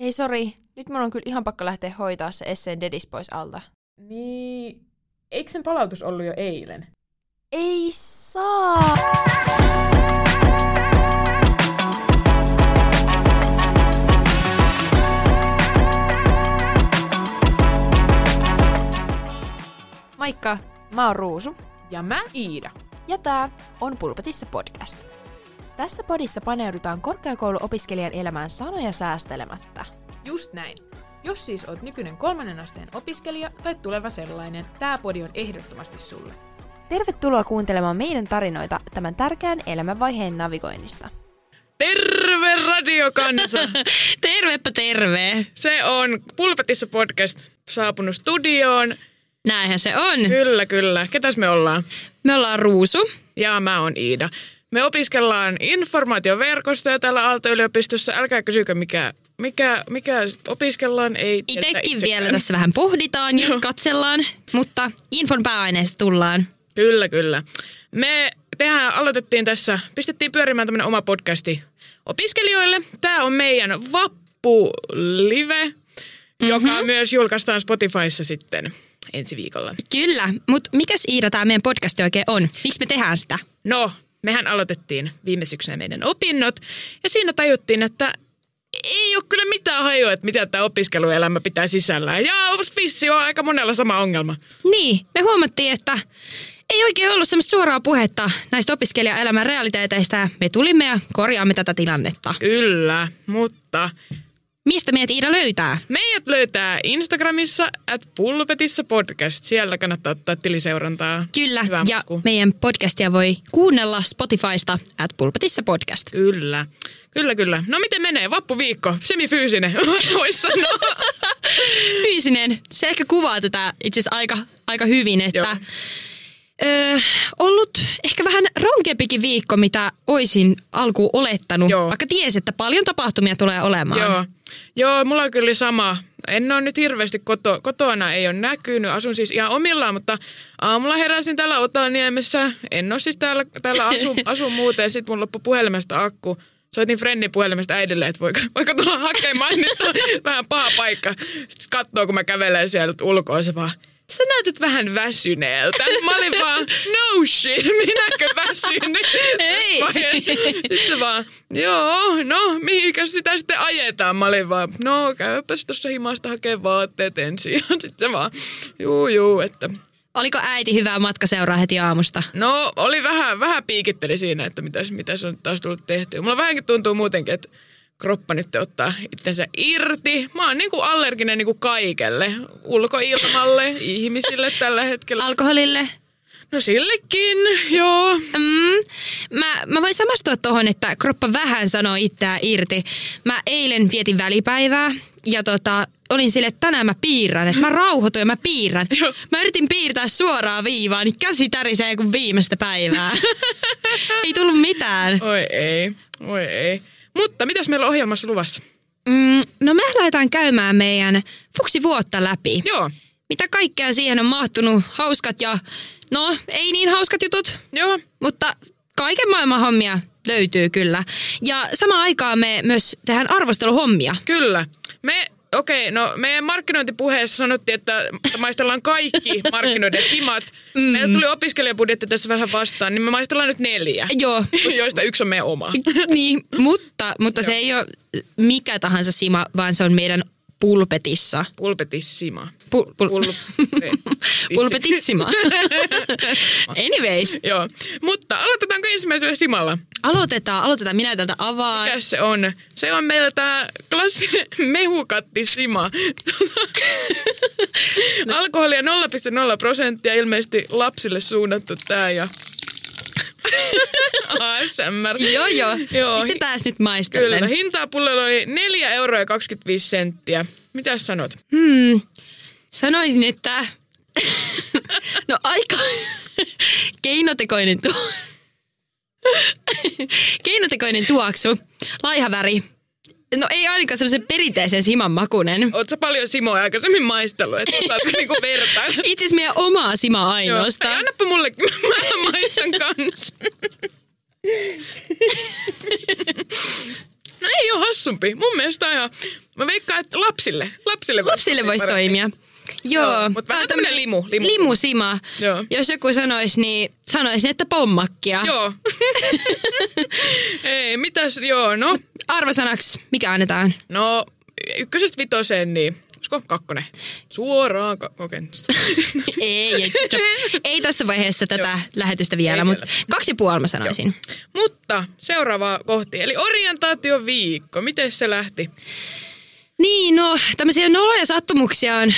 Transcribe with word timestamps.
Hei 0.00 0.12
sori, 0.12 0.56
nyt 0.76 0.88
mun 0.88 1.00
on 1.00 1.10
kyllä 1.10 1.22
ihan 1.26 1.44
pakko 1.44 1.64
lähteä 1.64 1.94
hoitaa 1.98 2.30
se 2.30 2.44
esseen 2.44 2.80
dedis 2.80 3.06
pois 3.06 3.32
alta. 3.32 3.60
Niin, 3.96 4.86
eikö 5.30 5.50
sen 5.50 5.62
palautus 5.62 6.02
ollut 6.02 6.26
jo 6.26 6.32
eilen? 6.36 6.86
Ei 7.52 7.90
saa! 7.92 8.96
Moikka, 20.18 20.58
mä 20.94 21.06
oon 21.06 21.16
Ruusu 21.16 21.56
Ja 21.90 22.02
mä 22.02 22.22
Iida. 22.34 22.70
ja 23.08 23.18
tää 23.18 23.50
on 23.80 23.96
Pulpetissa 23.96 24.46
podcast. 24.46 25.09
Tässä 25.80 26.02
podissa 26.02 26.40
paneudutaan 26.40 27.00
korkeakouluopiskelijan 27.00 28.12
elämään 28.12 28.50
sanoja 28.50 28.92
säästelemättä. 28.92 29.84
Just 30.24 30.52
näin. 30.52 30.76
Jos 31.24 31.46
siis 31.46 31.64
oot 31.64 31.82
nykyinen 31.82 32.16
kolmannen 32.16 32.60
asteen 32.60 32.88
opiskelija 32.94 33.50
tai 33.62 33.74
tuleva 33.74 34.10
sellainen, 34.10 34.66
tää 34.78 34.98
podi 34.98 35.22
on 35.22 35.28
ehdottomasti 35.34 35.98
sulle. 35.98 36.32
Tervetuloa 36.88 37.44
kuuntelemaan 37.44 37.96
meidän 37.96 38.24
tarinoita 38.24 38.80
tämän 38.94 39.14
tärkeän 39.14 39.58
elämänvaiheen 39.66 40.38
navigoinnista. 40.38 41.08
Terve 41.78 42.56
radiokansa! 42.66 43.58
Tervepä 44.20 44.70
terve. 44.74 45.46
Se 45.54 45.84
on 45.84 46.22
Pulpetissa 46.36 46.86
podcast 46.86 47.38
saapunut 47.70 48.16
studioon. 48.16 48.94
Näinhän 49.46 49.78
se 49.78 49.96
on. 49.96 50.18
Kyllä, 50.28 50.66
kyllä. 50.66 51.06
Ketäs 51.10 51.36
me 51.36 51.48
ollaan? 51.48 51.82
Me 52.24 52.34
ollaan 52.34 52.58
Ruusu. 52.58 53.10
Ja 53.36 53.60
mä 53.60 53.80
oon 53.80 53.92
Iida. 53.96 54.28
Me 54.70 54.84
opiskellaan 54.84 55.56
informaatioverkostoja 55.60 56.98
täällä 56.98 57.28
Aalto-yliopistossa. 57.28 58.12
Älkää 58.16 58.42
kysykö, 58.42 58.74
mikä, 58.74 59.12
mikä, 59.38 59.84
mikä 59.90 60.14
opiskellaan. 60.48 61.16
Ei 61.16 61.44
Itekin 61.48 62.00
vielä 62.00 62.30
tässä 62.30 62.54
vähän 62.54 62.72
pohditaan 62.72 63.38
ja 63.38 63.48
Joo. 63.48 63.60
katsellaan, 63.60 64.20
mutta 64.52 64.90
infon 65.10 65.42
pääaineesta 65.42 65.98
tullaan. 65.98 66.48
Kyllä, 66.74 67.08
kyllä. 67.08 67.42
Me 67.92 68.30
tehdään, 68.58 68.94
aloitettiin 68.94 69.44
tässä, 69.44 69.78
pistettiin 69.94 70.32
pyörimään 70.32 70.66
tämmönen 70.66 70.86
oma 70.86 71.02
podcasti 71.02 71.62
opiskelijoille. 72.06 72.82
Tämä 73.00 73.24
on 73.24 73.32
meidän 73.32 73.70
Vappu-live, 73.92 75.64
mm-hmm. 75.64 76.48
joka 76.48 76.82
myös 76.82 77.12
julkaistaan 77.12 77.60
Spotifyssa 77.60 78.24
sitten 78.24 78.72
ensi 79.12 79.36
viikolla. 79.36 79.74
Kyllä, 79.92 80.28
mutta 80.48 80.70
mikäs 80.72 81.02
Iida 81.08 81.30
tämä 81.30 81.44
meidän 81.44 81.62
podcasti 81.62 82.02
oikein 82.02 82.24
on? 82.26 82.48
Miksi 82.64 82.80
me 82.80 82.86
tehdään 82.86 83.16
sitä? 83.16 83.38
No, 83.64 83.90
mehän 84.22 84.46
aloitettiin 84.46 85.10
viime 85.24 85.44
syksynä 85.44 85.76
meidän 85.76 86.04
opinnot 86.04 86.60
ja 87.04 87.10
siinä 87.10 87.32
tajuttiin, 87.32 87.82
että 87.82 88.12
ei 88.84 89.16
ole 89.16 89.24
kyllä 89.28 89.44
mitään 89.44 89.84
hajua, 89.84 90.12
että 90.12 90.24
mitä 90.24 90.46
tämä 90.46 90.64
opiskeluelämä 90.64 91.40
pitää 91.40 91.66
sisällään. 91.66 92.24
Ja 92.24 92.34
vissi 92.76 93.10
on 93.10 93.18
aika 93.18 93.42
monella 93.42 93.74
sama 93.74 93.98
ongelma. 93.98 94.36
Niin, 94.70 95.06
me 95.14 95.20
huomattiin, 95.20 95.72
että 95.72 95.98
ei 96.70 96.84
oikein 96.84 97.10
ollut 97.10 97.28
semmoista 97.28 97.50
suoraa 97.50 97.80
puhetta 97.80 98.30
näistä 98.52 98.72
opiskelijaelämän 98.72 99.46
realiteeteista 99.46 100.28
me 100.40 100.48
tulimme 100.48 100.86
ja 100.86 100.98
korjaamme 101.12 101.54
tätä 101.54 101.74
tilannetta. 101.74 102.34
Kyllä, 102.38 103.08
mutta 103.26 103.90
Mistä 104.64 104.92
meidät 104.92 105.10
Iida 105.10 105.32
löytää? 105.32 105.78
meidät 105.88 106.26
löytää 106.26 106.80
Instagramissa 106.84 107.70
at 107.86 108.08
pulpetissa 108.16 108.84
podcast. 108.84 109.44
Siellä 109.44 109.78
kannattaa 109.78 110.10
ottaa 110.10 110.36
tiliseurantaa. 110.36 111.26
Kyllä, 111.34 111.62
Hyvä 111.64 111.82
ja 111.88 111.96
matku. 111.96 112.20
meidän 112.24 112.52
podcastia 112.52 113.12
voi 113.12 113.36
kuunnella 113.52 114.02
Spotifysta 114.02 114.78
at 114.98 115.10
pulpetissa 115.16 115.62
podcast. 115.62 116.10
Kyllä. 116.10 116.66
Kyllä, 117.10 117.34
kyllä. 117.34 117.64
No 117.66 117.78
miten 117.78 118.02
menee? 118.02 118.30
Vappuviikko. 118.30 118.96
Semifyysinen, 119.02 119.72
voisi 120.18 120.38
sanoa. 120.40 120.78
Fyysinen, 122.02 122.58
se 122.72 122.86
ehkä 122.88 123.04
kuvaa 123.08 123.40
tätä 123.40 123.72
itse 123.84 124.00
asiassa 124.00 124.16
aika, 124.16 124.38
aika 124.66 124.84
hyvin, 124.84 125.20
että 125.20 125.38
Joo. 125.38 125.46
Öö, 126.64 126.98
ollut 127.38 127.70
ehkä 128.04 128.24
vähän 128.24 128.44
rankempikin 128.62 129.22
viikko, 129.22 129.56
mitä 129.56 129.92
oisin 130.06 130.56
alkuun 130.72 131.10
olettanut, 131.12 131.70
Joo. 131.70 131.88
vaikka 131.88 132.06
tiesi, 132.06 132.38
että 132.38 132.52
paljon 132.52 132.84
tapahtumia 132.84 133.36
tulee 133.36 133.62
olemaan. 133.62 134.00
Joo. 134.00 134.24
Joo, 134.76 135.04
mulla 135.04 135.22
on 135.22 135.30
kyllä 135.30 135.54
sama. 135.54 135.96
En 136.28 136.52
ole 136.52 136.60
nyt 136.60 136.76
hirveästi 136.76 137.18
koto, 137.18 137.60
kotona, 137.62 138.12
ei 138.12 138.26
ole 138.26 138.32
näkynyt. 138.32 138.90
Asun 138.90 139.14
siis 139.14 139.30
ihan 139.30 139.50
omillaan, 139.50 139.94
mutta 139.94 140.18
aamulla 140.60 140.96
heräsin 140.96 141.36
täällä 141.36 141.58
Otaniemessä. 141.58 142.52
En 142.70 142.92
ole 142.92 143.00
siis 143.00 143.16
täällä, 143.16 143.44
täällä 143.62 143.86
asu, 143.86 144.16
asu 144.24 144.50
muuten. 144.50 144.90
Sitten 144.90 145.12
mun 145.12 145.20
loppui 145.20 145.40
puhelimesta 145.44 146.04
akku. 146.04 146.38
Soitin 146.74 146.98
Frennin 146.98 147.32
puhelimesta 147.32 147.74
äidille, 147.74 148.06
että 148.06 148.20
voiko, 148.20 148.40
voiko 148.54 148.74
tulla 148.74 148.98
hakemaan. 148.98 149.56
Nyt 149.56 149.80
on 149.80 149.94
vähän 150.24 150.46
paha 150.46 150.70
paikka. 150.76 151.14
Sitten 151.48 151.66
katsoo, 151.70 152.06
kun 152.06 152.14
mä 152.14 152.24
kävelen 152.24 152.68
sieltä 152.68 153.04
ulkoa, 153.04 153.42
se 153.42 153.54
vaan, 153.54 153.70
sä 154.10 154.22
näytät 154.28 154.60
vähän 154.60 154.94
väsyneeltä. 154.94 155.84
Mä 156.04 156.16
olin 156.16 156.32
vaan, 156.40 156.66
no 156.86 157.26
shit, 157.26 157.64
minäkö 157.64 158.34
väsyn? 158.36 158.96
Ei. 159.38 159.82
Sitten 160.68 160.88
se 160.88 161.00
vaan, 161.00 161.24
joo, 161.50 162.22
no 162.24 162.58
mihinkä 162.62 163.06
sitä 163.06 163.36
sitten 163.36 163.58
ajetaan? 163.58 164.16
Mä 164.16 164.26
olin 164.26 164.48
vaan, 164.48 164.68
no 164.84 165.14
käypäs 165.18 165.66
tuossa 165.66 165.88
himasta 165.88 166.28
hakee 166.28 166.62
vaatteet 166.62 167.18
ensin. 167.18 167.62
Sitten 167.68 167.94
se 167.98 168.12
vaan, 168.12 168.30
juu 168.78 169.08
juu, 169.08 169.40
että 169.40 169.70
Oliko 170.14 170.38
äiti 170.42 170.74
hyvää 170.74 170.98
matkaseuraa 170.98 171.56
heti 171.56 171.78
aamusta? 171.78 172.22
No 172.32 172.72
oli 172.76 173.02
vähän, 173.02 173.40
vähän 173.40 173.64
piikitteli 173.64 174.18
siinä, 174.18 174.44
että 174.44 174.62
mitäs, 174.62 174.90
mitäs 174.90 175.24
on 175.24 175.38
taas 175.42 175.60
tullut 175.60 175.86
tehtyä. 175.86 176.22
Mulla 176.22 176.36
vähänkin 176.36 176.64
tuntuu 176.64 176.94
muutenkin, 176.94 177.34
että 177.34 177.48
kroppa 178.00 178.34
nyt 178.34 178.54
ottaa 178.54 178.92
itsensä 179.12 179.46
irti. 179.56 180.30
Mä 180.34 180.48
oon 180.48 180.58
niinku 180.58 180.80
allerginen 180.80 181.38
niinku 181.38 181.54
kaikelle. 181.54 182.34
Ulkoilmalle, 182.64 183.68
ihmisille 183.80 184.52
tällä 184.58 184.84
hetkellä. 184.84 185.24
Alkoholille? 185.24 185.88
No 186.52 186.60
sillekin, 186.60 187.38
joo. 187.70 188.18
Mm, 188.18 188.80
mä, 189.38 189.62
mä 189.66 189.82
voin 189.82 189.94
samastua 189.94 190.36
tuohon, 190.36 190.68
että 190.68 190.96
kroppa 190.96 191.32
vähän 191.32 191.68
sanoo 191.68 191.94
itseään 191.94 192.38
irti. 192.42 192.84
Mä 193.24 193.40
eilen 193.46 193.90
vietin 193.90 194.18
välipäivää 194.18 194.90
ja 195.26 195.42
tota, 195.42 195.86
olin 196.10 196.30
sille, 196.30 196.46
että 196.46 196.60
tänään 196.60 196.86
mä 196.86 196.94
piirrän, 197.00 197.48
että 197.48 197.60
mä 197.60 197.68
rauhoitun 197.68 198.20
ja 198.20 198.26
mä 198.26 198.36
piirrän. 198.36 198.86
Joo. 199.00 199.12
Mä 199.32 199.40
yritin 199.40 199.68
piirtää 199.68 200.08
suoraan 200.08 200.64
viivaa, 200.64 201.04
niin 201.04 201.18
käsi 201.18 201.48
tärisee 201.48 201.96
kuin 201.96 202.12
viimeistä 202.12 202.56
päivää. 202.56 203.10
Ei 204.24 204.32
tullut 204.32 204.60
mitään. 204.60 205.22
Oi 205.22 205.46
ei, 205.50 205.92
oi 206.20 206.44
ei. 206.44 206.82
Mutta 207.16 207.46
mitäs 207.46 207.68
meillä 207.68 207.86
on 207.86 207.90
ohjelmassa 207.90 208.28
luvassa? 208.28 208.62
Mm, 209.08 209.42
no 209.60 209.74
me 209.74 209.82
lähdetään 209.98 210.30
käymään 210.30 210.76
meidän 210.76 211.22
fuksi 211.56 211.82
vuotta 211.82 212.24
läpi. 212.24 212.62
Joo, 212.64 212.90
Mitä 213.28 213.48
kaikkea 213.48 213.92
siihen 213.92 214.20
on 214.20 214.26
mahtunut, 214.26 214.84
hauskat 214.90 215.40
ja 215.40 215.58
no 216.10 216.36
ei 216.48 216.72
niin 216.72 216.88
hauskat 216.88 217.22
jutut, 217.22 217.58
joo. 217.72 217.98
mutta 218.20 218.56
kaiken 218.96 219.30
maailman 219.30 219.60
hommia 219.60 219.98
löytyy 220.26 220.70
kyllä. 220.70 221.04
Ja 221.42 221.68
samaan 221.74 222.00
aikaan 222.00 222.38
me 222.38 222.60
myös 222.64 222.96
tehdään 223.06 223.30
arvosteluhommia. 223.30 224.16
Kyllä. 224.24 224.66
Me, 225.02 225.26
okei, 225.56 225.88
okay, 225.88 225.90
no 225.90 226.12
meidän 226.16 226.44
markkinointipuheessa 226.44 227.36
sanottiin, 227.36 227.74
että 227.74 228.08
maistellaan 228.38 228.82
kaikki 228.82 229.40
markkinoiden 229.52 230.02
himat. 230.12 230.44
Mm. 230.74 230.80
Meillä 230.82 231.14
tuli 231.14 231.26
opiskelijabudjetti 231.26 232.06
tässä 232.06 232.28
vähän 232.28 232.52
vastaan, 232.52 232.94
niin 232.94 233.02
me 233.02 233.10
maistellaan 233.10 233.48
nyt 233.48 233.58
neljä, 233.58 234.08
Joo, 234.18 234.44
joista 234.76 235.02
yksi 235.02 235.22
on 235.22 235.28
meidän 235.28 235.46
oma. 235.46 235.72
niin, 236.10 236.40
mutta, 236.58 237.14
mutta 237.20 237.42
se 237.42 237.52
ei 237.52 237.74
ole 237.74 237.86
mikä 238.36 238.78
tahansa 238.78 239.12
sima, 239.12 239.46
vaan 239.56 239.74
se 239.74 239.84
on 239.84 239.92
meidän 239.92 240.22
pulpetissa. 240.60 241.44
Pulpetissima. 241.56 242.48
Pul, 242.70 242.84
pul, 242.96 243.08
Pulpetissima. 243.08 244.54
pulpetissima. 244.54 245.30
Anyways, 246.86 247.38
Joo, 247.42 247.68
mutta 248.02 248.38
aloitetaanko 248.40 248.88
ensimmäisellä 248.92 249.34
simalla? 249.34 249.78
aloitetaan, 250.02 250.62
aloitetaan. 250.64 250.96
Minä 250.96 251.16
täältä 251.16 251.34
avaan. 251.38 251.88
Mikä 251.88 252.00
se 252.00 252.20
on? 252.20 252.52
Se 252.74 252.92
on 252.92 253.04
meillä 253.04 253.30
tämä 253.30 253.68
klassinen 253.90 254.46
mehukattisima. 254.72 255.90
Alkoholia 258.38 258.80
0,0 258.82 258.86
prosenttia, 259.58 260.14
ilmeisesti 260.14 260.64
lapsille 260.70 261.20
suunnattu 261.20 261.74
tää 261.88 262.10
ja 262.10 262.28
ASMR. 264.40 265.22
Joo, 265.32 265.46
joo. 265.46 265.76
Joo. 265.90 266.22
Pistetään 266.22 266.60
nyt 266.64 266.78
maistellen. 266.78 267.38
Kyllä, 267.38 267.56
hintaa 267.56 267.86
pullolla 267.86 268.24
oli 268.24 268.46
4 268.46 268.90
euroa 268.90 269.18
ja 269.18 269.26
25 269.26 269.88
senttiä. 269.88 270.44
Mitä 270.72 270.98
sanot? 270.98 271.34
Hmm. 271.52 272.00
Sanoisin, 272.70 273.22
että... 273.24 273.66
no 275.28 275.38
aika 275.44 275.76
keinotekoinen 277.02 277.80
tuo. 277.82 278.10
keinotekoinen 280.44 281.06
tuoksu. 281.06 281.58
Laiha 282.02 282.30
väri. 282.30 282.62
No 283.36 283.46
ei 283.50 283.66
ainakaan 283.68 283.98
semmoisen 283.98 284.26
perinteisen 284.28 284.82
siman 284.82 285.12
makunen. 285.12 285.72
Sä 285.90 285.96
paljon 285.96 286.28
Simoa 286.28 286.60
aikaisemmin 286.62 287.02
maistellut, 287.02 287.58
että 287.60 287.72
saatko 287.86 288.08
niinku 288.16 288.36
vertailla? 288.42 289.02
Itse 289.04 289.24
asiassa 289.24 289.34
meidän 289.36 289.52
omaa 289.56 289.96
simaa 289.96 290.22
Joo. 290.22 290.32
ainoastaan. 290.32 290.90
Ai, 290.92 290.98
annappa 290.98 291.24
mullekin, 291.24 291.64
mä 291.88 292.30
maistan 292.30 292.70
kanssa. 292.70 293.34
No 297.40 297.48
ei 297.60 297.72
ole 297.72 297.86
hassumpi. 297.86 298.34
Mun 298.34 298.56
mielestä 298.56 298.92
ihan, 298.92 299.10
mä 299.56 299.66
veikkaan, 299.66 300.00
että 300.00 300.20
lapsille. 300.20 300.70
Lapsille, 300.86 301.22
Lapsille 301.22 301.66
voisi 301.66 301.86
toimia. 301.86 302.30
Joo. 302.84 303.12
Joo, 303.12 303.28
mut 303.28 303.48
vähän 303.48 303.68
tämmönen 303.68 303.92
limu- 303.92 304.30
limu. 304.30 304.46
Limusima. 304.46 305.18
Joo. 305.38 305.64
Jos 305.70 305.88
joku 305.88 306.12
sanoisi, 306.12 306.60
niin 306.60 306.92
sanoisin, 307.10 307.50
että 307.50 307.66
pommakkia. 307.66 308.42
Joo. 308.46 308.72
ei, 310.64 310.96
mitäs, 310.96 311.36
joo, 311.36 311.76
no. 311.76 311.98
Arvosanaksi, 312.28 313.00
mikä 313.10 313.32
annetaan? 313.32 313.74
No, 313.88 314.26
ykkösestä 314.78 315.18
vitoseen, 315.18 315.74
niin 315.74 315.96
olisiko 316.16 316.42
kakkonen? 316.46 316.84
Suoraan 317.28 317.98
kakkokentästä. 317.98 318.72
ei, 319.40 319.74
ei, 319.74 319.92
ei 320.64 320.80
tässä 320.80 321.06
vaiheessa 321.06 321.46
tätä 321.46 321.62
Joo. 321.62 321.78
lähetystä 321.96 322.36
vielä, 322.36 322.64
mutta 322.64 322.86
kaksi 323.10 323.34
puoli 323.34 323.60
mä 323.60 323.66
sanoisin. 323.66 324.14
Mutta 324.54 325.04
seuraava 325.18 325.80
kohti, 325.86 326.22
eli 326.22 326.36
orientaatioviikko. 326.36 327.82
Miten 327.82 328.12
se 328.12 328.30
lähti? 328.30 328.70
Niin, 329.80 330.16
no 330.16 330.36
tämmöisiä 330.56 330.88
noloja 330.88 331.26
sattumuksia 331.26 331.96
on 331.96 332.12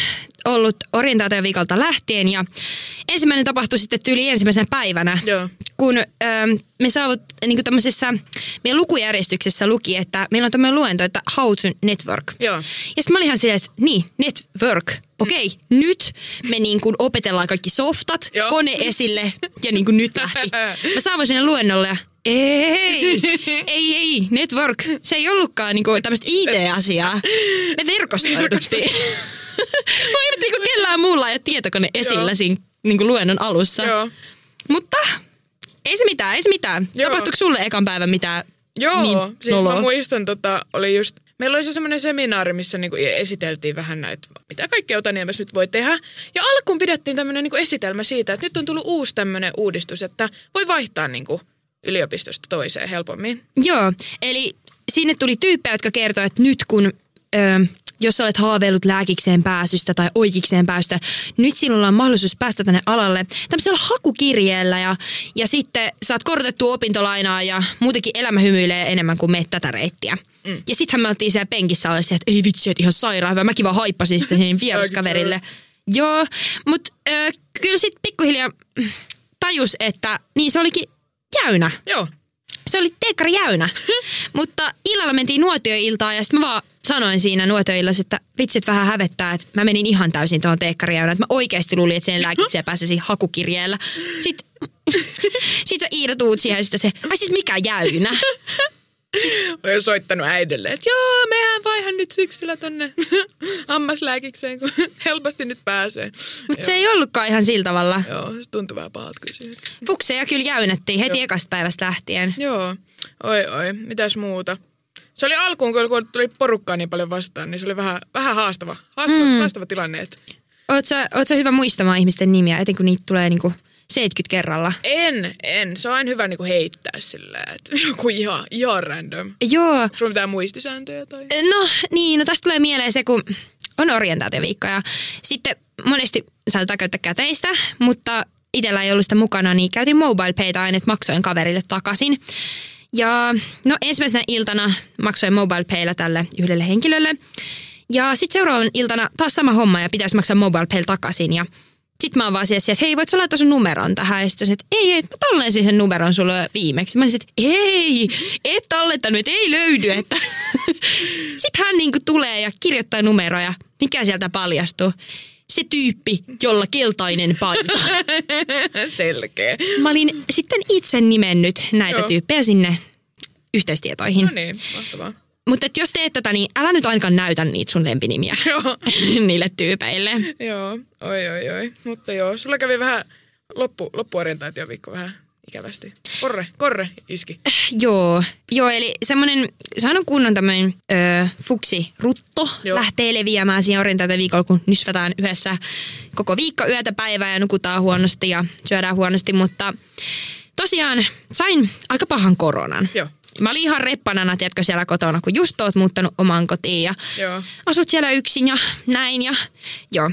ollut 0.45 0.77
orientaatioviikolta 0.93 1.79
lähtien 1.79 2.29
ja 2.29 2.45
ensimmäinen 3.09 3.45
tapahtui 3.45 3.79
sitten 3.79 4.13
yli 4.13 4.29
ensimmäisenä 4.29 4.67
päivänä, 4.71 5.19
Joo. 5.25 5.49
kun 5.77 5.99
ö, 5.99 6.05
me 6.83 6.91
saavut 6.91 7.21
niin 7.47 7.57
kuin 7.57 7.65
tämmöisessä 7.65 8.15
meidän 8.65 8.81
lukujärjestyksessä 8.81 9.67
luki, 9.67 9.97
että 9.97 10.27
meillä 10.31 10.47
on 10.47 10.53
tämmöinen 10.53 10.75
luento, 10.75 11.05
että 11.05 11.21
how 11.37 11.49
to 11.63 11.69
network. 11.83 12.33
Joo. 12.41 12.57
Ja 12.57 12.63
sitten 13.03 13.13
mä 13.13 13.19
olin 13.19 13.27
ihan 13.27 13.39
silleen, 13.39 13.57
että 13.57 13.71
niin, 13.81 14.05
network. 14.19 14.93
Okei, 15.19 15.47
okay, 15.47 15.59
nyt 15.71 16.13
me 16.49 16.59
niin 16.59 16.81
kuin 16.81 16.95
opetellaan 16.99 17.47
kaikki 17.47 17.71
softat, 17.71 18.31
Joo. 18.35 18.51
kone 18.51 18.77
esille 18.81 19.33
ja 19.63 19.73
niin 19.73 19.85
kuin 19.85 19.97
nyt 19.97 20.17
lähti. 20.17 20.51
Mä 20.95 21.01
saavuin 21.01 21.27
sinne 21.27 21.45
luennolle 21.45 21.89
ja 21.89 21.97
ei, 22.25 23.21
ei, 23.67 23.97
ei, 23.97 24.27
network. 24.31 24.85
Se 25.03 25.17
ei 25.17 25.29
ollutkaan 25.29 25.75
niinku 25.75 25.91
tämmöistä 26.03 26.27
IT-asiaa. 26.29 27.21
Me 27.77 27.87
verkostoiduttiin. 27.87 28.91
Mä 30.13 30.19
en 30.33 30.41
niinku 30.41 30.59
kellään 30.65 31.01
muulla 31.01 31.31
ja 31.31 31.39
tietokone 31.39 31.89
esillä 31.95 32.31
Joo. 32.31 32.35
siinä 32.35 32.57
niinku 32.83 33.07
luennon 33.07 33.43
alussa. 33.43 33.83
Joo. 33.83 34.09
Mutta 34.69 34.97
ei 35.85 35.97
se 35.97 36.05
mitään, 36.05 36.35
ei 36.35 36.43
se 36.43 36.49
mitään. 36.49 36.89
Joo. 36.95 37.11
Tapahtuiko 37.11 37.37
sulle 37.37 37.59
ekan 37.61 37.85
päivän 37.85 38.11
mitään 38.11 38.45
Joo, 38.77 39.03
niin 39.03 39.19
siis 39.41 39.57
noloa? 39.57 39.75
mä 39.75 39.81
muistan, 39.81 40.25
tota, 40.25 40.67
oli 40.73 40.97
just, 40.97 41.17
meillä 41.39 41.57
oli 41.57 41.65
se 41.65 41.73
semmoinen 41.73 42.01
seminaari, 42.01 42.53
missä 42.53 42.79
niinku 42.79 42.97
esiteltiin 42.97 43.77
vähän 43.77 44.01
näitä, 44.01 44.29
mitä 44.49 44.69
kaikkea 44.69 44.99
Otaniemessä 44.99 45.41
nyt 45.43 45.55
voi 45.55 45.69
tehdä. 45.69 45.99
Ja 46.35 46.43
alkuun 46.43 46.79
pidettiin 46.79 47.17
tämmöinen 47.17 47.45
niinku 47.45 47.57
esitelmä 47.57 48.05
siitä, 48.05 48.33
että 48.33 48.47
nyt 48.47 48.57
on 48.57 48.65
tullut 48.65 48.85
uusi 48.87 49.15
tämmöinen 49.15 49.53
uudistus, 49.57 50.03
että 50.03 50.29
voi 50.55 50.67
vaihtaa 50.67 51.09
niinku 51.09 51.41
yliopistosta 51.87 52.47
toiseen 52.49 52.89
helpommin. 52.89 53.43
Joo, 53.57 53.93
eli 54.23 54.57
sinne 54.93 55.15
tuli 55.15 55.37
tyyppejä, 55.37 55.75
jotka 55.75 55.91
kertoi, 55.91 56.25
että 56.25 56.43
nyt 56.43 56.59
kun, 56.69 56.93
ö, 57.35 57.39
jos 58.01 58.21
olet 58.21 58.37
haaveillut 58.37 58.85
lääkikseen 58.85 59.43
pääsystä 59.43 59.95
tai 59.95 60.11
oikeikseen 60.15 60.67
pääsystä, 60.67 61.01
nyt 61.37 61.57
sinulla 61.57 61.89
on 61.89 61.95
mahdollisuus 61.95 62.37
päästä 62.37 62.65
tänne 62.65 62.81
alalle 62.87 63.27
tämmöisellä 63.49 63.79
hakukirjeellä 63.83 64.79
ja, 64.79 64.97
ja 65.37 65.47
sitten 65.47 65.93
saat 66.05 66.25
korotettua 66.25 66.73
opintolainaa 66.73 67.43
ja 67.43 67.63
muutenkin 67.81 68.13
elämä 68.15 68.41
hymyilee 68.41 68.93
enemmän 68.93 69.19
kuin 69.19 69.31
meet 69.31 69.51
tätä 69.51 69.71
reittiä. 69.71 70.17
Mm. 70.47 70.63
Ja 70.69 70.75
sittenhän 70.75 71.03
me 71.03 71.09
oltiin 71.09 71.33
siellä 71.33 71.47
penkissä 71.47 71.91
olla 71.91 72.03
se, 72.03 72.15
että 72.15 72.33
ei 72.33 72.45
vitsi, 72.45 72.71
että 72.71 72.83
ihan 72.83 72.93
sairaan 72.93 73.31
hyvä. 73.31 73.45
Mäkin 73.45 73.65
vaan 73.65 73.77
haippasin 73.77 74.21
sitten 74.21 74.39
siihen 74.39 74.61
vieraskaverille. 74.61 75.41
Joo, 75.95 76.27
mutta 76.67 76.93
kyllä 77.63 77.79
sitten 77.79 78.01
pikkuhiljaa 78.03 78.51
tajus, 79.41 79.77
että 79.81 80.21
niin 80.37 80.51
se 80.51 80.61
olikin 80.61 80.89
jäynä. 81.45 81.71
Joo. 81.87 82.09
Se 82.67 82.79
oli 82.79 82.95
teekkari 83.01 83.33
jäynä. 83.33 83.69
Mutta 84.33 84.75
illalla 84.85 85.13
mentiin 85.13 85.41
nuotioiltaan 85.41 86.17
ja 86.17 86.23
sitten 86.25 86.41
mä 86.41 86.47
vaan 86.47 86.63
sanoin 86.85 87.21
siinä 87.21 87.47
nuotioillassa, 87.47 88.01
että 88.01 88.21
vitsit 88.39 88.67
vähän 88.67 88.87
hävettää, 88.87 89.33
että 89.33 89.47
mä 89.55 89.65
menin 89.65 89.87
ihan 89.87 90.13
täysin 90.13 90.41
tuohon 90.41 90.59
teekkari 90.59 90.97
jäynä. 90.97 91.13
Että 91.13 91.23
mä 91.23 91.27
oikeasti 91.29 91.77
luulin, 91.77 91.97
että 91.97 92.05
sen 92.05 92.23
lääkikseen 92.23 92.65
pääsisi 92.65 92.97
hakukirjeellä. 92.97 93.79
Sitten 94.21 94.71
sit 95.65 95.81
sä 95.83 95.87
Iida 95.93 96.17
tuut 96.17 96.41
siihen 96.41 96.59
ja 96.59 96.63
sitten 96.65 96.81
se, 96.81 96.91
ai 97.11 97.17
siis 97.17 97.31
mikä 97.31 97.55
jäynä? 97.65 98.11
Olen 99.65 99.83
soittanut 99.83 100.27
äidille, 100.27 100.69
että 100.69 100.91
joo, 100.91 101.27
mehän 101.29 101.65
vaihan 101.65 101.97
nyt 101.97 102.11
syksyllä 102.11 102.57
tonne 102.57 102.95
hammaslääkikseen, 103.69 104.59
kun 104.59 104.69
helposti 105.05 105.45
nyt 105.45 105.59
pääsee. 105.65 106.11
Mutta 106.49 106.65
se 106.65 106.73
ei 106.73 106.89
ollutkaan 106.89 107.27
ihan 107.27 107.45
sillä 107.45 107.65
tavalla. 107.65 108.03
Joo, 108.09 108.33
se 108.33 108.51
tuntui 108.51 108.75
vähän 108.75 108.93
pahalta 108.93 109.21
kyllä. 109.21 109.55
Fukseja 109.87 110.27
kyllä 110.27 110.45
jäynättiin 110.45 111.01
heti 111.01 111.23
ekasta 111.23 111.49
päivästä 111.51 111.85
lähtien. 111.85 112.35
Joo, 112.39 112.77
oi 113.23 113.47
oi, 113.47 113.73
mitäs 113.73 114.17
muuta? 114.17 114.57
Se 115.15 115.27
oli 115.27 115.35
alkuun, 115.35 115.73
kun 115.73 116.09
tuli 116.13 116.29
porukkaa 116.29 116.77
niin 116.77 116.91
paljon 116.91 117.11
vastaan, 117.11 117.51
niin 117.51 117.59
se 117.59 117.67
oli 117.67 117.77
vähän, 117.77 118.01
vähän 118.15 118.35
haastava, 118.35 118.77
haastava, 118.97 119.25
mm. 119.25 119.39
haastava 119.39 119.67
tilanne. 119.67 120.01
Että 120.01 120.17
Oot 120.69 120.85
sä, 120.85 121.09
oot 121.15 121.29
sä 121.29 121.35
hyvä 121.35 121.51
muistamaan 121.51 121.99
ihmisten 121.99 122.33
nimiä, 122.33 122.59
etenkin 122.59 122.77
kun 122.77 122.87
niitä 122.87 123.03
tulee 123.07 123.31
niinku 123.31 123.53
70 123.93 124.31
kerralla? 124.31 124.73
en, 124.85 125.35
en. 125.43 125.77
Se 125.77 125.89
on 125.89 125.95
aina 125.95 126.11
hyvä 126.11 126.29
niinku 126.29 126.45
heittää 126.45 126.93
sillä, 126.99 127.45
että 127.55 127.73
joku 127.89 128.09
ihan, 128.09 128.47
ihan 128.51 128.83
random. 128.83 129.33
Joo, 129.51 129.89
sulla 129.93 130.11
mitään 130.11 130.29
muistisääntöjä 130.29 131.07
tai? 131.07 131.27
No 131.51 131.69
niin, 131.91 132.19
no 132.19 132.25
tästä 132.25 132.45
tulee 132.45 132.59
mieleen 132.59 132.93
se, 132.93 133.05
kun 133.05 133.23
on 133.79 133.91
orientaatioviikko 133.91 134.67
ja 134.67 134.83
sitten 135.23 135.57
monesti 135.85 136.27
saatetaan 136.49 136.79
käyttää 136.79 136.99
käteistä, 137.03 137.49
mutta 137.79 138.23
itsellä 138.55 138.83
ei 138.83 138.93
ollut 138.93 139.05
sitä 139.05 139.15
mukana, 139.15 139.55
niin 139.55 139.71
käytin 139.71 139.97
mobile 139.97 140.33
payta 140.33 140.63
aina, 140.63 140.77
että 140.77 140.91
maksoin 140.91 141.23
kaverille 141.23 141.63
takaisin. 141.69 142.21
Ja 142.97 143.35
no 143.65 143.77
ensimmäisenä 143.83 144.25
iltana 144.29 144.75
maksoin 145.03 145.33
mobile 145.33 145.65
paylla 145.65 145.95
tälle 145.95 146.27
yhdelle 146.39 146.69
henkilölle. 146.69 147.15
Ja 147.91 148.17
sitten 148.17 148.39
seuraavan 148.39 148.71
iltana 148.75 149.09
taas 149.17 149.35
sama 149.35 149.53
homma 149.53 149.81
ja 149.81 149.89
pitäisi 149.93 150.17
maksaa 150.17 150.37
mobile 150.37 150.67
paylla 150.67 150.87
takaisin. 150.87 151.33
Ja 151.33 151.47
sitten 152.03 152.21
mä 152.21 152.25
oon 152.25 152.33
vaan 152.33 152.47
siellä, 152.47 152.73
että 152.73 152.85
hei, 152.85 152.97
voit 152.97 153.09
sä 153.09 153.19
laittaa 153.19 153.37
sun 153.37 153.49
numeron 153.49 153.95
tähän? 153.95 154.23
Ja 154.23 154.29
sitten 154.29 154.53
että 154.53 154.65
ei, 154.73 154.93
ei, 154.93 155.03
mä 155.03 155.09
tallensin 155.21 155.65
sen 155.65 155.79
numeron 155.79 156.15
sulle 156.15 156.51
viimeksi. 156.55 156.99
Mä 156.99 157.05
olisin, 157.05 157.21
että 157.23 157.33
ei, 157.37 158.09
et 158.45 158.65
tallettanut, 158.69 159.19
että 159.19 159.31
ei 159.31 159.51
löydy. 159.51 159.91
Että. 159.91 160.17
Sitten 161.43 161.65
hän 161.65 161.77
niinku 161.77 161.99
tulee 162.05 162.41
ja 162.41 162.51
kirjoittaa 162.61 163.03
numeroja. 163.03 163.55
Mikä 163.81 164.05
sieltä 164.05 164.29
paljastuu? 164.29 164.93
Se 165.49 165.63
tyyppi, 165.71 166.25
jolla 166.43 166.65
keltainen 166.71 167.37
paita. 167.41 167.73
Selkeä. 168.97 169.57
Mä 169.81 169.91
olin 169.91 170.25
sitten 170.31 170.61
itse 170.69 171.01
nimennyt 171.01 171.55
näitä 171.73 171.99
Joo. 171.99 172.09
tyyppejä 172.09 172.43
sinne 172.43 172.79
yhteystietoihin. 173.55 174.27
No 174.27 174.33
niin, 174.35 174.61
mahtavaa. 174.75 175.13
Mutta 175.49 175.67
jos 175.79 175.93
teet 175.93 176.13
tätä, 176.13 176.33
niin 176.33 176.51
älä 176.57 176.73
nyt 176.73 176.87
ainakaan 176.87 177.17
näytä 177.17 177.45
niitä 177.45 177.73
sun 177.73 177.85
lempinimiä 177.85 178.37
Joo, 178.51 178.77
niille 179.27 179.51
tyypeille. 179.57 180.11
joo, 180.41 180.79
oi 181.01 181.29
oi 181.29 181.51
oi. 181.51 181.73
Mutta 181.85 182.13
joo, 182.13 182.39
sulla 182.39 182.59
kävi 182.59 182.79
vähän 182.79 183.05
loppu, 183.55 183.91
loppuorientaatioviikko 183.93 184.93
vähän 184.93 185.15
ikävästi. 185.49 185.95
Korre, 186.21 186.47
korre 186.59 186.91
iski. 187.09 187.41
Joo, 187.71 188.23
joo 188.53 188.69
eli 188.69 188.95
semmoinen, 189.05 189.49
sehän 189.79 189.97
on 189.97 190.05
kunnon 190.05 190.35
tämmöinen 190.35 190.75
fuksi 191.43 191.93
rutto 191.99 192.49
Joo. 192.65 192.79
lähtee 192.79 193.15
leviämään 193.15 193.63
siihen 193.63 193.81
orientaatioviikolla, 193.81 194.45
kun 194.45 194.61
nysvätään 194.67 195.13
yhdessä 195.19 195.57
koko 196.15 196.37
viikko 196.37 196.67
yötä 196.67 196.93
päivää 196.93 197.33
ja 197.33 197.41
nukutaan 197.41 197.83
huonosti 197.83 198.29
ja 198.29 198.45
syödään 198.69 198.97
huonosti, 198.97 199.33
mutta 199.33 199.75
tosiaan 200.57 201.07
sain 201.33 201.71
aika 201.89 202.07
pahan 202.07 202.37
koronan. 202.37 202.89
Joo. 202.95 203.09
Mä 203.41 203.51
olin 203.51 203.63
ihan 203.63 203.81
reppanana, 203.81 204.37
tiedätkö, 204.37 204.63
siellä 204.63 204.87
kotona, 204.87 205.21
kun 205.21 205.35
just 205.35 205.61
oot 205.61 205.75
muuttanut 205.75 206.15
omaan 206.19 206.47
kotiin 206.47 206.83
ja 206.83 206.95
Joo. 207.19 207.43
asut 207.67 207.89
siellä 207.89 208.11
yksin 208.11 208.49
ja 208.49 208.57
näin 208.87 209.23
ja 209.23 209.33
joo. 209.93 210.11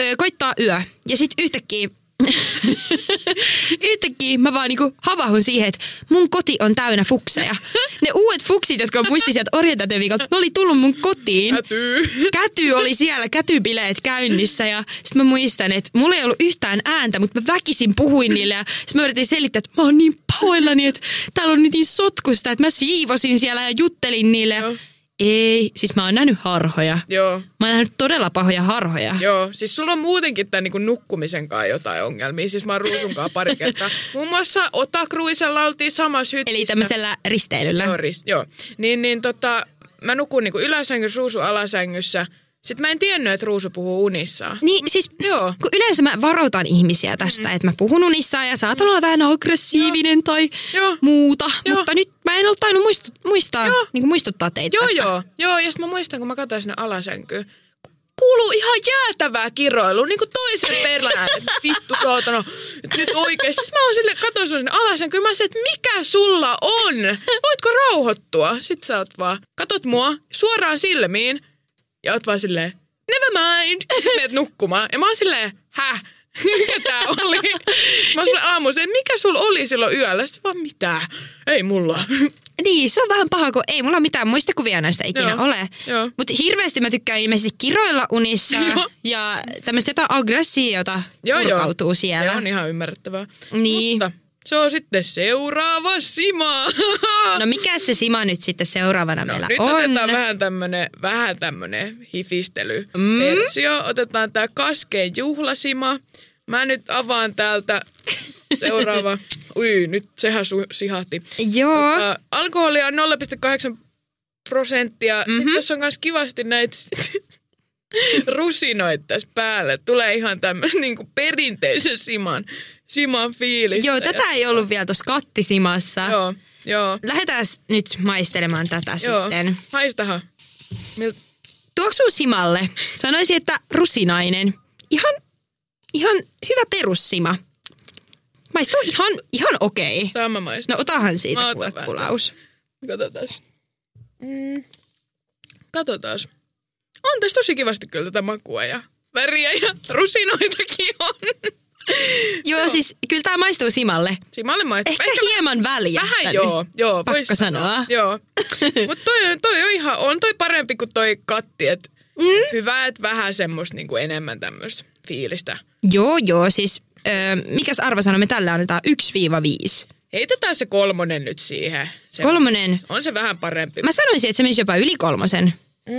Öö, 0.00 0.14
koittaa 0.18 0.52
yö 0.60 0.80
ja 1.08 1.16
sitten 1.16 1.44
yhtäkkiä 1.44 1.88
yhtäkkiä 3.90 4.38
mä 4.38 4.52
vaan 4.52 4.68
niinku 4.68 4.94
havahun 5.02 5.42
siihen, 5.42 5.68
että 5.68 5.78
mun 6.10 6.30
koti 6.30 6.56
on 6.60 6.74
täynnä 6.74 7.04
fukseja. 7.04 7.56
Ne 8.02 8.10
uudet 8.14 8.44
fuksit, 8.44 8.80
jotka 8.80 8.98
on 8.98 9.06
muisti 9.08 9.32
sieltä 9.32 9.50
orientaatioviikolta, 9.52 10.28
ne 10.30 10.36
oli 10.36 10.50
tullut 10.50 10.78
mun 10.78 10.94
kotiin. 10.94 11.54
Kätyy. 11.54 12.06
Käty 12.32 12.72
oli 12.72 12.94
siellä, 12.94 13.28
kätybileet 13.28 14.00
käynnissä 14.00 14.66
ja 14.66 14.84
sitten 15.04 15.22
mä 15.22 15.24
muistan, 15.24 15.72
että 15.72 15.90
mulla 15.92 16.16
ei 16.16 16.24
ollut 16.24 16.42
yhtään 16.42 16.80
ääntä, 16.84 17.18
mutta 17.18 17.40
mä 17.40 17.46
väkisin 17.54 17.94
puhuin 17.94 18.34
niille 18.34 18.54
ja 18.54 18.64
sitten 18.78 19.00
mä 19.00 19.04
yritin 19.04 19.26
selittää, 19.26 19.58
että 19.58 19.70
mä 19.76 19.82
oon 19.82 19.98
niin 19.98 20.18
pahoillani, 20.26 20.86
että 20.86 21.00
täällä 21.34 21.52
on 21.52 21.62
nyt 21.62 21.72
niin 21.72 21.86
sotkusta, 21.86 22.50
että 22.50 22.64
mä 22.64 22.70
siivosin 22.70 23.40
siellä 23.40 23.62
ja 23.62 23.74
juttelin 23.78 24.32
niille. 24.32 24.54
Joo. 24.54 24.76
Ei, 25.20 25.70
siis 25.76 25.96
mä 25.96 26.04
oon 26.04 26.14
nähnyt 26.14 26.38
harhoja. 26.38 26.98
Joo. 27.08 27.38
Mä 27.38 27.66
oon 27.66 27.72
nähnyt 27.72 27.92
todella 27.98 28.30
pahoja 28.30 28.62
harhoja. 28.62 29.14
Joo, 29.20 29.48
siis 29.52 29.76
sulla 29.76 29.92
on 29.92 29.98
muutenkin 29.98 30.50
tämän 30.50 30.64
niin 30.64 30.86
nukkumisen 30.86 31.48
kanssa 31.48 31.66
jotain 31.66 32.04
ongelmia. 32.04 32.48
Siis 32.48 32.64
mä 32.64 32.72
oon 32.72 32.80
Ruusun 32.80 33.14
kanssa 33.14 33.34
pari 33.34 33.56
kertaa. 33.56 33.90
Muun 34.14 34.28
muassa 34.28 34.70
Otakruisella 34.72 35.64
oltiin 35.64 35.92
samassa 35.92 36.36
hytissä. 36.36 36.56
Eli 36.56 36.66
tämmöisellä 36.66 37.16
risteilyllä. 37.28 37.84
Joo, 37.84 37.96
ris- 37.96 38.22
joo. 38.26 38.44
Niin, 38.78 39.02
niin 39.02 39.22
tota, 39.22 39.66
mä 40.02 40.14
nukun 40.14 40.44
niin 40.44 40.54
yläsängyssä, 40.56 41.18
Ruusu 41.18 41.40
alasängyssä. 41.40 42.26
Sitten 42.66 42.82
mä 42.82 42.88
en 42.90 42.98
tiennyt, 42.98 43.32
että 43.32 43.46
Ruusu 43.46 43.70
puhuu 43.70 44.04
unissaan. 44.04 44.58
Niin 44.62 44.90
siis 44.90 45.10
Joo. 45.22 45.54
kun 45.62 45.70
yleensä 45.76 46.02
mä 46.02 46.20
varoitan 46.20 46.66
ihmisiä 46.66 47.16
tästä, 47.16 47.48
mm. 47.48 47.54
että 47.54 47.66
mä 47.66 47.72
puhun 47.76 48.04
unissaan 48.04 48.48
ja 48.48 48.56
saatan 48.56 48.88
olla 48.88 49.00
vähän 49.00 49.22
aggressiivinen 49.22 50.22
tai 50.22 50.50
Joo. 50.72 50.96
muuta. 51.00 51.50
Joo. 51.64 51.76
Mutta 51.76 51.94
nyt 51.94 52.08
mä 52.24 52.36
en 52.36 52.46
ole 52.48 52.56
tainnut 52.60 52.82
muistu, 52.82 53.10
muistaa, 53.24 53.66
Joo. 53.66 53.86
niin 53.92 54.02
kuin 54.02 54.08
muistuttaa 54.08 54.50
teitä 54.50 54.76
Joo, 54.76 54.86
tästä. 54.86 55.02
joo. 55.02 55.22
Joo, 55.38 55.58
ja 55.58 55.72
sitten 55.72 55.86
mä 55.86 55.90
muistan, 55.90 56.20
kun 56.20 56.28
mä 56.28 56.36
katsoin 56.36 56.62
sinne 56.62 56.74
alasänkyyn, 56.76 57.52
kuuluu 58.18 58.50
ihan 58.52 58.78
jäätävää 58.86 59.50
kiroilua, 59.50 60.06
niin 60.06 60.18
kuin 60.18 60.30
toisen 60.30 60.76
perään, 60.82 61.28
että 61.36 61.52
vittu 61.62 61.94
saatana, 62.02 62.44
että 62.84 62.96
nyt 62.96 63.10
oikeesti. 63.14 63.64
Sitten 63.64 63.80
mä 63.80 63.84
oon 63.84 63.94
sille, 63.94 64.14
katsoin 64.20 64.48
sinne 64.48 64.70
alasänkyyn, 64.70 65.22
mä 65.22 65.34
sanoin, 65.34 65.46
että 65.46 65.70
mikä 65.72 66.02
sulla 66.02 66.58
on? 66.62 66.94
Voitko 67.42 67.68
rauhoittua? 67.90 68.56
Sitten 68.60 68.86
sä 68.86 68.98
oot 68.98 69.18
vaan, 69.18 69.38
katot 69.56 69.84
mua 69.84 70.14
suoraan 70.32 70.78
silmiin, 70.78 71.40
ja 72.06 72.12
oot 72.12 72.26
vaan 72.26 72.40
silleen, 72.40 72.72
never 73.10 73.30
mind, 73.58 73.82
meet 74.16 74.32
nukkumaan. 74.32 74.88
Ja 74.92 74.98
mä 74.98 75.06
oon 75.06 75.16
silleen, 75.16 75.52
häh? 75.70 76.02
Mikä 76.44 76.80
tää 76.84 77.00
oli? 77.00 77.40
Mä 78.14 78.22
oon 78.22 78.38
aamuisin, 78.42 78.82
että 78.82 78.92
mikä 78.92 79.16
sulla 79.16 79.40
oli 79.40 79.66
silloin 79.66 79.96
yöllä? 79.96 80.26
Sitten 80.26 80.42
vaan, 80.42 80.58
mitä? 80.58 81.00
Ei 81.46 81.62
mulla. 81.62 81.98
Niin, 82.64 82.90
se 82.90 83.02
on 83.02 83.08
vähän 83.08 83.28
paha, 83.30 83.52
kun 83.52 83.62
ei 83.68 83.82
mulla 83.82 84.00
mitään 84.00 84.28
muistikuvia 84.28 84.80
näistä 84.80 85.04
ikinä 85.06 85.30
Joo. 85.30 85.44
ole. 85.44 85.56
Mutta 86.16 86.32
hirveästi 86.38 86.80
mä 86.80 86.90
tykkään 86.90 87.20
ilmeisesti 87.20 87.56
kiroilla 87.58 88.06
unissa 88.12 88.56
Joo. 88.56 88.88
ja 89.04 89.42
tämmöistä 89.64 89.90
jotain 89.90 90.06
aggressiota 90.10 91.02
Joo, 91.24 91.42
purkautuu 91.42 91.94
siellä. 91.94 92.32
Se 92.32 92.38
on 92.38 92.46
ihan 92.46 92.68
ymmärrettävää. 92.68 93.26
Niin. 93.52 93.94
Mutta 93.94 94.10
se 94.46 94.56
on 94.56 94.70
sitten 94.70 95.04
seuraava 95.04 96.00
Sima. 96.00 96.66
No 97.40 97.46
mikä 97.46 97.78
se 97.78 97.94
Sima 97.94 98.24
nyt 98.24 98.42
sitten 98.42 98.66
seuraavana 98.66 99.24
No, 99.24 99.32
meillä 99.32 99.46
nyt 99.48 99.58
on? 99.58 99.74
otetaan 99.74 100.12
vähän 100.12 100.38
tämmönen, 100.38 100.90
vähän 101.02 101.36
tämmönen 101.38 102.06
hifistelyversio. 102.14 103.84
Otetaan 103.84 104.32
tää 104.32 104.48
kaskeen 104.54 105.12
juhlasima. 105.16 105.98
Mä 106.46 106.66
nyt 106.66 106.90
avaan 106.90 107.34
täältä 107.34 107.80
seuraava. 108.58 109.18
Ui, 109.58 109.86
nyt 109.86 110.04
sehän 110.18 110.44
su- 110.44 110.66
sihahti. 110.72 111.22
Joo. 111.54 111.92
Tota, 111.92 112.18
alkoholia 112.30 112.86
on 112.86 112.94
0,8 112.94 113.76
prosenttia. 114.48 115.18
Mm-hmm. 115.18 115.36
Sitten 115.36 115.54
tässä 115.54 115.74
on 115.74 115.80
myös 115.80 115.98
kivasti 115.98 116.44
näitä 116.44 116.76
rusinoita 118.36 119.04
tässä 119.06 119.28
päällä. 119.34 119.78
Tulee 119.78 120.14
ihan 120.14 120.40
tämmöisen 120.40 120.80
niin 120.80 120.96
perinteisen 121.14 121.98
siman, 121.98 122.44
siman 122.86 123.34
fiilis. 123.34 123.84
Joo, 123.84 124.00
tätä 124.00 124.22
ei 124.32 124.46
ollut 124.46 124.68
vielä 124.68 124.86
tuossa 124.86 125.04
kattisimassa. 125.04 126.06
Joo, 126.10 126.34
joo. 126.64 126.98
Lähdetään 127.02 127.46
nyt 127.68 127.96
maistelemaan 128.02 128.68
tätä 128.68 128.98
Joo. 129.06 129.22
sitten. 129.22 129.56
Haistahan. 129.72 130.20
Mil... 130.96 131.12
Tuoksuu 131.74 132.10
Simalle. 132.10 132.70
Sanoisin, 132.96 133.36
että 133.36 133.56
rusinainen. 133.70 134.54
Ihan, 134.90 135.14
ihan 135.94 136.16
hyvä 136.48 136.62
perussima. 136.70 137.36
Maistuu 138.54 138.80
ihan, 138.84 139.12
ihan 139.32 139.56
okei. 139.60 140.10
Sama 140.12 140.40
maista. 140.40 140.72
No 140.72 140.80
otahan 140.80 141.18
siitä 141.18 141.42
Mä 141.42 141.48
otan 141.48 141.72
kulaus. 141.84 142.34
Katsotaan. 142.88 143.28
Mm. 144.18 144.64
Katsotaan. 145.70 146.18
On 147.02 147.20
tässä 147.20 147.34
tosi 147.34 147.54
kivasti 147.54 147.86
kyllä 147.86 148.04
tätä 148.04 148.22
makua 148.22 148.64
ja 148.64 148.82
väriä 149.14 149.52
ja 149.52 149.74
rusinoitakin 149.88 150.94
on. 150.98 151.14
Joo, 152.44 152.68
siis 152.68 152.96
kyllä 153.08 153.22
tämä 153.22 153.36
maistuu 153.36 153.70
Simalle. 153.70 154.18
Simalle 154.32 154.64
maistuu. 154.64 154.96
Ehkä 155.00 155.20
hieman 155.22 155.62
väliä. 155.62 156.00
Vähän 156.02 156.34
joo, 156.34 156.64
joo. 156.76 157.04
Pakko 157.04 157.18
vois 157.28 157.38
sanoa. 157.38 157.84
Joo. 157.88 158.18
Mutta 158.88 159.04
toi, 159.04 159.38
toi 159.42 159.62
on 159.62 159.70
ihan, 159.70 159.98
on 159.98 160.20
toi 160.20 160.34
parempi 160.34 160.76
kuin 160.76 160.90
toi 160.94 161.16
katti. 161.24 161.68
Et, 161.68 161.90
mm. 162.18 162.24
et 162.26 162.52
hyvä, 162.52 162.86
että 162.86 163.02
vähän 163.02 163.34
semmoista 163.34 163.76
niinku 163.76 163.96
enemmän 163.96 164.40
tämmöistä 164.40 164.84
fiilistä. 165.08 165.58
Joo, 165.92 166.18
joo, 166.26 166.50
siis 166.50 166.82
öö, 167.06 167.36
mikäs 167.48 167.80
arvosana 167.80 168.18
me 168.18 168.26
tällä 168.26 168.52
annetaan? 168.52 168.80
1-5. 169.84 169.88
Heitetään 170.12 170.56
se 170.56 170.66
kolmonen 170.66 171.24
nyt 171.24 171.38
siihen. 171.38 171.90
Se 172.08 172.22
Kolmonen. 172.22 172.80
On 172.88 173.02
se 173.02 173.14
vähän 173.14 173.38
parempi. 173.38 173.82
Mä 173.82 173.92
sanoisin, 173.92 174.30
että 174.30 174.36
se 174.36 174.42
menisi 174.42 174.60
jopa 174.60 174.76
yli 174.76 174.96
kolmosen. 174.98 175.52
Mm. 175.88 175.94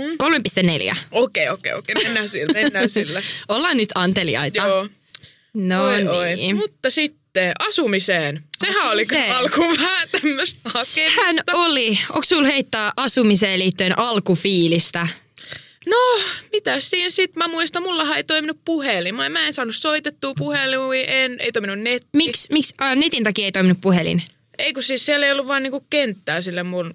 3,4. 0.90 0.96
Okei, 1.10 1.48
okei, 1.48 1.72
okei. 1.72 1.94
Mennään 1.94 2.28
sillä, 2.28 2.52
mennään 2.52 2.90
sillä. 2.90 3.22
Ollaan 3.48 3.76
nyt 3.76 3.88
anteliaita. 3.94 4.58
Joo. 4.58 4.88
No 5.58 5.84
oi, 5.84 5.96
niin. 5.96 6.08
oi. 6.08 6.52
Mutta 6.54 6.90
sitten 6.90 7.52
asumiseen. 7.68 8.42
Sehän 8.58 8.88
oli 8.90 9.02
Asumiseen. 9.02 9.36
alkuun 9.36 9.76
vähän 9.78 10.08
tämmöistä 10.08 10.60
hakemista. 10.64 10.94
Sehän 10.94 11.36
oli. 11.52 11.98
Onko 12.08 12.24
sulla 12.24 12.48
heittää 12.48 12.92
asumiseen 12.96 13.58
liittyen 13.58 13.98
alkufiilistä? 13.98 15.08
No, 15.86 15.96
mitä 16.52 16.80
siinä 16.80 17.10
sitten? 17.10 17.40
Mä 17.44 17.48
muistan, 17.48 17.82
mullahan 17.82 18.16
ei 18.16 18.24
toiminut 18.24 18.58
puhelin. 18.64 19.14
Mä, 19.14 19.28
mä 19.28 19.46
en 19.46 19.54
saanut 19.54 19.74
soitettua 19.76 20.34
puhelimia, 20.38 21.04
en, 21.06 21.36
ei 21.40 21.52
toiminut 21.52 21.78
netti. 21.78 22.08
Miksi 22.12 22.52
miksi 22.52 22.74
äh, 22.82 22.96
netin 22.96 23.24
takia 23.24 23.44
ei 23.44 23.52
toiminut 23.52 23.80
puhelin? 23.80 24.22
Ei 24.58 24.72
kun 24.72 24.82
siis 24.82 25.06
siellä 25.06 25.26
ei 25.26 25.32
ollut 25.32 25.46
vaan 25.46 25.62
niinku 25.62 25.86
kenttää 25.90 26.40
sille 26.42 26.62
mun, 26.62 26.94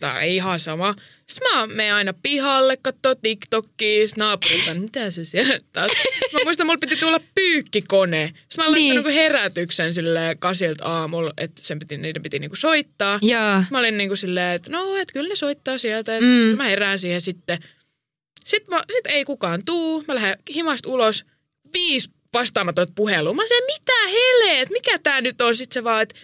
tai 0.00 0.24
ei 0.24 0.36
ihan 0.36 0.60
sama. 0.60 0.94
Sitten 1.32 1.56
mä 1.58 1.66
menen 1.66 1.94
aina 1.94 2.12
pihalle, 2.22 2.76
katsoo 2.82 3.14
TikTokia, 3.14 4.06
naapurilta, 4.16 4.74
mitä 4.84 5.10
se 5.10 5.24
siellä 5.24 5.60
taas. 5.72 5.92
Mä 6.32 6.38
muistan, 6.44 6.66
mulla 6.66 6.78
piti 6.78 6.96
tulla 6.96 7.20
pyykkikone. 7.34 8.26
Sitten 8.26 8.44
mä 8.64 8.70
laittanut 8.70 8.74
Niin. 8.74 8.94
niinku 8.94 9.10
herätyksen 9.10 9.94
sille 9.94 10.36
kasilta 10.38 10.84
aamulla, 10.84 11.32
että 11.38 11.62
sen 11.62 11.78
piti, 11.78 11.96
niiden 11.96 12.22
piti 12.22 12.38
niinku 12.38 12.56
soittaa. 12.56 13.18
Joo. 13.22 13.62
Mä 13.70 13.78
olin 13.78 13.96
niinku 13.96 14.16
silleen, 14.16 14.54
että 14.54 14.70
no, 14.70 14.96
että 14.96 15.12
kyllä 15.12 15.28
ne 15.28 15.36
soittaa 15.36 15.78
sieltä, 15.78 16.14
että 16.16 16.24
Mm. 16.26 16.30
mm. 16.50 16.56
mä 16.56 16.64
herään 16.64 16.98
siihen 16.98 17.20
sitten. 17.20 17.58
Sitten 18.44 18.74
mä, 18.74 18.82
sit 18.92 19.06
ei 19.06 19.24
kukaan 19.24 19.64
tuu, 19.64 20.04
mä 20.08 20.14
lähden 20.14 20.36
himasta 20.54 20.88
ulos, 20.90 21.24
viisi 21.72 22.10
vastaamatonta 22.34 22.92
puhelua. 22.96 23.32
Mä 23.34 23.42
sanoin, 23.46 23.64
mitä 23.66 23.92
heleet, 24.08 24.70
mikä 24.70 24.98
tää 24.98 25.20
nyt 25.20 25.40
on? 25.40 25.56
Sitten 25.56 25.74
se 25.74 25.84
vaan, 25.84 26.02
että 26.02 26.14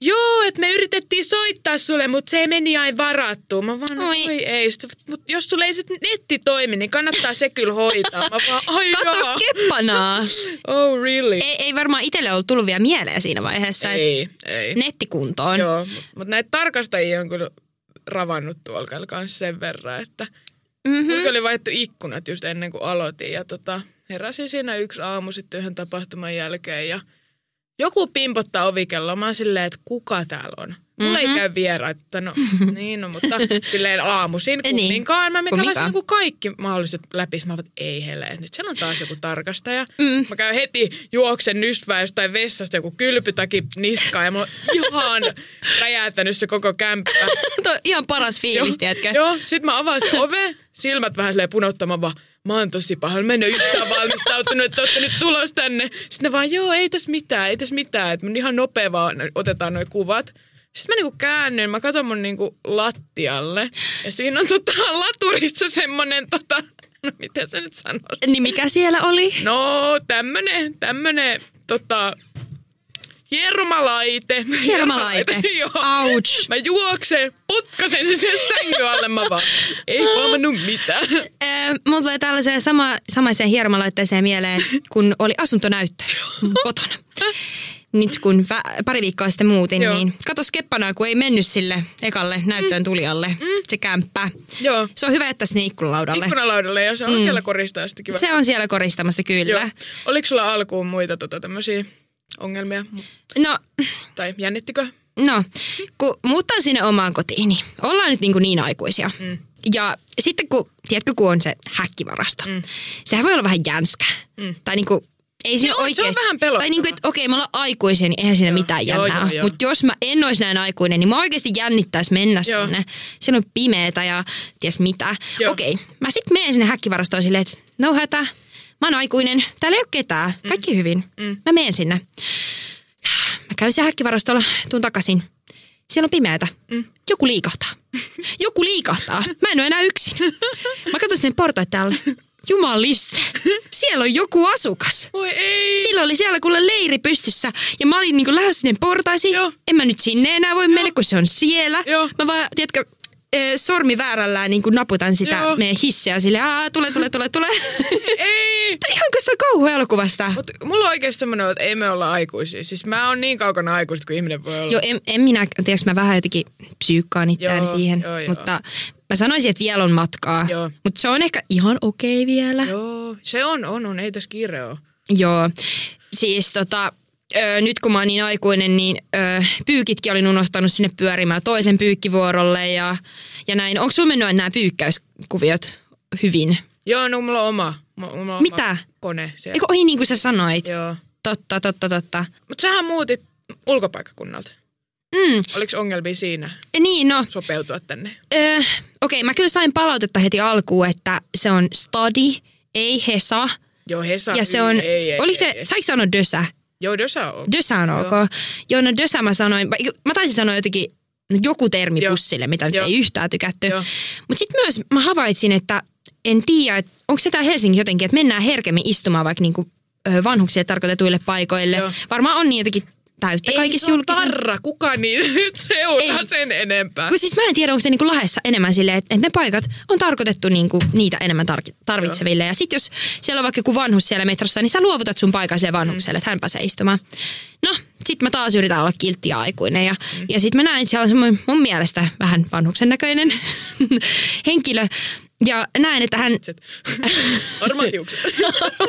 joo, 0.00 0.42
että 0.42 0.60
me 0.60 0.72
yritettiin 0.72 1.24
soittaa 1.24 1.78
sulle, 1.78 2.08
mutta 2.08 2.30
se 2.30 2.46
meni 2.46 2.76
aina 2.76 2.96
varattuun. 2.96 3.64
Mä 3.64 3.80
vaan, 3.80 3.98
Oi. 3.98 4.24
oi 4.26 4.44
ei, 4.44 4.68
mut 5.08 5.20
jos 5.28 5.48
sulle 5.48 5.64
ei 5.64 5.74
sit 5.74 5.86
netti 5.90 6.38
toimi, 6.38 6.76
niin 6.76 6.90
kannattaa 6.90 7.34
se 7.34 7.50
kyllä 7.50 7.72
hoitaa. 7.72 8.22
Mä 8.30 8.38
vaan, 8.50 8.62
ai 8.66 8.92
Kato 8.92 9.18
jaa. 9.18 9.36
keppanaa. 9.38 10.22
Oh 10.68 11.02
really? 11.02 11.34
ei, 11.34 11.56
ei 11.58 11.74
varmaan 11.74 12.04
itselle 12.04 12.32
ollut 12.32 12.46
tullut 12.46 12.66
vielä 12.66 12.78
mieleen 12.80 13.22
siinä 13.22 13.42
vaiheessa, 13.42 13.92
ei, 13.92 14.28
ei. 14.46 14.74
nettikuntoon. 14.74 15.58
Joo, 15.58 15.84
mutta 15.84 16.02
mut 16.16 16.28
näitä 16.28 16.48
tarkastajia 16.50 17.20
on 17.20 17.28
kyllä 17.28 17.50
ravannut 18.06 18.58
tuolla 18.64 19.06
kanssa 19.06 19.38
sen 19.38 19.60
verran, 19.60 20.02
että 20.02 20.26
Mm-hmm. 20.86 21.26
Oli 21.30 21.42
vaihdettu 21.42 21.70
ikkunat 21.72 22.28
just 22.28 22.44
ennen 22.44 22.70
kuin 22.70 22.82
aloitin 22.82 23.32
ja 23.32 23.44
tota, 23.44 23.80
heräsin 24.10 24.48
siinä 24.48 24.76
yksi 24.76 25.02
aamu 25.02 25.32
sitten 25.32 25.60
yhden 25.60 25.74
tapahtuman 25.74 26.34
jälkeen 26.34 26.88
ja 26.88 27.00
joku 27.78 28.06
pimpottaa 28.06 28.66
ovikelloa. 28.66 29.16
Mä 29.16 29.24
oon 29.24 29.34
silleen, 29.34 29.64
että 29.66 29.78
kuka 29.84 30.24
täällä 30.28 30.54
on? 30.56 30.74
Mulla 31.00 31.18
Mhm. 31.18 31.28
ei 31.30 31.34
käy 31.34 31.54
vieraita. 31.54 32.20
No 32.20 32.32
niin, 32.74 33.00
no, 33.00 33.08
mutta 33.08 33.36
silleen 33.72 34.00
aamuisin 34.02 34.60
Niin. 34.64 34.76
kumminkaan. 34.76 35.32
Mä 35.32 35.42
kalasin 35.50 35.92
niin 35.92 36.06
kaikki 36.06 36.50
mahdolliset 36.58 37.00
läpi. 37.12 37.38
Mä 37.46 37.52
oon, 37.52 37.64
ei 37.76 38.06
hele, 38.06 38.24
että 38.24 38.40
nyt 38.40 38.54
siellä 38.54 38.70
on 38.70 38.76
taas 38.76 39.00
joku 39.00 39.16
tarkastaja. 39.20 39.84
Mm. 39.98 40.26
Mä 40.30 40.36
käyn 40.36 40.54
heti 40.54 41.08
juoksen 41.12 41.60
nystvää 41.60 42.00
jostain 42.00 42.32
vessasta 42.32 42.76
joku 42.76 42.90
kylpytaki 42.90 43.62
niskaan 43.76 44.24
ja 44.24 44.30
mä 44.30 44.38
oon 44.38 44.48
ihan 44.74 45.22
räjäyttänyt 45.80 46.36
se 46.36 46.46
koko 46.46 46.74
kämppä. 46.74 47.10
Tuo 47.64 47.76
ihan 47.84 48.06
paras 48.06 48.40
fiilis, 48.40 48.78
tiedätkö? 48.78 49.08
Joo, 49.14 49.38
sit 49.46 49.62
mä 49.62 49.78
avaan 49.78 50.00
se 50.10 50.18
ove, 50.20 50.54
silmät 50.72 51.16
vähän 51.16 51.32
silleen 51.32 51.50
punottamaan 51.50 52.00
vaan, 52.00 52.14
mä 52.46 52.54
oon 52.54 52.70
tosi 52.70 52.96
pahoin, 52.96 53.26
mä 53.26 53.34
en 53.34 53.42
ole 53.42 53.48
yhtään 53.48 53.88
valmistautunut, 53.98 54.66
että 54.66 54.80
olette 54.80 55.00
nyt 55.00 55.12
tulos 55.20 55.52
tänne. 55.52 55.90
Sitten 56.08 56.28
ne 56.28 56.32
vaan, 56.32 56.50
joo, 56.50 56.72
ei 56.72 56.90
tässä 56.90 57.10
mitään, 57.10 57.48
ei 57.48 57.56
tässä 57.56 57.74
mitään, 57.74 58.12
että 58.12 58.26
mun 58.26 58.36
ihan 58.36 58.56
nopea 58.56 58.92
vaan 58.92 59.16
otetaan 59.34 59.74
noi 59.74 59.86
kuvat. 59.90 60.26
Sitten 60.76 60.92
mä 60.92 61.02
niinku 61.02 61.16
käännyn, 61.18 61.70
mä 61.70 61.80
katson 61.80 62.06
mun 62.06 62.22
niinku 62.22 62.58
lattialle 62.64 63.70
ja 64.04 64.12
siinä 64.12 64.40
on 64.40 64.48
tota 64.48 64.72
laturissa 64.92 65.68
semmonen 65.68 66.30
tota, 66.30 66.62
no 67.02 67.10
miten 67.18 67.48
se 67.48 67.60
nyt 67.60 67.72
sanoo? 67.72 68.16
Niin 68.26 68.42
mikä 68.42 68.68
siellä 68.68 69.02
oli? 69.02 69.34
No 69.42 69.82
tämmönen, 70.06 70.78
tämmönen 70.78 71.40
tota, 71.66 72.12
hieromalaite. 73.30 74.44
Hieromalaite. 74.62 75.40
joo. 75.60 75.70
Ouch. 76.02 76.48
Mä 76.48 76.56
juoksen, 76.56 77.32
putkasen 77.46 78.06
sen 78.06 78.18
sen 78.18 78.38
sängyn 78.48 78.88
alle, 78.90 79.08
mä 79.08 79.22
vaan, 79.30 79.42
ei 79.86 80.04
huomannut 80.04 80.54
mitään. 80.66 81.06
Mulla 81.88 82.00
tulee 82.00 82.18
tällaiseen 82.18 82.60
sama, 82.60 82.96
samaiseen 83.12 83.48
hieromalaitteeseen 83.48 84.24
mieleen, 84.24 84.64
kun 84.92 85.14
oli 85.18 85.34
asuntonäyttö 85.38 86.04
kotona. 86.62 86.94
Nyt 87.92 88.18
kun 88.18 88.46
vä- 88.52 88.82
pari 88.84 89.00
viikkoa 89.00 89.30
sitten 89.30 89.46
muutin, 89.46 89.82
Joo. 89.82 89.94
niin 89.94 90.14
katos 90.26 90.50
keppanaa, 90.50 90.94
kun 90.94 91.06
ei 91.06 91.14
mennyt 91.14 91.46
sille 91.46 91.82
ekalle 92.02 92.42
näyttöön 92.46 92.84
tulijalle 92.84 93.28
mm. 93.28 93.46
se 93.68 93.76
kämppä. 93.76 94.30
Joo, 94.60 94.88
Se 94.94 95.06
on 95.06 95.12
hyvä, 95.12 95.28
että 95.28 95.46
sinne 95.46 95.62
ikkunalaudalle. 95.64 96.24
ikkunalaudalle 96.24 96.84
ja 96.84 96.96
se 96.96 97.04
on 97.04 97.10
mm. 97.12 97.22
siellä 97.22 97.42
koristaa 97.42 97.88
sitten 97.88 98.04
kiva. 98.04 98.16
Se 98.16 98.32
on 98.32 98.44
siellä 98.44 98.68
koristamassa 98.68 99.22
kyllä. 99.22 99.60
Joo. 99.60 99.68
Oliko 100.06 100.26
sulla 100.26 100.52
alkuun 100.52 100.86
muita 100.86 101.16
tota, 101.16 101.40
tämmöisiä 101.40 101.84
ongelmia? 102.40 102.84
No, 103.38 103.58
Tai 104.14 104.34
jännittikö? 104.38 104.86
no, 105.18 105.44
kun 105.98 106.18
muuttaa 106.26 106.60
sinne 106.60 106.82
omaan 106.84 107.12
kotiin, 107.12 107.48
niin 107.48 107.64
ollaan 107.82 108.10
nyt 108.10 108.20
niin, 108.20 108.32
kuin 108.32 108.42
niin 108.42 108.60
aikuisia. 108.60 109.10
Mm. 109.18 109.38
Ja 109.74 109.96
sitten 110.20 110.48
kun, 110.48 110.70
tiedätkö, 110.88 111.12
kun 111.16 111.30
on 111.30 111.40
se 111.40 111.54
häkkivarasto, 111.70 112.44
mm. 112.46 112.62
sehän 113.04 113.24
voi 113.24 113.32
olla 113.32 113.42
vähän 113.44 113.58
jänskä. 113.66 114.04
Mm. 114.36 114.54
Tai 114.64 114.76
niinku, 114.76 115.06
ei 115.44 115.58
siinä 115.58 115.72
on- 115.74 115.76
se 115.76 115.80
on 115.80 115.84
oikeasti. 115.84 116.20
vähän 116.22 116.38
pelottava. 116.38 116.60
Tai 116.62 116.70
niinku, 116.70 116.88
että 116.88 117.08
okei, 117.08 117.28
me 117.28 117.34
ollaan 117.34 117.50
aikuisia, 117.52 118.08
niin 118.08 118.20
eihän 118.20 118.36
siinä 118.36 118.52
mitään 118.52 118.86
joo, 118.86 119.06
jännää 119.06 119.24
ole. 119.24 119.34
joo. 119.34 119.42
Mutta 119.46 119.64
jos 119.64 119.84
mä 119.84 119.92
en 120.02 120.24
olisi 120.24 120.42
näin 120.44 120.58
aikuinen, 120.58 121.00
niin 121.00 121.08
mä 121.08 121.18
oikeasti 121.20 121.50
jännittäisi 121.56 122.12
mennä 122.12 122.42
Joo. 122.48 122.64
sinne. 122.66 122.84
Siellä 123.20 123.36
on 123.36 123.50
pimeetä 123.54 124.04
ja 124.04 124.24
ties 124.60 124.78
mitä. 124.78 125.16
Okei, 125.50 125.74
mä 126.00 126.10
sitten 126.10 126.32
menen 126.32 126.52
sinne 126.52 126.66
häkkivarastoon 126.66 127.22
silleen, 127.22 127.42
että 127.42 127.56
no 127.78 127.94
hätä, 127.94 128.26
mä 128.80 128.86
oon 128.86 128.94
aikuinen, 128.94 129.44
täällä 129.60 129.76
ei 129.76 129.80
ole 129.80 129.88
ketään, 129.90 130.34
kaikki 130.48 130.76
hyvin. 130.76 131.04
Mm. 131.16 131.36
Mä 131.46 131.52
menen 131.52 131.72
sinne. 131.72 132.00
Mä 133.40 133.54
käyn 133.56 133.72
siellä 133.72 133.88
häkkivarastolla, 133.88 134.42
tuun 134.70 134.82
takaisin. 134.82 135.22
Siellä 135.90 136.06
on 136.06 136.10
pimeätä. 136.10 136.48
Mm. 136.70 136.84
Joku 137.10 137.26
liikahtaa. 137.26 137.68
Joku 138.44 138.64
liikahtaa. 138.64 139.24
Mä 139.42 139.48
en 139.52 139.60
ole 139.60 139.66
enää 139.66 139.82
yksin. 139.82 140.16
Mä 140.92 140.98
katson 141.00 141.18
sinne 141.18 141.34
portaat 141.36 141.70
täällä. 141.70 141.96
Jumaliste. 142.48 143.20
Siellä 143.72 144.02
on 144.02 144.14
joku 144.14 144.46
asukas. 144.46 145.08
Voi 145.12 145.28
ei. 145.30 145.82
Sillä 145.82 146.02
oli 146.02 146.16
siellä 146.16 146.40
kuule 146.40 146.66
leiri 146.66 146.98
pystyssä 146.98 147.52
ja 147.80 147.86
mä 147.86 147.98
olin 147.98 148.16
niinku 148.16 148.34
lähdössä 148.34 148.60
sinne 148.60 148.78
portaisiin. 148.80 149.34
Joo. 149.34 149.52
En 149.68 149.76
mä 149.76 149.84
nyt 149.84 150.00
sinne 150.00 150.36
enää 150.36 150.54
voi 150.54 150.68
mennä, 150.68 150.92
kun 150.92 151.04
se 151.04 151.16
on 151.16 151.26
siellä. 151.26 151.82
Joo. 151.86 152.10
Mä 152.18 152.26
vaan, 152.26 152.48
tiedätkö, 152.54 152.84
sormi 153.56 153.98
väärällään 153.98 154.50
niin 154.50 154.62
naputan 154.70 155.16
sitä 155.16 155.36
Joo. 155.36 155.56
meidän 155.56 155.76
hissiä 155.82 156.20
sille, 156.20 156.40
aa, 156.40 156.70
tule, 156.70 156.90
tule, 156.90 157.10
tule, 157.10 157.28
tule. 157.28 157.46
ei. 158.18 158.78
Tää 158.78 158.94
ihan 158.94 159.08
kuin 159.12 159.20
sitä 159.20 159.32
kauhuelokuvasta. 159.38 160.32
Mut 160.34 160.50
mulla 160.64 160.84
on 160.84 160.90
oikeasti 160.90 161.20
semmoinen, 161.20 161.50
että 161.50 161.64
ei 161.64 161.74
me 161.74 161.90
olla 161.90 162.12
aikuisia. 162.12 162.64
Siis 162.64 162.86
mä 162.86 163.08
oon 163.08 163.20
niin 163.20 163.38
kaukana 163.38 163.74
aikuisista 163.74 164.06
kuin 164.06 164.16
ihminen 164.16 164.44
voi 164.44 164.60
olla. 164.60 164.72
Joo, 164.72 164.80
en, 164.84 165.00
en 165.06 165.20
minä, 165.20 165.46
tiedätkö, 165.64 165.90
mä 165.90 165.94
vähän 165.94 166.16
jotenkin 166.16 166.44
psyykkaan 166.78 167.30
itseäni 167.30 167.66
siihen, 167.66 168.00
joo, 168.00 168.18
joo. 168.18 168.28
mutta 168.28 168.60
mä 169.10 169.16
sanoisin, 169.16 169.50
että 169.50 169.64
vielä 169.64 169.84
on 169.84 169.92
matkaa. 169.92 170.46
Joo. 170.48 170.70
Mutta 170.84 171.00
se 171.00 171.08
on 171.08 171.22
ehkä 171.22 171.42
ihan 171.50 171.78
okei 171.80 172.26
vielä. 172.26 172.64
Joo, 172.64 173.16
se 173.22 173.44
on, 173.44 173.64
on, 173.64 173.86
on. 173.86 173.98
Ei 173.98 174.12
tässä 174.12 174.30
kiire 174.30 174.64
ole. 174.64 174.78
Joo. 175.10 175.50
Siis 176.12 176.52
tota, 176.52 176.92
ö, 177.36 177.60
nyt 177.60 177.78
kun 177.80 177.92
mä 177.92 177.98
oon 177.98 178.06
niin 178.06 178.24
aikuinen, 178.24 178.76
niin 178.76 178.96
ö, 179.16 179.44
pyykitkin 179.66 180.12
olin 180.12 180.26
unohtanut 180.26 180.72
sinne 180.72 180.90
pyörimään 180.96 181.42
toisen 181.42 181.78
pyykkivuorolle 181.78 182.72
ja, 182.72 182.96
ja 183.48 183.56
näin. 183.56 183.80
Onko 183.80 183.92
sulla 183.92 184.08
mennyt 184.08 184.36
nämä 184.36 184.50
pyykkäyskuviot 184.50 185.72
hyvin? 186.22 186.58
Joo, 186.86 187.08
no 187.08 187.20
mulla 187.20 187.42
on 187.42 187.48
oma. 187.48 187.74
Mulla 187.96 188.36
on 188.36 188.42
Mitä? 188.42 188.70
Oma 188.70 188.76
kone 189.00 189.32
siellä. 189.36 189.54
Eikö 189.54 189.66
oi 189.68 189.84
niin 189.84 189.98
kuin 189.98 190.06
sä 190.06 190.16
sanoit? 190.16 190.68
Joo. 190.68 190.96
Totta, 191.22 191.60
totta, 191.60 191.88
totta. 191.88 192.24
Mutta 192.48 192.62
sähän 192.62 192.84
muutit 192.84 193.20
ulkopaikkakunnalta. 193.66 194.52
Mm, 195.14 195.42
Oliko 195.56 195.80
ongelmia 195.80 196.14
siinä 196.14 196.50
niin 196.80 197.08
no, 197.08 197.26
sopeutua 197.28 197.80
tänne? 197.80 198.10
Ö, 198.34 198.62
Okei, 199.02 199.22
mä 199.22 199.34
kyllä 199.34 199.48
sain 199.48 199.72
palautetta 199.72 200.20
heti 200.20 200.40
alkuun, 200.40 200.86
että 200.86 201.20
se 201.36 201.50
on 201.50 201.68
study, 201.74 202.34
ei 202.74 203.04
hesa. 203.06 203.48
Joo, 203.88 204.02
Hesa. 204.02 204.32
Ja 204.32 204.44
se 204.44 204.62
on, 204.62 204.80
Ei, 204.80 205.12
ei, 205.12 205.20
oliko 205.20 205.38
se, 205.38 205.44
ei, 205.44 205.58
ei. 205.58 205.66
saiko 205.66 205.82
sanoa 205.82 206.06
dösä? 206.12 206.44
Joo, 206.80 206.98
Dosa 206.98 207.32
on. 207.32 207.52
Dösä 207.52 207.78
on 207.78 207.90
ok. 207.90 208.10
Joo, 208.70 208.80
no 208.82 208.90
dösä 208.96 209.22
mä 209.22 209.34
sanoin, 209.34 209.68
mä- 210.04 210.14
taisin 210.14 210.36
sanoa 210.36 210.56
jotenkin 210.56 210.86
joku 211.42 211.68
termi 211.70 212.00
Joo. 212.02 212.10
bussille, 212.12 212.46
mitä 212.46 212.66
Joo. 212.66 212.86
ei 212.86 212.98
yhtään 212.98 213.30
tykätty. 213.30 213.66
Joo. 213.66 213.82
Mutta 214.28 214.38
sitten 214.38 214.60
myös 214.64 214.80
mä 214.94 215.00
havaitsin, 215.00 215.52
että 215.52 215.82
en 216.24 216.42
tiedä, 216.46 216.76
että 216.78 216.90
onko 217.08 217.18
se 217.20 217.30
tää 217.30 217.42
Helsinki 217.42 217.78
jotenkin, 217.78 218.06
että 218.06 218.14
mennään 218.14 218.42
herkemmin 218.42 218.88
istumaan 218.88 219.24
vaikka 219.24 219.42
niinku, 219.42 219.66
vanhuksille 220.24 220.64
tarkoitetuille 220.64 221.20
paikoille. 221.26 221.76
Joo. 221.76 221.92
Varmaan 222.10 222.36
on 222.36 222.48
niin 222.48 222.58
jotenkin 222.58 222.82
täyttä 223.20 223.50
Ei, 223.50 223.56
kaikissa 223.56 223.90
julkisissa. 223.90 224.22
tarra. 224.22 224.58
Kuka 224.62 224.96
niitä 224.96 225.28
nyt 225.28 225.56
seuraa 225.56 226.18
Ei. 226.18 226.26
sen 226.36 226.52
enempää? 226.52 227.08
Kun 227.08 227.18
siis 227.18 227.36
mä 227.36 227.42
en 227.48 227.54
tiedä, 227.54 227.72
onko 227.72 227.80
se 227.80 227.90
niinku 227.90 228.06
lahessa 228.06 228.40
enemmän 228.44 228.74
silleen, 228.74 228.98
että, 228.98 229.14
että 229.14 229.26
ne 229.26 229.30
paikat 229.34 229.64
on 229.88 229.98
tarkoitettu 229.98 230.48
niinku 230.48 230.78
niitä 230.92 231.16
enemmän 231.20 231.46
tar- 231.52 231.74
tarvitseville. 231.86 232.46
Ja 232.46 232.54
sitten 232.54 232.76
jos 232.76 232.90
siellä 233.20 233.40
on 233.40 233.44
vaikka 233.44 233.58
joku 233.58 233.74
vanhus 233.74 234.08
siellä 234.08 234.24
metrossa, 234.24 234.62
niin 234.62 234.70
sä 234.70 234.80
luovutat 234.80 235.18
sun 235.18 235.32
paikan 235.32 235.58
sille 235.60 235.72
vanhukselle, 235.72 236.18
että 236.18 236.30
hän 236.30 236.40
pääsee 236.40 236.62
istumaan. 236.62 236.98
No, 237.62 237.74
sit 238.06 238.22
mä 238.22 238.30
taas 238.30 238.54
yritän 238.54 238.80
olla 238.80 238.92
kiltti 238.98 239.28
ja 239.28 239.38
aikuinen. 239.40 239.86
Ja, 239.86 239.92
mm. 239.92 240.26
ja 240.28 240.40
sit 240.40 240.54
mä 240.54 240.62
näen, 240.62 240.78
että 240.82 240.90
siellä 240.90 241.02
on 241.02 241.08
semmoinen 241.08 241.40
mun 241.46 241.62
mielestä 241.62 242.08
vähän 242.20 242.46
vanhuksen 242.52 242.88
näköinen 242.88 243.32
henkilö. 244.46 244.86
Ja 245.46 245.66
näen, 245.78 246.02
että 246.02 246.16
hän... 246.18 246.32
Harmaat 247.60 247.92
hiukset. 247.92 248.20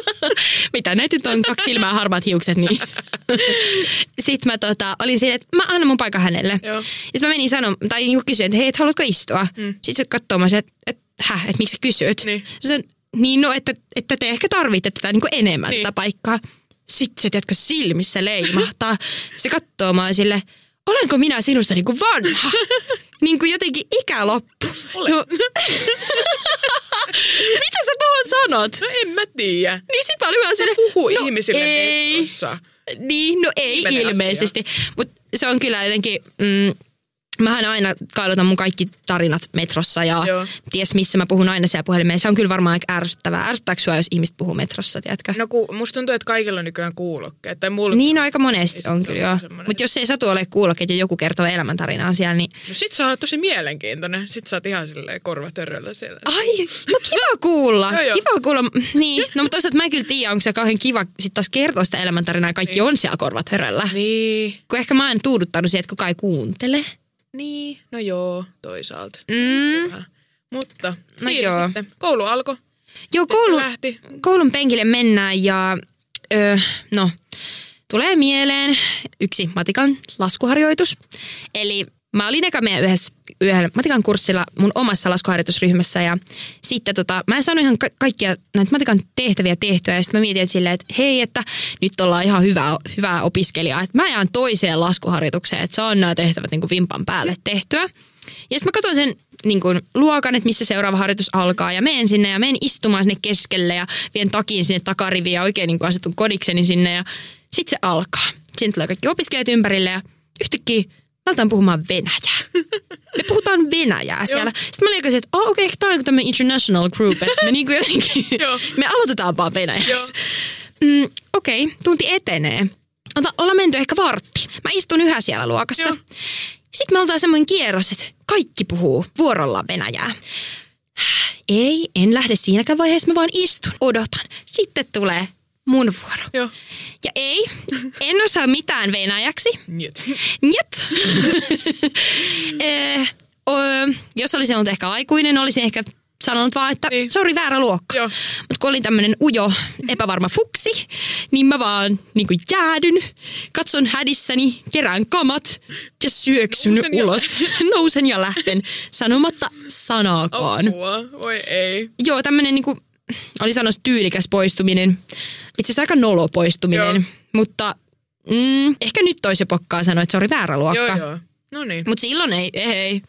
Mitä 0.74 0.96
näitä 0.96 1.15
nyt 1.15 1.28
on, 1.28 1.41
kaksi 1.41 1.65
silmää, 1.65 1.93
harmaat 1.93 2.26
hiukset, 2.26 2.58
niin... 2.58 2.80
Sitten 4.19 4.52
mä 4.52 4.58
tota, 4.58 4.95
olin 5.04 5.19
siinä, 5.19 5.36
että 5.36 5.48
mä 5.56 5.63
annan 5.67 5.88
mun 5.88 5.98
paikan 5.98 6.22
hänelle. 6.22 6.60
Joo. 6.63 6.76
Ja 6.76 6.82
sitten 6.82 7.22
mä 7.22 7.28
menin 7.28 7.50
sanomaan, 7.50 7.89
tai 7.89 8.02
niinku 8.02 8.24
kysyin, 8.26 8.45
että 8.45 8.58
hei, 8.58 8.67
et 8.67 8.78
haluatko 8.78 9.04
istua? 9.06 9.48
Mm. 9.58 9.74
Sitten 9.74 9.95
se 9.95 10.06
katsoo 10.10 10.38
mä 10.38 10.45
että 10.58 10.72
et, 10.88 11.00
häh, 11.22 11.43
että 11.50 11.58
miksi 11.60 11.72
sä 11.72 11.78
kysyt? 11.82 12.22
Niin. 12.26 12.43
Sanoin, 12.62 12.84
niin 13.15 13.41
no, 13.41 13.52
että, 13.52 13.74
että 13.95 14.15
te 14.19 14.30
ehkä 14.30 14.48
tarvitte 14.50 14.91
tätä 14.91 15.13
niinku 15.13 15.28
enemmän 15.32 15.69
Niin. 15.72 15.84
tätä 15.84 15.91
paikkaa. 15.91 16.39
Sitten 16.89 17.22
se, 17.22 17.30
tiedätkö, 17.30 17.56
silmissä 17.56 18.26
leimahtaa. 18.26 18.98
Se 19.38 19.50
katsoo 19.50 19.93
mä 19.93 20.13
sille, 20.13 20.41
olenko 20.88 21.17
minä 21.17 21.41
sinusta 21.41 21.73
niinku 21.73 22.00
vanha? 22.00 22.52
niin 23.21 23.39
kuin 23.39 23.52
jotenkin 23.52 23.88
ikä 24.00 24.28
loppu. 24.28 24.67
Olen. 24.93 25.12
No, 25.12 25.26
mitä 27.63 27.80
sä 27.86 27.91
tuohon 28.00 28.26
sanot? 28.30 28.78
No 28.82 28.88
en 29.02 29.10
mä 29.10 29.21
tiedä. 29.38 29.82
Niin 29.91 30.06
sit 30.06 30.15
mä 30.21 30.28
olin 30.28 30.39
vähän 30.41 30.58
silleen, 30.58 30.78
Puhu 30.93 31.10
no 31.10 31.26
ihmisille 31.26 31.63
ei. 31.63 32.12
metrossa. 32.12 32.58
Niin, 32.97 33.41
no 33.41 33.52
ei 33.56 33.78
Ihminen 33.78 34.02
ilmeisesti. 34.02 34.63
Mutta 34.97 35.21
se 35.36 35.47
on 35.47 35.60
kyllä 35.60 35.84
jotenkin... 35.84 36.19
Mm, 36.38 36.73
Mähän 37.41 37.65
aina 37.65 37.93
kailutan 38.13 38.45
mun 38.45 38.56
kaikki 38.56 38.88
tarinat 39.06 39.41
metrossa 39.54 40.04
ja 40.04 40.23
Joo. 40.28 40.45
ties 40.71 40.93
missä 40.93 41.17
mä 41.17 41.26
puhun 41.26 41.50
aina 41.50 41.67
siellä 41.67 41.84
puhelimeen. 41.84 42.19
Se 42.19 42.28
on 42.28 42.36
kyllä 42.36 42.50
varmaan 42.50 42.73
aika 42.73 42.93
ärsyttävää. 42.93 43.47
Ärsyttääkö 43.47 43.82
sua, 43.82 43.95
jos 43.95 44.08
ihmiset 44.12 44.38
puhuu 44.38 44.54
metrossa, 44.54 45.02
tiedätkö? 45.02 45.34
No 45.38 45.47
kun 45.47 45.76
musta 45.76 46.00
tuntuu, 46.00 46.15
että 46.15 46.26
kaikilla 46.26 46.60
on 46.60 46.65
nykyään 46.65 46.95
kuulokkeet. 46.95 47.60
Tai 47.60 47.69
mulla 47.69 47.95
niin 47.95 48.15
no, 48.15 48.21
aika 48.21 48.39
monesti 48.39 48.80
on 48.89 49.04
kyllä 49.06 49.19
joo. 49.19 49.38
Mutta 49.67 49.84
jos 49.84 49.97
ei 49.97 50.06
satu 50.06 50.30
ole 50.30 50.45
kuulokkeet 50.50 50.89
ja 50.89 50.95
joku 50.95 51.17
kertoo 51.17 51.45
elämäntarinaa 51.45 52.13
siellä, 52.13 52.36
niin 52.36 52.50
No 52.69 52.73
sit 52.73 52.93
sä 52.93 53.08
oot 53.08 53.19
tosi 53.19 53.38
mielenkiintoinen. 53.38 54.28
Sit 54.28 54.47
sä 54.47 54.56
oot 54.56 54.65
ihan 54.65 54.88
silleen 54.88 55.21
korvatörröllä 55.23 55.93
siellä. 55.93 56.19
Ai, 56.26 56.58
no 56.91 56.97
kiva 57.10 57.38
kuulla. 57.41 57.91
Joo, 57.91 58.02
joo. 58.02 58.15
kiva 58.15 58.41
kuulla. 58.43 58.62
Niin, 58.93 59.23
no 59.36 59.43
mutta 59.43 59.56
toisaalta 59.56 59.78
mä 59.78 59.84
en 59.84 59.89
kyllä 59.89 60.04
tiedä, 60.04 60.32
onko 60.32 60.41
se 60.41 60.54
kauhean 60.54 60.78
kiva 60.80 61.06
sit 61.19 61.34
taas 61.34 61.50
kertoa 61.50 61.84
sitä 61.86 61.97
elämäntarinaa 61.97 62.50
ja 62.50 62.54
kaikki 62.54 62.73
Niin. 62.80 62.84
on 62.84 62.97
siellä 62.97 63.17
korvat 63.17 63.50
höröllä. 63.50 63.89
Niin. 63.93 64.56
Kun 64.67 64.80
ehkä 64.80 64.93
mä 64.93 65.12
en 65.12 65.19
tuuduttanut 65.23 65.71
siihen, 65.71 65.80
että 65.80 65.89
kukaan 65.89 66.08
ei 66.10 66.15
kuuntele. 66.15 66.86
Niin. 67.34 67.80
No 67.92 68.00
joo, 68.00 68.46
toisaalta. 68.62 69.20
Mm. 69.32 69.84
Vähän. 69.92 70.06
Mutta 70.52 70.90
No 70.90 71.30
siinä 71.30 71.42
joo. 71.42 71.66
sitten. 71.66 71.88
Koulu 72.00 72.24
alkoi. 72.24 72.56
Joo, 73.13 73.28
koulu, 73.28 73.56
lähti. 73.58 74.00
koulun 74.22 74.52
penkille 74.52 74.84
mennään 74.84 75.44
ja 75.44 75.78
ö, 76.34 76.60
no, 76.96 77.10
tulee 77.92 78.16
mieleen 78.16 78.78
yksi 79.22 79.50
matikan 79.56 79.98
laskuharjoitus. 80.20 80.98
Eli 81.56 81.86
mä 82.17 82.27
olin 82.27 82.45
eka 82.45 82.62
meidän 82.62 82.84
yhdessä, 82.84 83.13
yhdellä 83.41 83.69
matikan 83.75 84.03
kurssilla 84.03 84.45
mun 84.60 84.71
omassa 84.75 85.10
laskuharjoitusryhmässä 85.10 86.01
ja 86.01 86.17
sitten 86.63 86.95
tota, 86.95 87.23
mä 87.27 87.36
en 87.36 87.43
saanut 87.43 87.62
ihan 87.62 87.77
ka- 87.77 87.88
kaikkia 87.99 88.36
näitä 88.56 88.71
matikan 88.71 88.99
tehtäviä 89.15 89.56
tehtyä 89.56 89.95
ja 89.95 90.03
sitten 90.03 90.19
mä 90.19 90.21
mietin 90.21 90.47
silleen, 90.47 90.73
että 90.73 90.86
hei, 90.97 91.21
että 91.21 91.43
nyt 91.82 92.01
ollaan 92.01 92.23
ihan 92.23 92.43
hyvää, 92.43 92.77
hyvää 92.97 93.23
opiskelijaa, 93.23 93.82
että 93.82 93.97
mä 93.97 94.08
jään 94.08 94.27
toiseen 94.34 94.80
laskuharjoitukseen, 94.80 95.63
että 95.63 95.75
saan 95.75 95.99
nämä 95.99 96.15
tehtävät 96.15 96.51
niin 96.51 96.62
kuin 96.62 96.69
vimpan 96.69 97.06
päälle 97.06 97.36
tehtyä. 97.43 97.89
Ja 98.49 98.60
sitten 98.60 98.67
mä 98.67 98.71
katson 98.71 98.95
sen 98.95 99.15
niin 99.45 99.60
kuin, 99.60 99.82
luokan, 99.95 100.36
että 100.36 100.47
missä 100.47 100.65
seuraava 100.65 100.97
harjoitus 100.97 101.30
alkaa 101.34 101.71
ja 101.71 101.82
menen 101.82 102.08
sinne 102.08 102.30
ja 102.30 102.39
menen 102.39 102.58
istumaan 102.62 103.03
sinne 103.03 103.17
keskelle 103.21 103.75
ja 103.75 103.88
vien 104.13 104.30
takin 104.30 104.65
sinne 104.65 104.80
takariviin 104.80 105.34
ja 105.34 105.43
oikein 105.43 105.67
niin 105.67 105.80
kuin 105.80 105.88
asetun 105.88 106.15
kodikseni 106.15 106.65
sinne 106.65 106.93
ja 106.93 107.03
sitten 107.53 107.69
se 107.69 107.77
alkaa. 107.82 108.27
Siinä 108.58 108.73
tulee 108.73 108.88
kaikki 108.88 109.08
opiskelijat 109.08 109.47
ympärille 109.47 109.89
ja 109.89 110.01
yhtäkkiä 110.41 110.84
mä 111.28 111.30
aletaan 111.30 111.50
puhumaan 111.50 111.86
venäjää. 111.90 112.40
Me 113.18 113.24
puhutaan 113.28 113.72
venäjää 113.72 114.26
siellä. 114.26 114.52
Sitten 114.56 114.88
mä 114.88 114.90
olin 114.90 115.16
että 115.16 115.30
oh, 115.34 115.50
okei, 115.50 115.66
okay, 115.66 115.78
tämä 115.80 115.94
on 115.94 116.04
tämmöinen 116.04 116.28
international 116.28 116.90
group, 116.90 117.24
että 117.24 117.46
me 117.46 117.52
niinku 117.52 117.72
jotenkin, 117.72 118.28
Joo. 118.44 118.60
me 118.78 118.86
aloitetaan 118.86 119.38
vaan 119.38 119.54
venäjäksi. 119.54 119.90
Joo. 119.90 120.02
Mm, 120.84 121.10
okei, 121.34 121.63
okay, 121.63 121.78
tunti 121.84 122.06
etenee. 122.08 122.68
Ota, 123.16 123.30
ollaan 123.38 123.58
menty 123.58 123.78
ehkä 123.78 123.96
vartti. 123.96 124.48
Mä 124.63 124.70
istun 124.74 125.02
yhä 125.02 125.22
siellä 125.22 125.48
luokassa. 125.48 125.84
Joo. 125.84 125.98
Sitten 126.74 126.96
me 126.98 127.00
oltaan 127.00 127.20
semmoinen 127.20 127.46
kierros, 127.46 127.92
että 127.92 128.06
kaikki 128.26 128.63
puhuu 128.63 129.06
vuorolla 129.18 129.63
venäjää. 129.68 130.16
Ei, 131.50 131.90
en 131.96 132.13
lähde 132.13 132.36
siinäkään 132.36 132.78
vaiheessa, 132.78 133.08
mä 133.08 133.16
vaan 133.16 133.30
istun, 133.34 133.74
odotan. 133.82 134.26
Sitten 134.46 134.86
tulee 134.92 135.28
mun 135.67 135.93
vuoro. 136.01 136.23
Joo. 136.34 136.49
Ja 137.03 137.12
ei, 137.15 137.45
en 138.01 138.23
osaa 138.23 138.47
mitään 138.47 138.91
venäjäksi. 138.91 139.49
Niet. 139.67 140.10
Njet. 140.41 140.88
eh, 142.60 143.13
o, 143.49 143.53
jos 144.15 144.36
olisin 144.36 144.56
ollut 144.56 144.67
ehkä 144.67 144.89
aikuinen, 144.89 145.38
olisin 145.38 145.63
ehkä 145.63 145.84
sanonut 146.23 146.56
vaan, 146.56 146.71
että 146.71 146.88
Niin. 146.91 147.12
sori 147.12 147.36
väärä 147.36 147.60
luokka. 147.60 148.03
Mutta 148.39 148.56
kun 148.60 148.69
olin 148.69 148.84
tämmönen 148.84 149.15
ujo, 149.21 149.51
epävarma 149.89 150.30
fuksi, 150.30 150.88
niin 151.32 151.45
mä 151.45 151.60
vaan 151.60 151.99
niin 152.13 152.27
kuin 152.27 152.39
jäädyn, 152.51 153.03
katson 153.53 153.86
hädissäni, 153.86 154.62
kerään 154.73 155.06
kamat 155.06 155.62
ja 156.03 156.10
syöksyn 156.10 156.75
Nousen 156.75 156.93
ja 156.93 157.03
ulos. 157.03 157.36
Nousen 157.75 158.06
ja 158.06 158.21
lähden 158.21 158.62
sanomatta 158.91 159.49
sanaakaan. 159.67 160.67
Apua, 160.67 161.03
voi 161.23 161.36
ei. 161.47 161.89
Joo, 162.06 162.23
tämmönen 162.23 162.56
niinku, 162.56 162.77
oli 163.41 163.54
sanoisi 163.54 163.80
tyylikäs 163.84 164.28
poistuminen. 164.30 164.98
Itse 165.58 165.72
asiassa 165.72 165.82
aika 165.82 165.96
nolo 165.96 166.28
poistuminen. 166.28 166.96
Joo. 166.96 167.04
Mutta 167.34 167.76
mm, 168.30 168.76
ehkä 168.82 169.04
nyt 169.04 169.17
toisi 169.22 169.46
pokkaa 169.46 169.84
sanoa, 169.84 170.04
että 170.04 170.12
se 170.12 170.17
oli 170.17 170.30
väärä 170.30 170.58
luokka. 170.60 170.78
Joo, 170.78 170.98
joo. 170.98 171.20
No 171.52 171.63
niin. 171.63 171.84
Mutta 171.88 172.02
silloin 172.02 172.34
ei, 172.34 172.50
ei, 172.54 172.72
ei. 172.72 173.02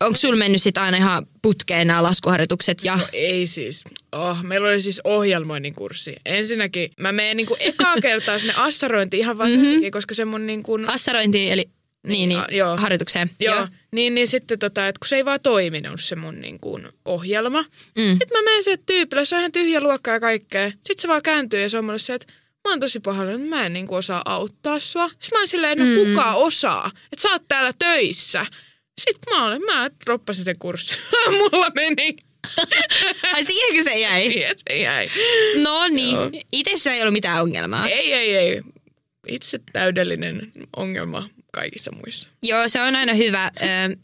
Onko 0.00 0.16
sulla 0.16 0.36
mennyt 0.36 0.62
sit 0.62 0.78
aina 0.78 0.96
ihan 0.96 1.26
putkeen 1.42 1.86
nämä 1.86 2.02
laskuharjoitukset? 2.02 2.84
Ja... 2.84 2.96
No 2.96 3.06
ei 3.12 3.46
siis. 3.46 3.84
Oh, 4.12 4.42
meillä 4.42 4.68
oli 4.68 4.80
siis 4.80 5.00
ohjelmoinnin 5.04 5.74
kurssi. 5.74 6.16
Ensinnäkin 6.26 6.90
mä 6.96 7.12
menen 7.12 7.36
niinku 7.36 7.56
ekaa 7.60 7.96
kertaa 8.02 8.38
sinne 8.38 8.54
assarointiin 8.56 9.20
ihan 9.20 9.38
vaan 9.38 9.50
mm-hmm. 9.50 9.80
sen, 9.80 9.90
koska 9.90 10.14
se 10.14 10.24
mun 10.24 10.46
niinku... 10.46 10.78
Assarointi, 10.86 11.50
eli 11.50 11.68
niin, 12.06 12.28
niin, 12.28 12.40
a- 12.40 12.46
joo. 12.50 12.76
harjoitukseen. 12.76 13.30
Joo, 13.40 13.68
niin, 13.92 14.14
niin 14.14 14.28
sitten 14.28 14.58
tota, 14.58 14.88
että 14.88 14.98
kun 14.98 15.08
se 15.08 15.16
ei 15.16 15.24
vaan 15.24 15.40
toiminut 15.40 16.00
se 16.00 16.16
mun 16.16 16.40
niin 16.40 16.60
kuin, 16.60 16.88
ohjelma. 17.04 17.62
Mm. 17.98 18.10
Sitten 18.10 18.28
mä 18.32 18.42
menen 18.42 18.62
siihen 18.62 18.82
tyypille, 18.86 19.24
se 19.24 19.34
on 19.34 19.40
ihan 19.40 19.52
tyhjä 19.52 19.80
luokka 19.80 20.10
ja 20.10 20.20
kaikkea. 20.20 20.70
Sitten 20.70 20.98
se 20.98 21.08
vaan 21.08 21.22
kääntyy 21.22 21.60
ja 21.62 21.68
se 21.68 21.78
on 21.78 21.84
mulle 21.84 21.98
se, 21.98 22.14
että 22.14 22.32
mä 22.68 22.70
oon 22.72 22.80
tosi 22.80 23.00
pahoillani, 23.00 23.44
mä 23.48 23.66
en 23.66 23.72
niin 23.72 23.86
kuin, 23.86 23.98
osaa 23.98 24.22
auttaa 24.24 24.78
sua. 24.78 25.08
Sitten 25.08 25.28
mä 25.32 25.38
oon 25.40 25.48
silleen, 25.48 25.78
no 25.78 25.84
Mm. 25.84 25.94
kuka 26.10 26.34
osaa, 26.34 26.90
että 27.12 27.22
sä 27.22 27.28
oot 27.28 27.42
täällä 27.48 27.72
töissä. 27.78 28.46
Sitten 29.00 29.34
mä 29.34 29.46
olen, 29.46 29.62
mä 29.62 29.90
droppasin 30.04 30.44
sen 30.44 30.58
kurssin. 30.58 30.98
Mulla 31.38 31.70
meni. 31.74 32.16
Ai 33.34 33.44
siihenkö 33.44 33.82
se 33.90 33.98
jäi? 33.98 34.22
Siihen 34.28 34.56
se 34.68 34.78
jäi. 34.78 35.10
No 35.62 35.88
niin, 35.88 36.14
Joo. 36.16 36.30
itse 36.52 36.90
ei 36.92 37.00
ollut 37.00 37.12
mitään 37.12 37.42
ongelmaa. 37.42 37.88
Ei, 37.88 38.12
ei, 38.14 38.36
ei. 38.36 38.60
Itse 39.28 39.60
täydellinen 39.72 40.52
ongelma 40.76 41.28
kaikissa 41.52 41.92
muissa. 41.92 42.28
Joo, 42.42 42.68
se 42.68 42.82
on 42.82 42.96
aina 42.96 43.14
hyvä. 43.14 43.50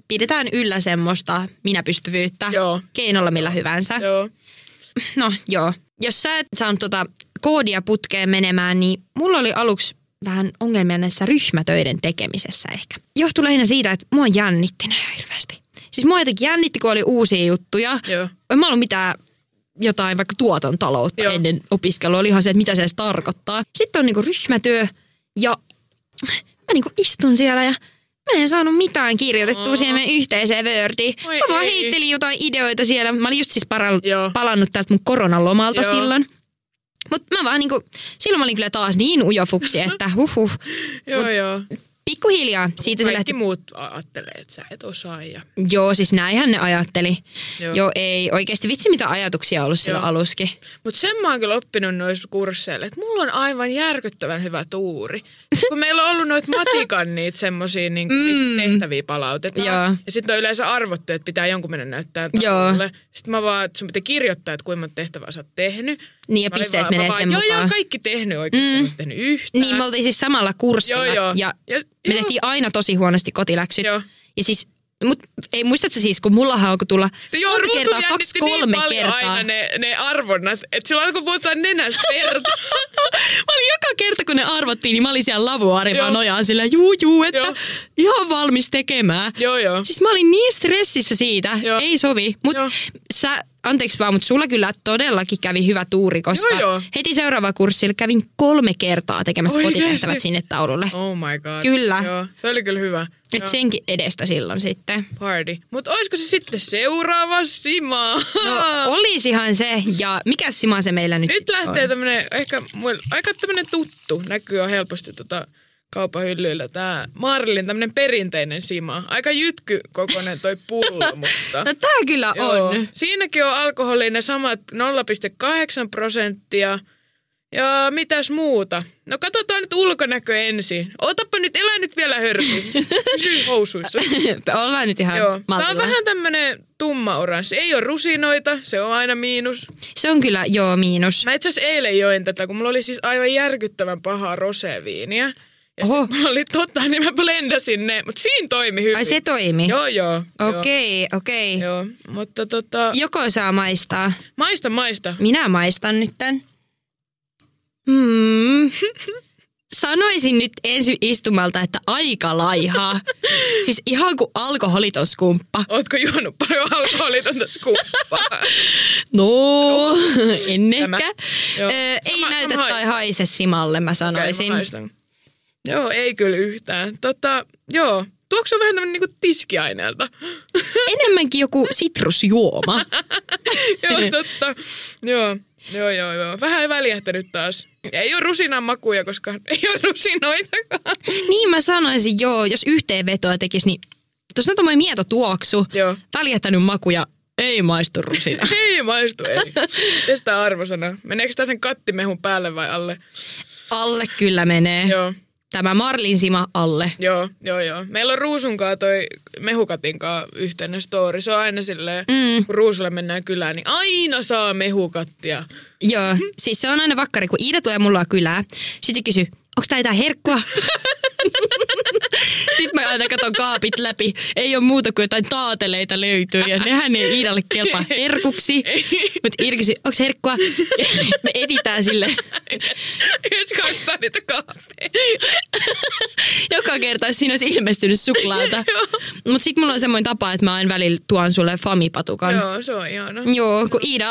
Pidetään 0.09 0.49
yllä 0.53 0.81
semmoista 0.81 1.49
minäpystyvyyttä 1.65 2.49
Joo. 2.53 2.81
keinolla 2.93 3.31
millä 3.31 3.51
hyvänsä. 3.51 3.95
Joo. 3.97 4.29
No 5.17 5.33
joo. 5.49 5.73
Jos 6.01 6.23
sä 6.23 6.39
et 6.39 6.47
saanut 6.57 6.81
tota 6.81 7.07
koodia 7.41 7.83
putkeen 7.83 8.29
menemään, 8.29 8.81
niin 8.81 9.03
mulla 9.19 9.39
oli 9.39 9.53
aluksi 9.53 9.95
vähän 10.25 10.51
ongelmia 10.61 10.99
näissä 10.99 11.27
ryhmätöiden 11.27 11.99
tekemisessä 12.03 12.69
ehkä. 12.73 12.97
Johtui 13.17 13.45
lähinnä 13.45 13.67
siitä, 13.67 13.93
että 13.93 14.07
mua 14.15 14.27
jännitti 14.27 14.89
ne 14.89 14.95
hirveästi. 15.17 15.63
Siis 15.93 16.05
mua 16.05 16.19
jotenkin 16.19 16.47
jännitti, 16.47 16.79
kun 16.79 16.91
oli 16.91 17.03
uusia 17.03 17.45
juttuja. 17.45 18.01
Joo. 18.09 18.29
En 18.51 18.59
mä 18.59 18.67
ollut 18.67 18.79
mitään 18.79 19.15
jotain 19.81 20.17
vaikka 20.17 20.35
tuoton 20.39 20.79
taloutta 20.79 21.23
Joo. 21.23 21.33
ennen 21.33 21.61
opiskelua. 21.71 22.19
Oli 22.19 22.29
ihan 22.29 22.43
se, 22.43 22.51
että 22.51 22.59
mitä 22.59 22.75
se 22.75 22.83
edes 22.83 22.95
tarkoittaa. 22.95 23.63
Sitten 23.79 24.01
on 24.01 24.07
niinku 24.07 24.23
ryhmätyö 24.23 24.87
ja 25.37 25.57
mä 26.29 26.73
niinku 26.75 26.91
istun 26.99 27.37
siellä 27.37 27.65
ja 27.65 27.71
mä 28.33 28.41
en 28.41 28.49
saanut 28.49 28.77
mitään 28.77 29.17
kirjoitettua 29.17 29.73
Oh. 29.73 29.79
siihen 29.79 29.95
meidän 29.95 30.15
yhteiseen 30.15 30.65
Wordiin. 30.65 31.15
Oi 31.27 31.39
Mä 31.39 31.45
vaan 31.55 31.65
ei. 31.65 31.71
heittelin 31.83 32.11
jotain 32.11 32.37
ideoita 32.41 32.85
siellä. 32.85 33.13
Mä 33.13 33.29
olin 33.29 33.39
just 33.39 33.51
siis 33.51 33.67
paral- 33.67 34.01
Joo. 34.09 34.31
palannut 34.33 34.69
täältä 34.73 34.95
mun 34.95 35.01
koronalomalta 35.05 35.83
Joo. 35.83 35.95
silloin. 35.95 36.27
Mutta 37.11 37.37
mä 37.37 37.45
vaan 37.49 37.59
niinku, 37.59 37.83
silloin 38.19 38.39
mä 38.41 38.45
olin 38.45 38.57
kyllä 38.57 38.71
taas 38.71 38.97
niin 38.97 39.23
ujofuksi, 39.23 39.81
että 39.81 40.11
huhhuh. 40.17 40.51
Joo, 41.07 41.23
Mut- 41.23 41.31
joo. 41.31 41.61
Pikkuhiljaa 42.11 42.71
siitä 42.81 43.03
se 43.03 43.05
Kaikki 43.05 43.17
lähti. 43.19 43.33
muut 43.33 43.61
ajattelee, 43.75 44.35
että 44.37 44.55
sä 44.55 44.63
et 44.71 44.83
osaa. 44.83 45.23
Ja... 45.23 45.41
Joo, 45.71 45.95
siis 45.95 46.13
näinhän 46.13 46.51
ne 46.51 46.59
ajatteli. 46.59 47.09
Joo. 47.09 47.19
Joo, 47.61 47.75
Joo 47.75 47.91
ei. 47.95 48.31
Oikeasti 48.33 48.69
vitsi 48.69 48.91
mitä 48.91 49.09
ajatuksia 49.09 49.65
ollut 49.65 49.79
silloin 49.79 50.03
Joo. 50.03 50.09
aluskin. 50.09 50.51
Mutta 50.85 51.01
sen 51.01 51.17
mä 51.23 51.31
oon 51.31 51.41
kyllä 51.41 51.55
oppinut 51.55 51.95
noissa 51.95 52.29
kursseilla, 52.31 52.87
että 52.87 53.01
mulla 53.01 53.23
on 53.23 53.31
aivan 53.31 53.73
järkyttävän 53.73 54.43
hyvä 54.43 54.65
tuuri. 54.71 55.21
Kun 55.69 55.79
meillä 55.79 56.03
on 56.05 56.11
ollut 56.11 56.29
noita 56.29 56.49
matikan 56.57 57.15
niitä 57.15 57.39
semmosia 57.39 57.91
niin 57.91 58.09
Mm. 58.13 58.57
tehtäviä 58.57 59.03
palautetaan. 59.07 59.67
Joo. 59.67 59.97
Ja 60.07 60.13
sitten 60.13 60.35
on 60.35 60.39
yleensä 60.41 60.67
arvottu, 60.69 61.13
että 61.13 61.25
pitää 61.25 61.47
jonkun 61.47 61.71
mennä 61.71 61.85
näyttää 61.85 62.31
Joo. 62.41 62.55
taululle. 62.55 62.91
Sitten 63.13 63.31
mä 63.31 63.43
vaan, 63.43 63.65
että 63.65 63.79
sun 63.79 63.87
pitää 63.87 64.03
kirjoittaa, 64.05 64.55
että 64.55 64.65
kuinka 64.65 64.81
monta 64.81 64.95
tehtävää 64.95 65.31
sä 65.31 65.41
oot 65.41 65.47
tehnyt. 65.57 66.01
Niin 66.29 66.45
ja 66.45 66.51
Mä 66.51 66.57
pisteet 66.59 66.83
vaan- 66.83 66.95
menee 66.95 67.09
vaan, 67.09 67.21
sen 67.21 67.33
Joo, 67.33 67.41
joo, 67.43 67.53
mukaan. 67.53 67.69
kaikki 67.71 67.99
tehnyt 67.99 68.39
oikein, 68.39 68.85
mm. 68.85 68.91
tehnyt 68.97 69.19
yhtään. 69.19 69.63
Niin, 69.63 69.77
me 69.77 69.85
oltiin 69.85 70.03
siis 70.03 70.19
samalla 70.19 70.53
kurssilla 70.59 71.07
Joo, 71.07 71.15
joo. 71.15 71.33
ja 71.37 71.53
Ja- 71.67 71.83
me 72.07 72.15
joo. 72.15 72.23
tehtiin 72.23 72.39
aina 72.43 72.71
tosi 72.71 72.95
huonosti 72.95 73.33
kotiläksyt. 73.33 73.85
Joo. 73.85 74.03
Ja 74.37 74.45
siis, 74.45 74.69
mut 75.05 75.19
ei 75.53 75.65
muistatko 75.65 76.01
siis, 76.01 76.21
kun 76.21 76.35
mullahan 76.35 76.71
alkoi 76.71 76.87
tulla 76.87 77.11
joo, 77.33 77.53
monta 77.53 77.69
kertaa, 77.75 78.03
kaksi 78.03 78.41
niin 78.41 78.51
kolme 78.51 78.77
paljon 78.77 79.05
kertaa. 79.05 79.33
aina 79.33 79.43
ne, 79.43 79.71
ne 79.79 79.97
arvonnat, 79.97 80.61
että 80.73 80.89
sillä 80.89 81.03
alkoi 81.03 81.25
vuotaa 81.25 81.55
nenästä 81.55 82.03
verta. 82.13 82.51
Mä 83.47 83.53
olin 83.55 83.69
joka 83.69 83.95
kerta, 83.97 84.25
kun 84.25 84.37
ne 84.37 84.45
arvottiin, 84.45 84.93
niin 84.93 85.03
mä 85.03 85.11
olin 85.11 85.25
siellä 85.25 85.45
lavuaari 85.45 85.99
vaan 85.99 86.13
nojaa 86.13 86.45
sillä 86.45 86.65
juu 86.65 86.95
juu, 87.03 87.23
että 87.23 87.39
Joo. 87.39 87.55
ihan 87.97 88.29
valmis 88.29 88.71
tekemään. 88.71 89.33
joo, 89.39 89.59
joo. 89.59 89.85
Siis 89.85 90.01
mä 90.01 90.11
olin 90.11 90.31
niin 90.31 90.53
stressissä 90.53 91.17
siitä, 91.17 91.51
Joo. 91.63 91.81
ei 91.81 91.99
sovi. 91.99 92.37
Mut 92.45 92.55
Joo. 92.57 92.71
sä, 93.15 93.45
anteeksi 93.67 93.99
vaan, 93.99 94.15
mutta 94.15 94.27
sulla 94.27 94.47
kyllä 94.47 94.71
todellakin 94.85 95.39
kävi 95.41 95.67
hyvä 95.67 95.85
tuuri, 95.91 96.23
koska 96.23 96.49
Joo, 96.55 96.61
joo. 96.61 96.83
heti 96.97 97.15
seuraava 97.15 97.53
kurssilla 97.53 97.95
kävin 97.97 98.23
kolme 98.37 98.73
kertaa 98.79 99.25
tekemässä 99.25 99.57
Oikeesti? 99.59 99.81
kotitehtävät 99.81 100.21
sinne 100.23 100.43
taululle. 100.49 100.91
Oh 100.93 101.17
my 101.17 101.39
god. 101.39 101.63
Kyllä. 101.63 102.03
Joo, 102.05 102.27
toi 102.43 102.51
oli 102.51 102.63
kyllä 102.63 102.81
hyvä. 102.81 103.07
Et 103.33 103.41
Joo. 103.41 103.49
senkin 103.51 103.85
edestä 103.89 104.27
silloin 104.27 104.61
sitten. 104.61 105.07
Party. 105.19 105.59
Mutta 105.71 105.91
olisiko 105.93 106.17
se 106.17 106.23
sitten 106.23 106.61
seuraava 106.61 107.45
Sima? 107.45 108.15
No 108.45 108.61
olisihan 108.87 109.55
se, 109.55 109.83
ja 109.99 110.21
mikä 110.25 110.51
Sima 110.51 110.83
se 110.83 110.93
meillä 110.93 111.19
nyt 111.19 111.31
Nyt 111.31 111.49
lähtee 111.51 111.83
on? 111.83 111.89
tämmönen, 111.89 112.25
ehkä 112.33 112.63
aika 113.11 113.31
tämmönen 113.41 113.67
tuttu, 113.71 114.23
näkyy 114.29 114.59
jo 114.59 114.67
helposti 114.67 115.13
tota 115.13 115.47
kaupan 115.91 116.25
hyllyillä 116.25 116.69
tää 116.69 117.09
Marlin 117.15 117.67
tämmönen 117.67 117.95
perinteinen 117.95 118.63
Sima. 118.63 119.03
Aika 119.09 119.31
jytky 119.31 119.81
kokoinen 119.93 120.41
toi 120.41 120.57
pullo, 120.67 121.13
mutta... 121.17 121.65
No 121.65 121.75
tää 121.75 121.91
kyllä 122.07 122.33
Joo. 122.37 122.69
on. 122.69 122.89
Siinäkin 122.93 123.45
on 123.45 123.53
alkoholi 123.53 124.11
ne 124.11 124.23
samat 124.23 124.61
0,8 124.73 124.79
prosenttia. 125.91 126.79
Ja 127.53 127.89
mitäs 127.91 128.31
muuta? 128.31 128.83
No 129.07 129.19
katsotaan 129.19 129.61
nyt 129.61 129.73
ulkonäkö 129.73 130.41
ensin. 130.41 130.93
Otapa 131.03 131.39
nyt, 131.39 131.57
elä 131.57 131.79
nyt 131.79 131.97
vielä 131.97 132.17
hörky. 132.21 132.63
Pysy 133.13 133.45
housuissa. 133.47 133.99
Ollaan 134.65 134.89
nyt 134.89 135.01
ihan 135.01 135.19
Joo. 135.19 135.41
Tää 135.59 135.69
on 135.71 135.77
vähän 135.77 136.05
tämmönen 136.05 136.67
tumma 136.79 137.19
oranssi. 137.19 137.57
Ei 137.57 137.75
ole 137.75 137.81
rusinoita, 137.81 138.59
se 138.63 138.81
on 138.81 138.93
aina 138.93 139.15
miinus. 139.15 139.67
Se 139.97 140.11
on 140.11 140.21
kyllä, 140.21 140.45
joo, 140.47 140.77
miinus. 140.77 141.25
Mä 141.25 141.35
itse 141.35 141.49
asiassa 141.49 141.69
eilen 141.69 141.99
join 141.99 142.25
tätä, 142.25 142.47
kun 142.47 142.57
mulla 142.57 142.71
oli 142.71 142.83
siis 142.83 142.99
aivan 143.03 143.33
järkyttävän 143.33 144.03
pahaa 144.03 144.37
roseviiniä. 144.37 145.33
Ja 145.81 145.87
Oho. 145.87 146.03
sit 146.07 146.17
mulla 146.17 146.31
oli 146.31 146.45
tota, 146.53 146.89
niin 146.89 147.05
mä 147.05 147.13
blendasin 147.13 147.87
ne, 147.87 148.03
mutta 148.07 148.21
siinä 148.23 148.49
toimi 148.49 148.83
hyvin. 148.83 148.97
Ai 148.97 149.05
se 149.05 149.21
toimi? 149.21 149.69
Joo, 149.69 149.87
joo. 149.87 150.23
Okei, 150.41 151.07
okei. 151.13 151.59
Joo, 151.59 151.75
joo. 151.75 151.87
mutta 152.09 152.47
tota, 152.47 152.91
Joko 152.95 153.31
saa 153.31 153.53
maistaa? 153.53 154.13
maista, 154.37 154.71
maista. 154.71 155.15
Minä 155.19 155.49
maistan 155.49 156.01
nyt 156.01 156.11
tän. 156.19 156.43
Mm. 157.89 158.71
Sanoisin 159.75 160.39
nyt 160.39 160.53
ensi 160.65 160.97
istumalta, 161.01 161.61
että 161.61 161.79
aika 161.87 162.39
laihaa. 162.39 163.01
siis 163.67 163.83
ihan 163.87 164.17
kuin 164.17 164.31
alkoholiton 164.35 165.07
skumppa. 165.07 165.65
Ootko 165.69 165.97
juonut 165.97 166.35
paljon 166.39 166.69
alkoholitonta 166.73 167.45
skuppaa? 167.49 168.41
No, 169.13 169.97
en 170.47 170.71
Tämä. 170.81 170.97
ehkä. 170.97 171.23
Ö, 171.59 171.71
ei 172.05 172.21
näytä 172.31 172.55
tai 172.55 172.85
haise 172.85 173.27
simalle, 173.27 173.81
mä 173.81 173.95
sanoisin. 173.95 174.49
mä 174.49 174.55
maistan. 174.55 174.91
Joo, 175.67 175.91
ei 175.91 176.15
kyllä 176.15 176.37
yhtään. 176.37 176.99
Tota, 177.01 177.47
joo. 177.71 178.07
Tuoksu 178.29 178.55
on 178.55 178.61
vähän 178.61 178.75
tämmönen 178.75 178.93
niinku 178.93 179.17
tiskiaineelta. 179.21 180.09
Enemmänkin 180.93 181.41
joku 181.41 181.69
sitrusjuoma. 181.71 182.85
joo, 183.91 184.01
totta. 184.11 184.55
Joo, 185.03 185.37
joo, 185.73 185.91
joo, 185.91 186.13
joo. 186.13 186.41
Vähän 186.41 186.69
väljähtänyt 186.69 187.27
taas. 187.33 187.69
Ei 187.93 188.15
ole 188.15 188.23
rusinan 188.23 188.63
makuja, 188.63 189.05
koska 189.05 189.31
ei 189.51 189.61
ole 189.69 189.81
rusinoitakaan. 189.83 190.97
niin 191.29 191.51
mä 191.51 191.61
sanoisin, 191.61 192.21
joo, 192.21 192.45
jos 192.45 192.63
yhteenvetoa 192.67 193.39
tekisi, 193.39 193.67
niin 193.67 193.81
tuossa 194.35 194.53
on 194.53 194.57
tommoinen 194.57 194.79
mieto 194.79 195.05
tuoksu, 195.05 195.67
Joo. 195.73 195.97
väljähtänyt 196.19 196.63
maku 196.63 196.91
ja 196.91 197.07
ei 197.39 197.63
maistu 197.63 198.03
rusina. 198.03 198.49
Ei 198.57 198.83
maistu, 198.83 199.25
ei. 199.25 199.53
Tästä 200.07 200.43
arvosana. 200.43 200.99
Meneekö 201.03 201.33
tää 201.37 201.47
sen 201.47 201.61
kattimehun 201.61 202.19
päälle 202.19 202.55
vai 202.55 202.71
alle? 202.71 202.99
Alle 203.71 204.05
kyllä 204.19 204.47
menee. 204.47 204.85
Joo. 204.87 205.13
Tämä 205.51 205.75
Marlin 205.75 206.19
sima 206.19 206.47
alle. 206.55 206.93
Joo, 206.99 207.29
joo, 207.45 207.61
joo. 207.61 207.85
Meillä 207.89 208.13
on 208.13 208.19
Ruusunkaa 208.19 208.77
toi 208.77 209.07
mehukatinkaa 209.41 210.27
yhteinen 210.37 210.83
story. 210.83 211.21
Se 211.21 211.33
on 211.33 211.39
aina 211.39 211.63
silleen, 211.63 212.05
Mm. 212.09 212.45
kun 212.47 212.55
Ruusulle 212.55 212.91
mennään 212.91 213.25
kylään, 213.25 213.57
niin 213.57 213.67
aina 213.67 214.23
saa 214.23 214.55
mehukattia. 214.55 215.45
Joo, 215.83 216.17
siis 216.39 216.61
se 216.61 216.71
on 216.71 216.81
aina 216.81 216.97
vakkari, 216.97 217.29
kun 217.29 217.39
Iida 217.43 217.61
tulee 217.63 217.79
mulla 217.79 218.05
kylää. 218.05 218.45
Sitten 218.83 219.05
kysyy, 219.05 219.27
onko 219.57 219.67
tää 219.69 219.79
jotain 219.79 219.97
herkkua? 219.97 220.41
Sitten 222.57 222.71
mä 222.83 222.89
aina 222.89 223.09
katon 223.09 223.33
kaapit 223.33 223.79
läpi. 223.79 224.15
Ei 224.37 224.57
ole 224.57 224.65
muuta 224.65 224.93
kuin 224.93 225.05
jotain 225.05 225.25
taateleita 225.25 226.01
löytyy 226.01 226.41
ja 226.47 226.59
nehän 226.59 226.97
ei 226.97 227.19
Iidalle 227.19 227.41
kelpaa 227.55 227.85
herkuksi. 227.99 228.63
Mutta 229.23 229.43
Iida 229.45 229.57
kysyy, 229.57 229.75
onko 229.85 229.97
herkkua? 230.01 230.37
Me 231.25 231.31
etitään 231.35 231.85
sille 231.85 232.07
Jos 233.41 233.53
katsotaan 233.63 233.99
niitä 234.01 234.19
kahveja. 234.27 234.91
joka 236.51 236.79
kerta, 236.79 237.07
jos 237.07 237.17
siinä 237.19 237.33
olisi 237.33 237.47
ilmestynyt 237.49 238.01
suklaata. 238.01 238.65
Mutta 239.29 239.45
sitten 239.45 239.63
mulla 239.63 239.75
on 239.75 239.81
semmoinen 239.81 240.05
tapa, 240.05 240.33
että 240.33 240.45
mä 240.45 240.55
aina 240.55 240.75
välillä 240.75 240.99
tuon 241.09 241.33
sulle 241.33 241.57
famipatukan. 241.57 242.35
Joo, 242.35 242.63
se 242.63 242.75
on 242.75 242.87
ihana. 242.89 243.23
Joo, 243.35 243.69
kun 243.69 243.81
Iida 243.87 244.11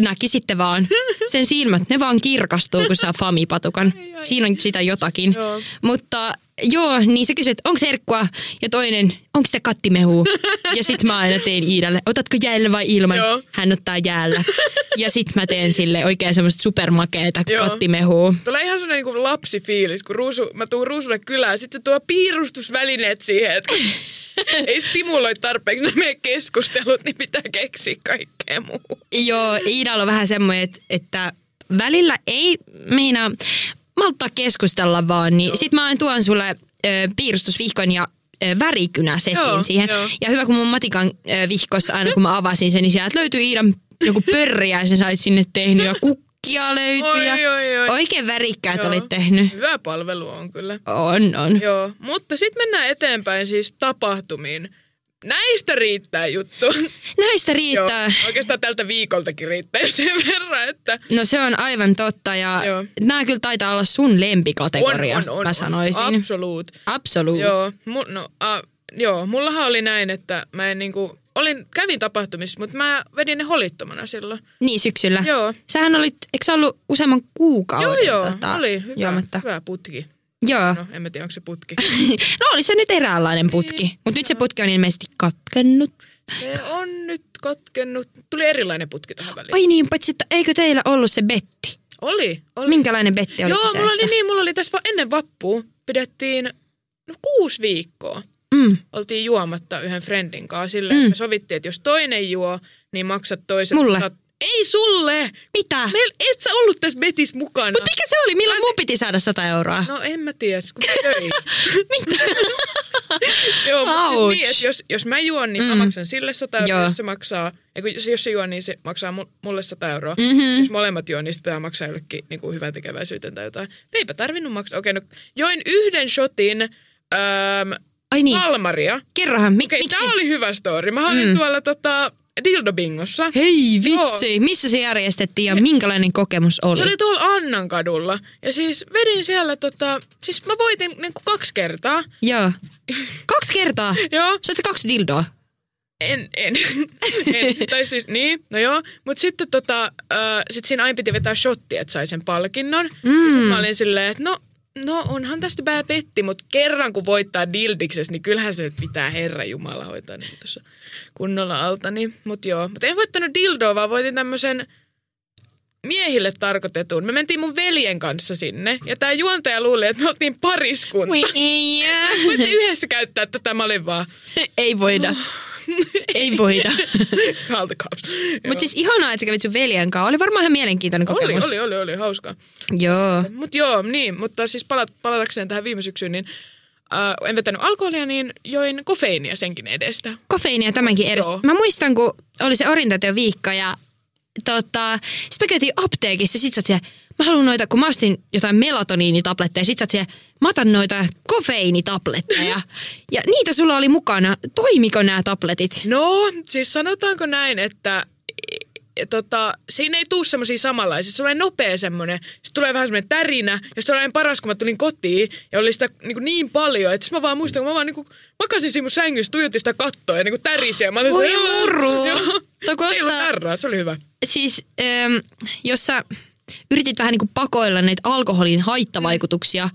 näki 0.00 0.28
sitten 0.28 0.58
vaan 0.58 0.88
sen 1.26 1.46
silmät, 1.46 1.82
ne 1.90 1.98
vaan 1.98 2.20
kirkastuu, 2.20 2.84
kun 2.86 2.96
saa 2.96 3.12
famipatukan. 3.18 3.94
Siinä 4.22 4.46
on 4.46 4.58
sitä 4.58 4.80
jotakin. 4.82 5.32
Joo. 5.32 5.60
Mutta 5.82 6.34
joo, 6.62 6.98
niin 6.98 7.26
se 7.26 7.34
kysyi, 7.34 7.50
että 7.50 7.68
onko 7.68 7.78
herkkua? 7.86 8.26
Ja 8.62 8.68
toinen, 8.68 9.12
onko 9.34 9.46
sitä 9.46 9.60
kattimehua? 9.62 10.24
Ja 10.74 10.84
sitten 10.84 11.06
mä 11.06 11.18
aina 11.18 11.38
teen 11.44 11.62
Iidalle, 11.62 11.98
otatko 12.06 12.36
jäällä 12.42 12.72
vai 12.72 12.84
ilman? 12.88 13.16
Joo. 13.16 13.42
Hän 13.52 13.72
ottaa 13.72 13.96
jäällä. 14.04 14.40
Ja 14.96 15.10
sitten 15.10 15.32
mä 15.36 15.46
teen 15.46 15.72
sille 15.72 16.04
oikein 16.04 16.34
semmoista 16.34 16.62
supermakeeta 16.62 17.42
Joo. 17.46 17.68
kattimehua. 17.68 18.34
Tulee 18.44 18.62
ihan 18.62 18.78
sellainen 18.78 19.04
niin 19.04 19.22
lapsifiilis, 19.22 20.02
kun 20.02 20.16
ruusu, 20.16 20.50
mä 20.54 20.66
tuun 20.66 20.86
ruusulle 20.86 21.18
kylään, 21.18 21.58
sitten 21.58 21.80
se 21.80 21.82
tuo 21.82 22.00
piirustusvälineet 22.06 23.20
siihen, 23.20 23.56
että 23.56 23.72
ei 24.66 24.80
stimuloi 24.80 25.34
tarpeeksi 25.34 25.84
nämä 25.84 25.96
meidän 25.96 26.20
keskustelut, 26.22 27.04
niin 27.04 27.16
pitää 27.16 27.42
keksiä 27.52 27.96
kaikkea 28.06 28.60
muuta. 28.60 29.06
Joo, 29.12 29.58
Iidalla 29.66 30.02
on 30.02 30.06
vähän 30.06 30.28
semmoinen, 30.28 30.62
että, 30.62 30.80
että 30.90 31.32
välillä 31.78 32.16
ei 32.26 32.56
meinaa 32.90 33.30
malttaa 33.96 34.28
keskustella 34.34 35.08
vaan, 35.08 35.36
niin 35.36 35.56
sit 35.56 35.72
mä 35.72 35.96
tuon 35.98 36.24
sulle 36.24 36.56
ö, 36.86 36.88
piirustusvihkon 37.16 37.92
ja 37.92 38.08
ö, 38.44 38.58
värikynä 38.58 39.18
setin 39.18 39.40
Joo, 39.40 39.62
siihen. 39.62 39.88
joo. 39.88 40.08
Ja 40.20 40.30
hyvä, 40.30 40.46
kun 40.46 40.54
mun 40.54 40.66
matikan 40.66 41.10
ö, 41.30 41.48
vihkossa 41.48 41.92
aina 41.92 42.12
kun 42.12 42.22
mä 42.22 42.36
avasin 42.36 42.70
sen, 42.70 42.82
niin 42.82 42.92
sieltä 42.92 43.18
löytyi 43.18 43.48
Iidan 43.48 43.74
joku 44.04 44.22
pörriä 44.32 44.80
ja 44.80 44.86
sen 44.86 44.98
sait 44.98 45.20
sinne 45.20 45.44
tehnyt 45.52 45.86
ja 45.86 45.94
kukkia 46.00 46.74
löytyi. 46.74 47.10
Oi, 47.10 47.26
ja 47.26 47.52
oi, 47.52 47.78
oi. 47.78 47.88
Oikein 47.88 48.26
värikkäät 48.26 48.76
Joo. 48.76 48.86
olit 48.88 49.08
tehnyt. 49.08 49.52
Hyvä 49.52 49.78
palvelu 49.78 50.28
on 50.28 50.52
kyllä. 50.52 50.78
On, 50.86 51.36
on. 51.36 51.60
Joo, 51.60 51.90
mutta 51.98 52.36
sitten 52.36 52.62
mennään 52.62 52.88
eteenpäin 52.88 53.46
siis 53.46 53.72
tapahtumiin. 53.72 54.74
Näistä 55.24 55.74
riittää 55.74 56.26
juttu. 56.26 56.66
Näistä 57.18 57.52
Joo, 57.52 57.56
riittää. 57.56 58.12
oikeastaan 58.26 58.60
tältä 58.60 58.88
viikoltakin 58.88 59.48
riittää 59.48 59.82
sen 59.88 60.16
verran, 60.26 60.68
että 60.68 60.98
No 61.10 61.24
se 61.24 61.40
on 61.40 61.58
aivan 61.58 61.96
totta 61.96 62.36
ja 62.36 62.62
Joo. 62.66 62.84
nämä 63.00 63.24
kyllä 63.24 63.38
taitaa 63.42 63.72
olla 63.72 63.84
sun 63.84 64.20
lempikategoria, 64.20 65.16
on, 65.16 65.28
on, 65.28 65.38
on, 65.38 65.46
mä 65.46 65.52
sanoisin. 65.52 66.02
On, 66.02 66.14
absoluut. 66.14 66.70
Absolut. 66.86 67.38
Joo, 67.38 67.72
mu, 67.84 68.04
no, 68.08 68.28
a, 68.40 68.60
joo, 68.92 69.26
mullahan 69.26 69.66
oli 69.66 69.82
näin, 69.82 70.10
että 70.10 70.46
mä 70.52 70.70
en 70.70 70.78
niinku, 70.78 71.18
olin, 71.34 71.66
kävin 71.74 71.98
tapahtumissa, 71.98 72.60
mutta 72.60 72.76
mä 72.76 73.04
vedin 73.16 73.38
ne 73.38 73.44
holittomana 73.44 74.06
silloin. 74.06 74.40
Niin, 74.60 74.80
syksyllä. 74.80 75.24
Joo. 75.26 75.54
Sähän 75.72 75.94
olit, 75.96 76.16
eikö 76.32 76.44
sä 76.44 76.54
ollut 76.54 76.78
useamman 76.88 77.22
kuukauden? 77.34 77.88
Joo, 77.88 77.96
joo, 78.22 78.30
tota, 78.30 78.54
oli 78.54 78.82
hyvä, 78.82 78.94
juomatta? 78.96 79.38
hyvä 79.44 79.60
putki. 79.64 80.06
Joo. 80.42 80.74
No, 80.74 80.86
en 80.92 81.02
mä 81.02 81.10
tiedä, 81.10 81.24
onko 81.24 81.30
se 81.32 81.40
putki. 81.40 81.74
no 82.40 82.46
oli 82.52 82.62
se 82.62 82.74
nyt 82.74 82.90
eräänlainen 82.90 83.50
putki. 83.50 83.82
Niin. 83.82 83.98
Mutta 84.04 84.18
nyt 84.20 84.26
se 84.26 84.34
putki 84.34 84.62
on 84.62 84.68
ilmeisesti 84.68 85.06
katkennut. 85.16 85.92
Se 86.40 86.62
on 86.62 87.06
nyt 87.06 87.22
katkennut. 87.42 88.08
Tuli 88.30 88.44
erilainen 88.46 88.88
putki 88.88 89.14
tähän 89.14 89.36
väliin. 89.36 89.54
Ai 89.54 89.66
niin, 89.66 89.88
paitsi 89.90 90.10
että 90.10 90.24
eikö 90.30 90.54
teillä 90.54 90.82
ollut 90.84 91.10
se 91.10 91.22
betti? 91.22 91.78
Oli, 92.00 92.42
oli. 92.56 92.68
Minkälainen 92.68 93.14
betti 93.14 93.44
oli 93.44 93.50
Joo, 93.50 93.58
kyseessä? 93.58 93.78
mulla 93.78 93.92
oli 93.92 94.10
niin, 94.10 94.26
mulla 94.26 94.42
oli 94.42 94.54
tässä 94.54 94.78
ennen 94.84 95.10
vappua, 95.10 95.62
pidettiin 95.86 96.50
no, 97.08 97.14
kuusi 97.22 97.62
viikkoa. 97.62 98.22
Mm. 98.54 98.76
Oltiin 98.92 99.24
juomatta 99.24 99.80
yhden 99.80 100.02
friendin 100.02 100.48
kanssa 100.48 100.72
sille, 100.72 100.94
Mm. 100.94 101.00
mm. 101.00 101.08
me 101.08 101.14
sovittiin, 101.14 101.56
että 101.56 101.68
jos 101.68 101.80
toinen 101.80 102.30
juo, 102.30 102.58
niin 102.92 103.06
maksat 103.06 103.40
toisen. 103.46 103.78
Mulle? 103.78 104.00
Saat... 104.00 104.14
Ei 104.42 104.64
sulle! 104.64 105.30
Mitä? 105.58 105.88
Meillä 105.92 106.14
et 106.20 106.40
sä 106.40 106.50
ollut 106.50 106.76
tässä 106.80 106.98
betis 106.98 107.34
mukana. 107.34 107.70
Mutta 107.70 107.90
mikä 107.90 108.02
se 108.08 108.14
oli? 108.24 108.34
Milloin 108.34 108.60
mun 108.60 108.74
piti 108.76 108.96
saada 108.96 109.18
100 109.18 109.46
euroa? 109.46 109.84
No 109.88 110.00
en 110.02 110.20
mä 110.20 110.32
tiedä, 110.32 110.60
kun 110.74 110.84
mä. 110.86 111.28
Mitä? 111.92 112.24
Joo, 113.68 113.86
mutta 113.86 114.08
siis 114.08 114.28
niin, 114.38 114.50
että 114.50 114.66
jos, 114.66 114.84
jos 114.90 115.06
mä 115.06 115.18
juon, 115.20 115.52
niin 115.52 115.62
mm. 115.62 115.68
Mä 115.68 115.74
maksan 115.74 116.06
sille 116.06 116.34
100 116.34 116.58
euroa, 116.58 116.68
Joo. 116.68 116.82
jos 116.84 116.96
se 116.96 117.02
maksaa, 117.02 117.52
ja 117.74 117.82
kun, 117.82 117.94
jos, 117.94 118.06
jos 118.06 118.24
se 118.24 118.30
juo, 118.30 118.46
niin 118.46 118.62
se 118.62 118.78
maksaa 118.84 119.14
mu- 119.22 119.28
mulle 119.42 119.62
100 119.62 119.90
euroa. 119.90 120.14
Mhm. 120.18 120.58
Jos 120.58 120.70
molemmat 120.70 121.08
juo, 121.08 121.22
niin 121.22 121.34
sitten 121.34 121.50
pitää 121.50 121.60
maksaa 121.60 121.86
jollekin 121.86 122.24
niin 122.30 122.40
kuin 122.40 122.54
hyvän 122.54 122.72
tekeväisyyteen 122.72 123.34
tai 123.34 123.44
jotain. 123.44 123.68
Mutta 123.68 123.98
eipä 123.98 124.14
tarvinnut 124.14 124.52
maksaa. 124.52 124.78
Okei, 124.78 124.92
no 124.92 125.00
join 125.36 125.62
yhden 125.66 126.08
shotin 126.08 126.62
ähm, 126.62 127.72
Ai 128.10 128.22
niin, 128.22 128.40
Salmaria. 128.40 129.00
kerrohan, 129.14 129.52
mi- 129.52 129.64
Okei, 129.64 129.78
miksi? 129.82 129.98
tää 129.98 130.12
oli 130.12 130.28
hyvä 130.28 130.52
story. 130.54 130.90
Mä 130.90 131.08
olin 131.10 131.28
Mm. 131.28 131.36
tuolla 131.36 131.60
tota, 131.60 132.12
Dildobingossa. 132.44 133.30
Hei 133.34 133.80
vitsi, 133.84 134.40
missä 134.40 134.68
se 134.68 134.80
järjestettiin 134.80 135.46
ja 135.46 135.56
minkälainen 135.56 136.12
kokemus 136.12 136.60
oli? 136.60 136.76
Se 136.76 136.82
oli 136.82 136.96
tuolla 136.96 137.20
Annan 137.20 137.68
kadulla. 137.68 138.18
Ja 138.42 138.52
siis 138.52 138.84
vedin 138.92 139.24
siellä 139.24 139.56
tota, 139.56 140.00
siis 140.24 140.46
mä 140.46 140.54
voitin 140.58 140.90
niin 140.90 141.12
kuin 141.12 141.24
kaksi 141.24 141.54
kertaa. 141.54 142.04
Joo. 142.22 142.52
Kaksi 143.34 143.52
kertaa? 143.52 143.94
Joo. 144.12 144.38
Sä 144.46 144.52
kaksi 144.64 144.88
dildoa? 144.88 145.24
En, 146.00 146.28
en. 146.36 146.54
en. 147.34 147.56
tai 147.70 147.86
siis 147.86 148.06
niin, 148.08 148.44
no 148.50 148.58
joo. 148.58 148.82
Mutta 149.04 149.20
sitten 149.20 149.50
tota, 149.50 149.82
äh, 150.12 150.42
sit 150.50 150.64
siinä 150.64 150.84
aina 150.84 150.96
piti 150.96 151.12
vetää 151.12 151.34
shotti, 151.34 151.76
että 151.76 151.92
sai 151.92 152.06
sen 152.06 152.24
palkinnon. 152.24 152.88
Mm. 153.02 153.24
Ja 153.24 153.30
sitten 153.30 153.48
mä 153.48 153.58
olin 153.58 153.74
silleen, 153.74 154.10
että 154.10 154.22
no, 154.22 154.38
no 154.84 155.04
onhan 155.08 155.40
tästä 155.40 155.62
pää 155.62 155.84
petti, 155.84 156.22
mutta 156.22 156.44
kerran 156.52 156.92
kun 156.92 157.04
voittaa 157.04 157.52
dildiksessä, 157.52 158.12
niin 158.12 158.22
kyllähän 158.22 158.54
se 158.54 158.72
pitää 158.80 159.10
Herra 159.10 159.44
Jumala 159.44 159.84
hoitaa 159.84 160.16
niin 160.16 160.38
tuossa 160.40 160.60
kunnolla 161.14 161.66
alta. 161.66 161.90
Niin, 161.90 162.14
mutta 162.24 162.48
joo, 162.48 162.68
mutta 162.68 162.86
en 162.86 162.96
voittanut 162.96 163.34
dildoa, 163.34 163.74
vaan 163.74 163.90
voitin 163.90 164.14
tämmöisen 164.14 164.66
miehille 165.86 166.32
tarkoitetun. 166.40 167.04
Me 167.04 167.12
mentiin 167.12 167.40
mun 167.40 167.56
veljen 167.56 167.98
kanssa 167.98 168.34
sinne, 168.34 168.78
ja 168.86 168.96
tämä 168.96 169.12
juontaja 169.12 169.60
luuli, 169.60 169.86
että 169.86 170.02
me 170.02 170.08
oltiin 170.08 170.40
pariskunta. 170.40 171.14
Ei, 171.34 171.84
Voitte 172.24 172.50
yhdessä 172.50 172.86
käyttää 172.86 173.26
tätä, 173.26 173.54
mä 173.54 173.64
olin 173.64 173.86
vaan, 173.86 174.06
ei 174.58 174.78
voida. 174.78 175.14
Ei 176.14 176.38
voida. 176.38 176.70
Joo. 177.50 177.66
Mutta 178.46 178.60
siis 178.60 178.74
ihanaa, 178.74 179.12
että 179.12 179.20
sä 179.20 179.26
kävit 179.26 179.42
sun 179.42 179.52
veljen 179.52 179.90
kanssa. 179.90 180.08
Oli 180.08 180.18
varmaan 180.18 180.42
ihan 180.42 180.52
mielenkiintoinen 180.52 181.10
Oli, 181.10 181.20
kokemus. 181.20 181.44
oli, 181.44 181.58
oli, 181.58 181.76
oli, 181.78 181.94
hauska. 181.94 182.34
Joo. 182.70 183.24
Mutta 183.34 183.56
joo, 183.56 183.82
niin, 183.82 184.20
mutta 184.20 184.46
siis 184.46 184.64
palat, 184.64 184.92
palatakseen 185.02 185.48
tähän 185.48 185.64
viime 185.64 185.82
syksyyn, 185.82 186.12
niin 186.12 186.26
äh, 186.92 187.28
en 187.28 187.36
vetänyt 187.36 187.62
alkoholia, 187.64 188.06
niin 188.06 188.32
join 188.44 188.82
kofeiinia 188.84 189.36
senkin 189.36 189.66
edestä. 189.66 190.14
Kofeiinia 190.28 190.72
tämänkin 190.72 191.06
edestä. 191.06 191.30
Joo. 191.30 191.40
Mä 191.42 191.54
muistan, 191.54 191.94
kun 191.94 192.14
oli 192.42 192.56
se 192.56 192.68
orientaatioviikko 192.68 193.50
ja 193.50 193.74
tota, 194.44 194.98
sit 195.30 195.40
me 195.40 195.46
käytiin 195.46 195.72
apteekissa, 195.76 196.38
sit 196.38 196.54
sä 196.54 196.58
oot 196.58 196.66
siellä, 196.66 196.86
mä 197.18 197.24
haluan 197.24 197.46
noita, 197.46 197.66
kun 197.66 197.80
mä 197.80 197.88
ostin 197.88 198.22
jotain 198.32 198.56
melatoniinitabletteja, 198.56 199.64
sit 199.64 199.78
sä 199.78 199.82
oot 199.82 199.90
siellä, 199.90 200.12
mä 200.40 200.48
otan 200.48 200.72
noita 200.72 201.06
kofeiinitabletteja. 201.26 202.60
ja 203.12 203.22
niitä 203.26 203.52
sulla 203.52 203.76
oli 203.76 203.88
mukana. 203.88 204.36
Toimiko 204.54 205.02
nämä 205.02 205.22
tabletit? 205.22 205.80
No, 205.84 206.32
siis 206.48 206.72
sanotaanko 206.72 207.26
näin, 207.26 207.58
että 207.58 208.06
e, 208.96 209.06
tota, 209.06 209.54
siinä 209.70 209.98
ei 209.98 210.04
tuu 210.08 210.24
semmoisia 210.24 210.58
samanlaisia. 210.58 211.12
Se 211.12 211.16
tulee 211.16 211.34
nopea 211.34 211.78
semmoinen, 211.78 212.18
sitten 212.22 212.54
tulee 212.54 212.74
vähän 212.74 212.88
semmoinen 212.88 213.08
tärinä. 213.08 213.60
Ja 213.76 213.82
se 213.82 213.92
oli 213.92 214.00
aina 214.00 214.12
paras, 214.12 214.40
kun 214.40 214.50
mä 214.50 214.54
tulin 214.54 214.78
kotiin 214.78 215.28
ja 215.52 215.58
oli 215.58 215.72
sitä 215.72 215.88
niin, 216.02 216.24
niin 216.24 216.50
paljon, 216.50 216.94
että 216.94 217.08
mä 217.10 217.22
vaan 217.22 217.38
muistan, 217.38 217.62
kun 217.62 217.70
mä 217.70 217.74
vaan 217.74 217.86
niin 217.86 217.94
kuin, 217.94 218.06
makasin 218.38 218.72
siinä 218.72 218.82
mun 218.82 218.90
sängyssä, 218.90 219.30
tuijotin 219.30 219.60
sitä 219.60 219.74
kattoa 219.74 220.18
ja 220.18 220.24
niin 220.24 220.32
kuin 220.32 220.42
tärisi. 220.42 220.84
Ja 220.84 220.92
mä 220.92 221.00
olin 221.00 221.12
Voi 221.12 221.36
murru. 221.60 222.04
Ei 222.04 223.02
ollut 223.02 223.14
tarraa, 223.18 223.56
se 223.56 223.66
oli 223.66 223.76
hyvä. 223.76 223.96
Siis, 224.24 224.64
ähm, 224.80 225.16
jos 225.64 225.86
sä 225.86 226.04
yritit 226.70 226.98
vähän 226.98 227.12
niin 227.12 227.18
kuin 227.18 227.30
pakoilla 227.34 227.82
näitä 227.82 228.00
alkoholin 228.04 228.60
haittavaikutuksia, 228.60 229.68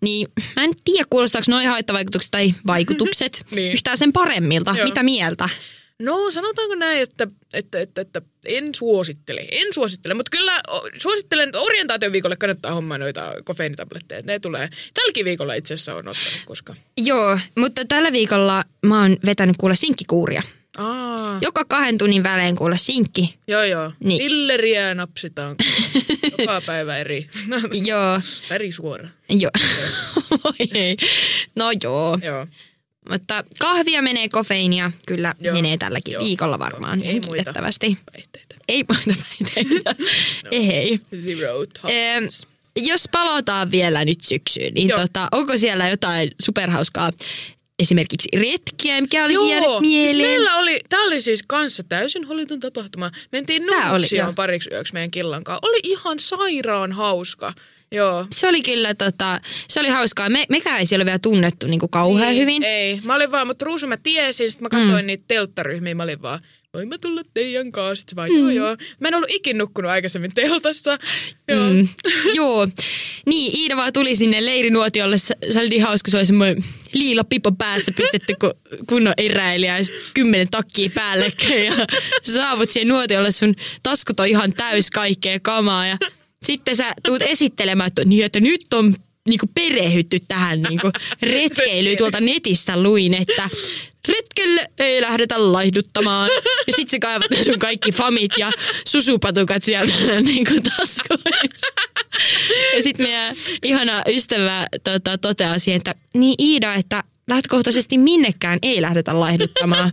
niin 0.00 0.28
mä 0.56 0.64
en 0.64 0.72
tiedä 0.84 1.04
kuulostaako 1.10 1.44
noin 1.48 1.68
haittavaikutukset 1.68 2.30
tai 2.30 2.54
vaikutukset 2.66 3.44
Niin. 3.54 3.72
yhtään 3.72 3.98
sen 3.98 4.12
paremmilta. 4.12 4.74
Joo. 4.76 4.84
Mitä 4.88 5.02
mieltä? 5.02 5.48
No 5.98 6.30
sanotaanko 6.30 6.74
näin, 6.74 7.02
että, 7.02 7.26
että, 7.54 7.80
että, 7.80 8.00
että 8.00 8.22
en 8.44 8.74
suosittele, 8.74 9.46
en 9.50 9.74
suosittele, 9.74 10.14
mutta 10.14 10.30
kyllä 10.30 10.60
suosittelen, 10.98 11.48
että 11.48 11.60
orientaation 11.60 12.12
viikolle 12.12 12.36
kannattaa 12.36 12.74
hommaa 12.74 12.98
noita 12.98 13.32
kofeiinitabletteja. 13.44 14.22
Ne 14.24 14.38
tulee, 14.38 14.68
tälläkin 14.94 15.24
viikolla 15.24 15.54
itse 15.54 15.74
asiassa 15.74 15.94
on 15.94 16.08
ottanut, 16.08 16.40
koska... 16.44 16.74
Joo, 16.96 17.38
mutta 17.58 17.84
tällä 17.84 18.12
viikolla 18.12 18.64
mä 18.86 19.02
oon 19.02 19.16
vetänyt 19.26 19.56
kuule 19.58 19.74
sinkkikuuria. 19.74 20.42
Aa, 20.80 21.38
Joka 21.42 21.64
kahden 21.64 21.98
tunnin 21.98 22.22
välein 22.22 22.56
kuule 22.56 22.78
sinkki. 22.78 23.38
joo 23.46 23.62
joo. 23.64 23.92
Niin. 24.00 24.18
Pilleriä 24.18 24.94
napsitaan 24.94 25.56
joka 26.38 26.60
päivä 26.66 26.98
eri. 26.98 27.28
Joo, 27.86 28.20
Väri 28.50 28.72
suora. 28.72 29.08
joo. 29.28 29.50
Voi 30.44 30.68
ei. 30.74 30.96
No 31.56 31.66
joo. 31.82 32.18
Joo. 32.22 32.46
Mutta 33.10 33.44
kahvia 33.58 34.02
menee, 34.02 34.28
kofeiinia 34.28 34.92
kyllä 35.06 35.34
Joo. 35.40 35.54
menee 35.54 35.76
tälläkin 35.76 36.12
Joo. 36.12 36.24
viikolla 36.24 36.58
varmaan. 36.58 36.98
Joo. 37.04 37.10
Ei 37.12 37.20
muita. 37.26 37.52
Päihteitä. 38.12 38.54
Ei 38.68 38.84
muita 38.88 39.22
päihteitä. 39.28 39.94
Ei. 40.50 41.00
Zero 41.22 41.64
jos 42.76 43.08
palataan 43.12 43.70
vielä 43.70 44.04
nyt 44.04 44.20
syksyyn, 44.24 44.74
niin 44.74 44.88
Joo. 44.88 45.00
tota, 45.00 45.28
onko 45.32 45.56
siellä 45.56 45.88
jotain 45.88 46.30
superhauskaa 46.42 47.10
esimerkiksi 47.80 48.28
retkiä, 48.36 49.00
mikä 49.00 49.24
olisi 49.24 49.48
jäänyt 49.50 49.70
siis 49.70 49.80
mieleen? 49.80 50.28
meillä 50.28 50.56
oli, 50.56 50.80
tää 50.88 51.00
oli 51.00 51.20
siis 51.20 51.42
kanssa 51.46 51.82
täysin 51.82 52.24
hallitun 52.24 52.60
tapahtuma. 52.60 53.10
Mentiin 53.32 53.62
oli. 53.62 53.98
Nuuksioon 53.98 54.34
pariksi 54.34 54.70
yöksi 54.72 54.92
meidän 54.92 55.10
killan 55.10 55.44
kanssa. 55.44 55.68
Oli 55.68 55.80
ihan 55.82 56.18
sairaan 56.18 56.92
hauska. 56.92 57.52
Joo. 57.92 58.26
Se 58.32 58.48
oli 58.48 58.62
kyllä 58.62 58.94
tota, 58.94 59.40
se 59.68 59.80
oli 59.80 59.88
hauskaa. 59.88 60.28
Me, 60.28 60.44
mekään 60.48 60.78
ei 60.78 60.86
siellä 60.86 61.04
vielä 61.04 61.18
tunnettu 61.18 61.66
niin 61.66 61.80
kuin 61.80 61.90
kauhean 61.90 62.28
Niin, 62.28 62.40
hyvin. 62.40 62.62
Ei, 62.62 63.00
mä 63.04 63.14
olin 63.14 63.30
vaan, 63.30 63.46
mutta 63.46 63.64
Ruusu 63.64 63.86
mä 63.86 63.96
tiesin, 63.96 64.50
sit 64.50 64.60
mä 64.60 64.68
katsoin 64.68 65.04
mm. 65.04 65.06
niitä 65.06 65.24
telttaryhmiä, 65.28 65.94
mä 65.94 66.02
olin 66.02 66.22
vaan, 66.22 66.40
voin 66.74 66.88
mä 66.88 66.98
tulla 66.98 67.22
teidän 67.34 67.72
kanssa? 67.72 68.00
Sitten 68.00 68.16
vaan, 68.16 68.36
joo 68.36 68.50
joo. 68.50 68.76
Mä 69.00 69.08
en 69.08 69.14
ollut 69.14 69.30
ikin 69.30 69.58
nukkunut 69.58 69.90
aikaisemmin 69.90 70.34
teltassa. 70.34 70.98
Joo. 71.48 71.72
Mm. 71.72 71.88
Joo. 72.34 72.68
Niin, 73.26 73.58
Iida 73.58 73.76
vaan 73.76 73.92
tuli 73.92 74.16
sinne 74.16 74.44
leirinuotiolle. 74.44 75.18
Se, 75.18 75.34
oli 75.56 75.68
niin 75.68 75.82
hauska, 75.82 76.10
se 76.10 76.16
oli 76.16 76.26
semmoinen 76.26 76.64
liila 76.92 77.24
pipo 77.24 77.52
päässä 77.52 77.92
pistetty 77.96 78.34
kun 78.40 78.54
kunnon 78.88 79.14
eräilijä 79.16 79.78
ja 79.78 79.84
kymmenen 80.14 80.48
takkia 80.50 80.90
päällekkäin. 80.94 81.64
Ja 81.70 81.86
sä 82.22 82.32
saavut 82.32 82.70
siihen 82.70 82.88
nuotiolle, 82.88 83.30
sun 83.30 83.54
taskut 83.82 84.20
on 84.20 84.26
ihan 84.26 84.52
täys 84.52 84.90
kaikkea 84.90 85.40
kamaa. 85.40 85.86
Ja 85.86 85.96
sitten 86.44 86.76
sä 86.76 86.92
tuut 87.04 87.22
esittelemään, 87.22 87.88
että, 87.88 88.04
niin, 88.04 88.24
että 88.24 88.40
nyt 88.40 88.60
on 88.74 88.94
niinku 89.28 89.46
perehytty 89.54 90.20
tähän 90.28 90.62
niinku 90.62 90.90
retkeilyyn. 91.22 91.96
Tuolta 91.96 92.20
netistä 92.20 92.82
luin, 92.82 93.14
että 93.14 93.50
retkelle 94.08 94.66
ei 94.78 95.00
lähdetä 95.00 95.52
laihduttamaan. 95.52 96.30
Ja 96.66 96.72
sit 96.76 96.88
sä 96.90 96.98
kaivat 96.98 97.30
ne 97.30 97.44
sun 97.44 97.58
kaikki 97.58 97.92
famit 97.92 98.32
ja 98.38 98.50
susupatukat 98.88 99.62
sieltä 99.62 99.92
niinku 100.20 100.54
taskuista. 100.76 101.66
Ja 102.76 102.82
sit 102.82 102.98
meidän 102.98 103.36
ihana 103.62 104.02
ystävä 104.08 104.66
tota, 104.84 105.18
toteaa 105.18 105.58
siihen, 105.58 105.76
että 105.76 105.94
niin 106.14 106.34
Iida, 106.38 106.74
että 106.74 107.04
lähtökohtaisesti 107.30 107.98
minnekään 107.98 108.58
ei 108.62 108.82
lähdetä 108.82 109.20
laihduttamaan. 109.20 109.90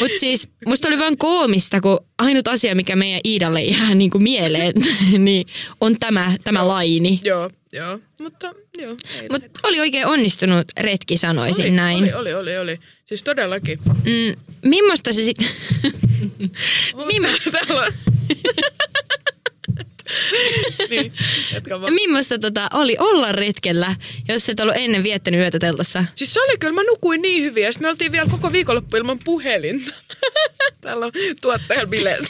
Mutta 0.00 0.18
siis 0.18 0.48
musta 0.66 0.88
oli 0.88 0.98
vaan 0.98 1.18
koomista, 1.18 1.80
kun 1.80 1.98
ainut 2.18 2.48
asia, 2.48 2.74
mikä 2.74 2.96
meidän 2.96 3.20
Iidalle 3.24 3.62
jää 3.62 3.94
niinku 3.94 4.18
mieleen, 4.18 4.74
niin 5.18 5.46
on 5.80 5.98
tämä, 6.00 6.36
tämä 6.44 6.68
laini. 6.68 7.20
Joo, 7.24 7.50
joo. 7.72 7.98
Mutta 8.20 8.54
joo. 8.78 8.96
Mutta 9.30 9.60
oli 9.62 9.80
oikein 9.80 10.06
onnistunut 10.06 10.66
retki, 10.80 11.16
sanoisin 11.16 11.64
oli, 11.64 11.70
näin. 11.70 12.04
Oli, 12.04 12.12
oli, 12.14 12.34
oli, 12.34 12.58
oli. 12.58 12.80
Siis 13.12 13.22
todellakin. 13.22 13.78
Mm, 13.86 14.42
millaista 14.62 15.12
se 15.12 15.22
sitten... 15.22 15.48
Mimmo- 17.12 17.50
Täällä 17.52 17.80
on. 17.82 17.92
niin, 20.90 21.12
millaista 21.90 22.38
tota, 22.38 22.68
oli 22.72 22.96
olla 22.98 23.32
retkellä, 23.32 23.96
jos 24.28 24.48
et 24.48 24.60
ollut 24.60 24.76
ennen 24.76 25.02
viettänyt 25.02 25.40
yötä 25.40 25.58
teltassa? 25.58 26.04
Siis 26.14 26.34
se 26.34 26.40
oli 26.42 26.58
kyllä, 26.58 26.74
mä 26.74 26.82
nukuin 26.82 27.22
niin 27.22 27.42
hyvin 27.42 27.64
ja 27.64 27.70
me 27.80 27.88
oltiin 27.88 28.12
vielä 28.12 28.30
koko 28.30 28.52
viikonloppu 28.52 28.96
ilman 28.96 29.18
puhelinta. 29.24 29.90
Täällä 30.80 31.06
on 31.06 31.12
tuottajalla 31.40 31.86
bileet. 31.86 32.24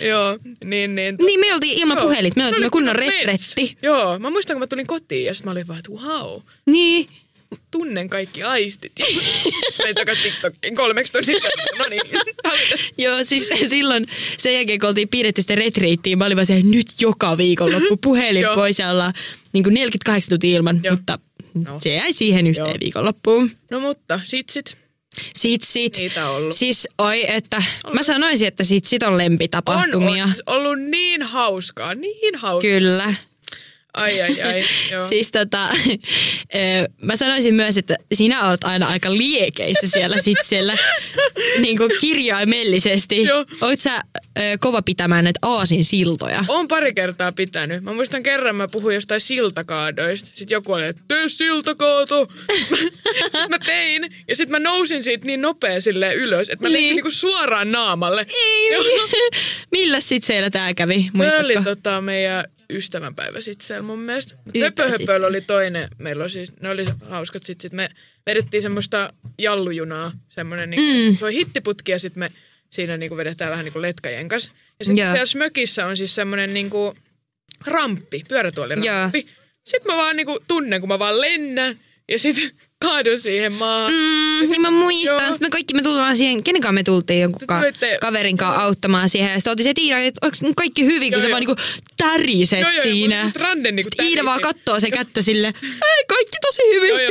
Joo, 0.00 0.38
niin 0.64 0.94
niin. 0.94 1.16
Niin 1.24 1.40
me 1.40 1.54
oltiin 1.54 1.78
ilman 1.78 1.96
Joo, 1.96 2.06
puhelit, 2.06 2.36
me 2.36 2.46
oltiin 2.46 2.70
kunnon 2.70 2.96
retretti. 2.96 3.76
Joo, 3.82 4.18
mä 4.18 4.30
muistan 4.30 4.54
kun 4.54 4.62
mä 4.62 4.66
tulin 4.66 4.86
kotiin 4.86 5.24
ja 5.24 5.34
sit 5.34 5.44
mä 5.44 5.50
olin 5.50 5.68
vaan, 5.68 5.78
että 5.78 5.92
wow, 5.92 6.40
Niin, 6.66 7.08
tunnen 7.70 8.08
kaikki 8.08 8.42
aistit. 8.42 8.92
Menin 9.78 9.94
takas 9.94 10.18
TikTokiin 10.22 10.74
kolmeksi 10.74 11.12
tunniksi. 11.12 11.48
No 11.78 11.84
niin. 11.90 12.00
Joo, 12.98 13.24
siis 13.24 13.50
silloin 13.68 14.06
sen 14.38 14.54
jälkeen, 14.54 14.80
kun 14.80 14.88
oltiin 14.88 15.08
piirretty 15.08 15.42
sitä 15.42 15.54
retriittiä, 15.54 16.16
mä 16.16 16.24
olin 16.24 16.36
vaan 16.36 16.46
se, 16.46 16.62
nyt 16.62 16.86
joka 17.00 17.36
viikonloppu 17.38 17.96
puhelin 17.96 18.42
Joo. 18.42 18.54
pois 18.54 18.78
ja 18.78 18.90
ollaan 18.90 19.12
niin 19.52 19.64
kuin 19.64 19.74
48 19.74 20.28
tuntia 20.30 20.56
ilman, 20.56 20.80
Joo. 20.82 20.94
mutta 20.94 21.18
No. 21.54 21.78
se 21.80 21.94
jäi 21.94 22.12
siihen 22.12 22.46
yhteen 22.46 22.66
Joo. 22.66 22.76
viikonloppuun. 22.80 23.50
No 23.70 23.80
mutta, 23.80 24.20
sit 24.24 24.50
sit. 24.50 24.76
Sit 25.36 25.62
sit. 25.64 25.96
Niitä 25.98 26.28
on 26.30 26.36
ollut. 26.36 26.54
Siis 26.54 26.88
oi, 26.98 27.30
että 27.30 27.62
mä 27.92 28.02
sanoisin, 28.02 28.48
että 28.48 28.64
sit 28.64 28.84
sit 28.86 29.02
on 29.02 29.12
On, 29.12 29.18
lempitapahtumia. 29.18 30.24
on 30.24 30.32
ollut 30.46 30.80
niin 30.80 31.22
hauskaa, 31.22 31.94
niin 31.94 32.34
hauskaa. 32.34 32.70
Kyllä. 32.70 33.14
Ai 33.94 34.22
ai 34.22 34.42
ai, 34.42 34.64
joo. 34.90 35.06
Siis 35.08 35.30
tota, 35.30 35.68
mä 37.02 37.16
sanoisin 37.16 37.54
myös, 37.54 37.76
että 37.78 37.96
sinä 38.14 38.48
olet 38.48 38.64
aina 38.64 38.86
aika 38.88 39.12
liekeissä 39.16 39.86
siellä 39.86 40.16
sit 40.22 40.38
siellä 40.42 40.76
niin 41.62 41.76
kuin 41.76 41.90
kirjaimellisesti. 42.00 43.22
Joo. 43.24 43.44
Oot 43.60 43.80
sä 43.80 43.96
ö, 44.38 44.40
kova 44.60 44.82
pitämään 44.82 45.24
näitä 45.24 45.38
aasin 45.42 45.84
siltoja? 45.84 46.44
Oon 46.48 46.68
pari 46.68 46.94
kertaa 46.94 47.32
pitänyt. 47.32 47.82
Mä 47.82 47.92
muistan 47.92 48.22
kerran 48.22 48.56
mä 48.56 48.68
puhuin 48.68 48.94
jostain 48.94 49.20
siltakaadoista. 49.20 50.30
Sitten 50.34 50.56
joku 50.56 50.72
oli, 50.72 50.84
että 50.86 51.02
tee 51.08 51.28
siltakaato. 51.28 52.28
sitten 53.22 53.50
mä 53.50 53.58
tein. 53.58 54.14
Ja 54.28 54.36
sitten 54.36 54.50
mä 54.62 54.70
nousin 54.70 55.04
siitä 55.04 55.26
niin 55.26 55.40
nopea 55.42 55.80
silleen 55.80 56.16
ylös, 56.16 56.48
että 56.48 56.64
mä 56.64 56.68
Niin. 56.68 56.80
niin. 56.82 56.94
niinku 56.94 57.10
suoraan 57.10 57.72
naamalle. 57.72 58.26
Ei. 58.70 58.70
Millä 59.70 60.00
sit 60.00 60.24
siellä 60.24 60.50
tää 60.50 60.74
kävi, 60.74 61.10
muistatko? 61.12 61.46
oli 61.46 61.64
tota 61.64 62.00
meidän 62.00 62.44
ystävänpäivä 62.76 63.40
sitten 63.40 63.66
siellä 63.66 63.82
mun 63.82 63.98
mielestä. 63.98 64.34
Höpö 64.90 65.26
oli 65.26 65.40
toinen. 65.40 65.88
Meillä 65.98 66.22
oli 66.22 66.30
siis, 66.30 66.52
ne 66.60 66.70
oli 66.70 66.84
hauskat 67.08 67.42
sit, 67.42 67.60
sit 67.60 67.72
me 67.72 67.88
vedettiin 68.26 68.62
semmoista 68.62 69.12
jallujunaa. 69.38 70.12
Semmoinen 70.28 70.70
niinku, 70.70 71.10
Mm. 71.10 71.16
se 71.16 71.24
oli 71.24 71.34
hittiputki 71.34 71.92
ja 71.92 71.98
sitten 71.98 72.18
me 72.20 72.32
siinä 72.70 72.96
niinku 72.96 73.16
vedetään 73.16 73.50
vähän 73.50 73.64
niinku 73.64 73.82
letkajen 73.82 74.28
kanssa. 74.28 74.52
Ja 74.78 74.84
sitten 74.84 74.96
siellä 75.12 75.26
smökissä 75.26 75.86
on 75.86 75.96
siis 75.96 76.14
semmoinen 76.14 76.54
niinku 76.54 76.94
ramppi, 77.66 78.24
pyörätuoliramppi. 78.28 79.26
Sitten 79.64 79.92
mä 79.92 79.96
vaan 79.96 80.16
niinku 80.16 80.40
tunnen, 80.48 80.80
kun 80.80 80.88
mä 80.88 80.98
vaan 80.98 81.20
lennän 81.20 81.78
ja 82.08 82.18
sitten 82.18 82.50
kaadun 82.82 83.18
siihen 83.18 83.52
maahan. 83.52 83.92
Mm, 83.92 84.50
niin 84.50 84.60
mä 84.60 84.70
muistan. 84.70 85.22
Joo. 85.22 85.32
Sitten 85.32 85.46
me 85.46 85.50
kaikki 85.50 85.74
me 85.74 85.82
tullaan 85.82 86.16
siihen, 86.16 86.42
kenen 86.42 86.62
kanssa 86.62 86.72
me 86.72 86.82
tultiin 86.82 87.20
jonkun 87.20 87.46
ka- 87.46 87.60
tulitte- 87.60 87.98
kaverin 88.00 88.36
kanssa 88.36 88.60
auttamaan 88.62 89.08
siihen. 89.08 89.30
Ja 89.32 89.38
sitten 89.38 89.50
oltiin 89.50 89.64
se, 89.64 89.70
että 89.70 89.82
Iida, 89.82 89.98
että 89.98 90.26
onko 90.26 90.36
kaikki 90.56 90.84
hyvin, 90.84 91.12
kun 91.12 91.12
Joo, 91.12 91.20
sä 91.20 91.26
joo. 91.26 91.30
vaan 91.30 91.40
niinku 91.40 91.56
täriset 91.96 92.60
Joo, 92.60 92.70
joo, 92.70 92.82
siinä. 92.82 93.24
mut 93.24 93.36
Randen 93.36 93.76
niinku 93.76 93.90
Sitten 93.90 94.06
Iida 94.06 94.24
vaan 94.24 94.40
kattoo 94.40 94.80
se 94.80 94.90
kättä 94.90 95.22
sille, 95.22 95.46
ei 95.98 96.04
kaikki 96.08 96.36
tosi 96.46 96.62
hyvin, 96.74 96.88
Joo, 96.88 96.98
joo. 96.98 97.10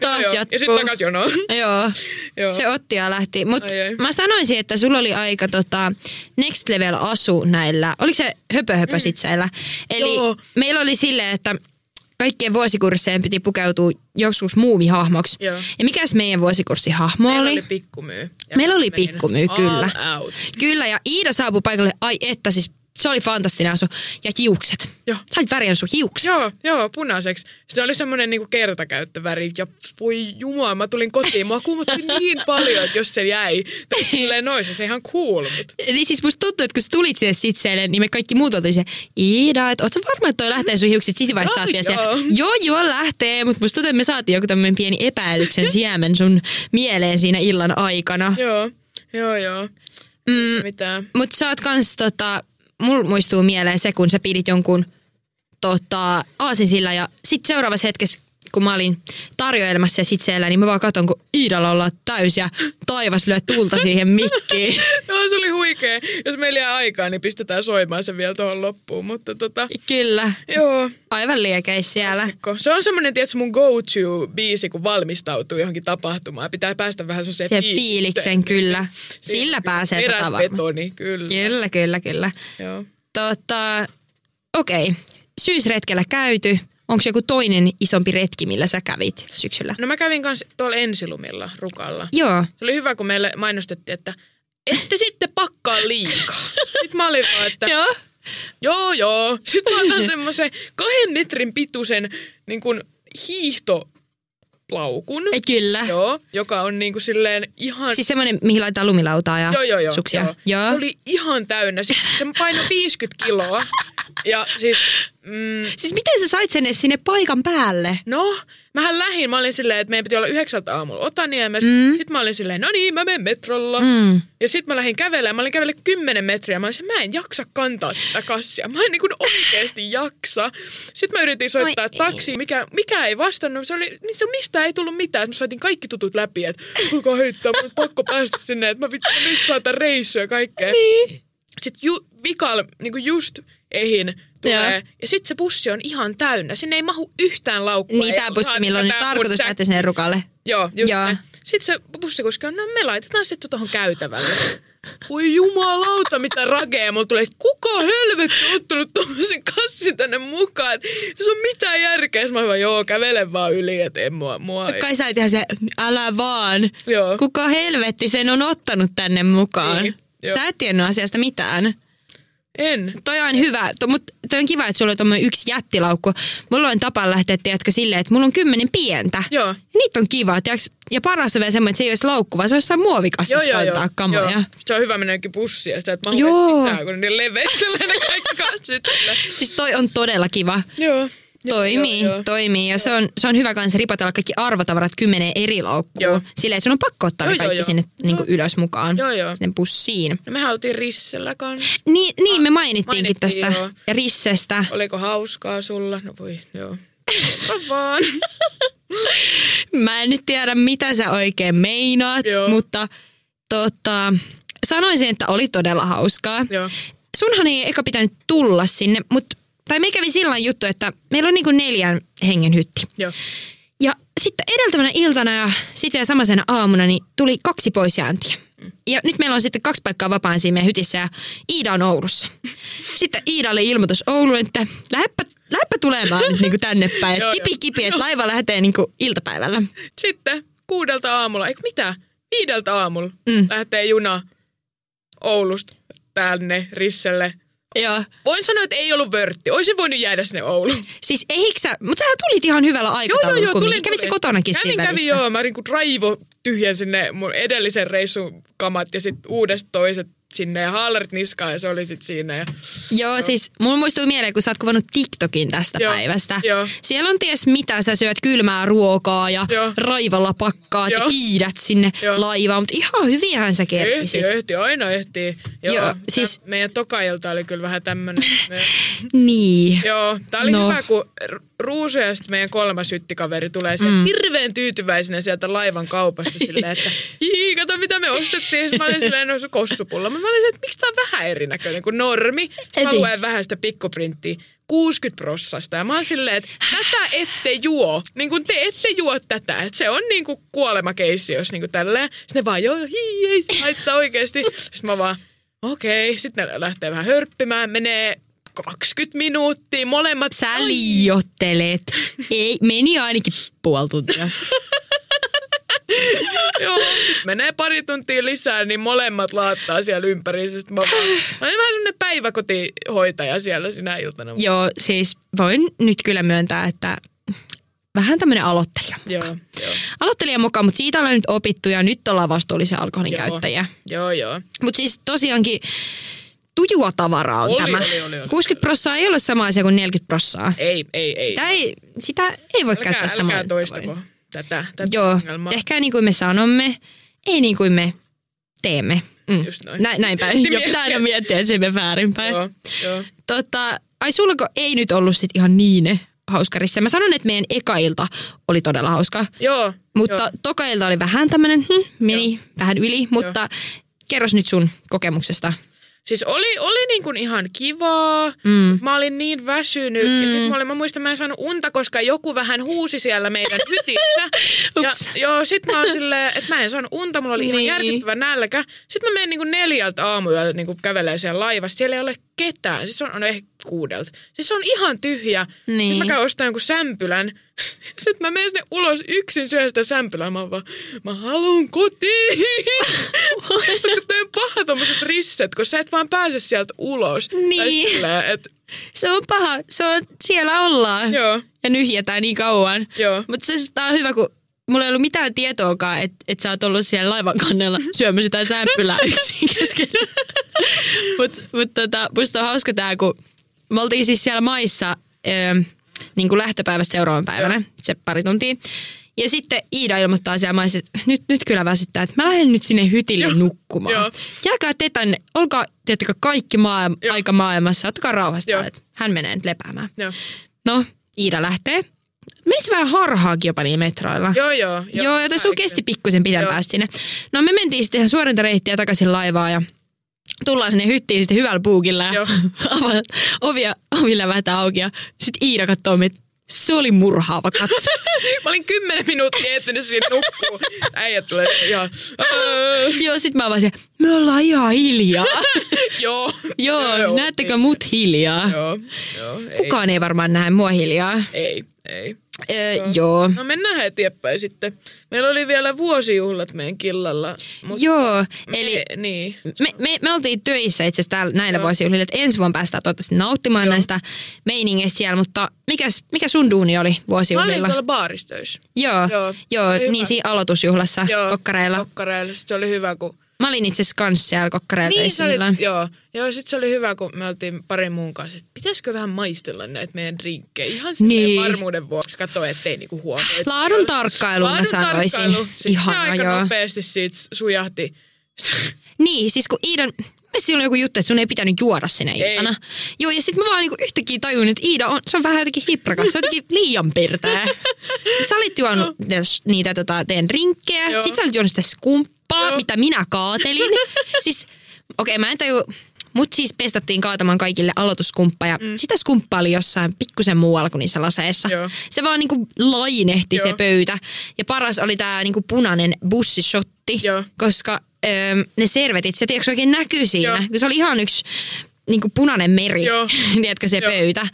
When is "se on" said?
72.56-72.82, 184.66-184.80, 192.78-193.08, 193.20-193.36, 299.78-300.02, 384.48-384.62, 398.94-399.22, 399.70-400.02, 403.46-403.92, 505.10-505.22, 506.12-506.22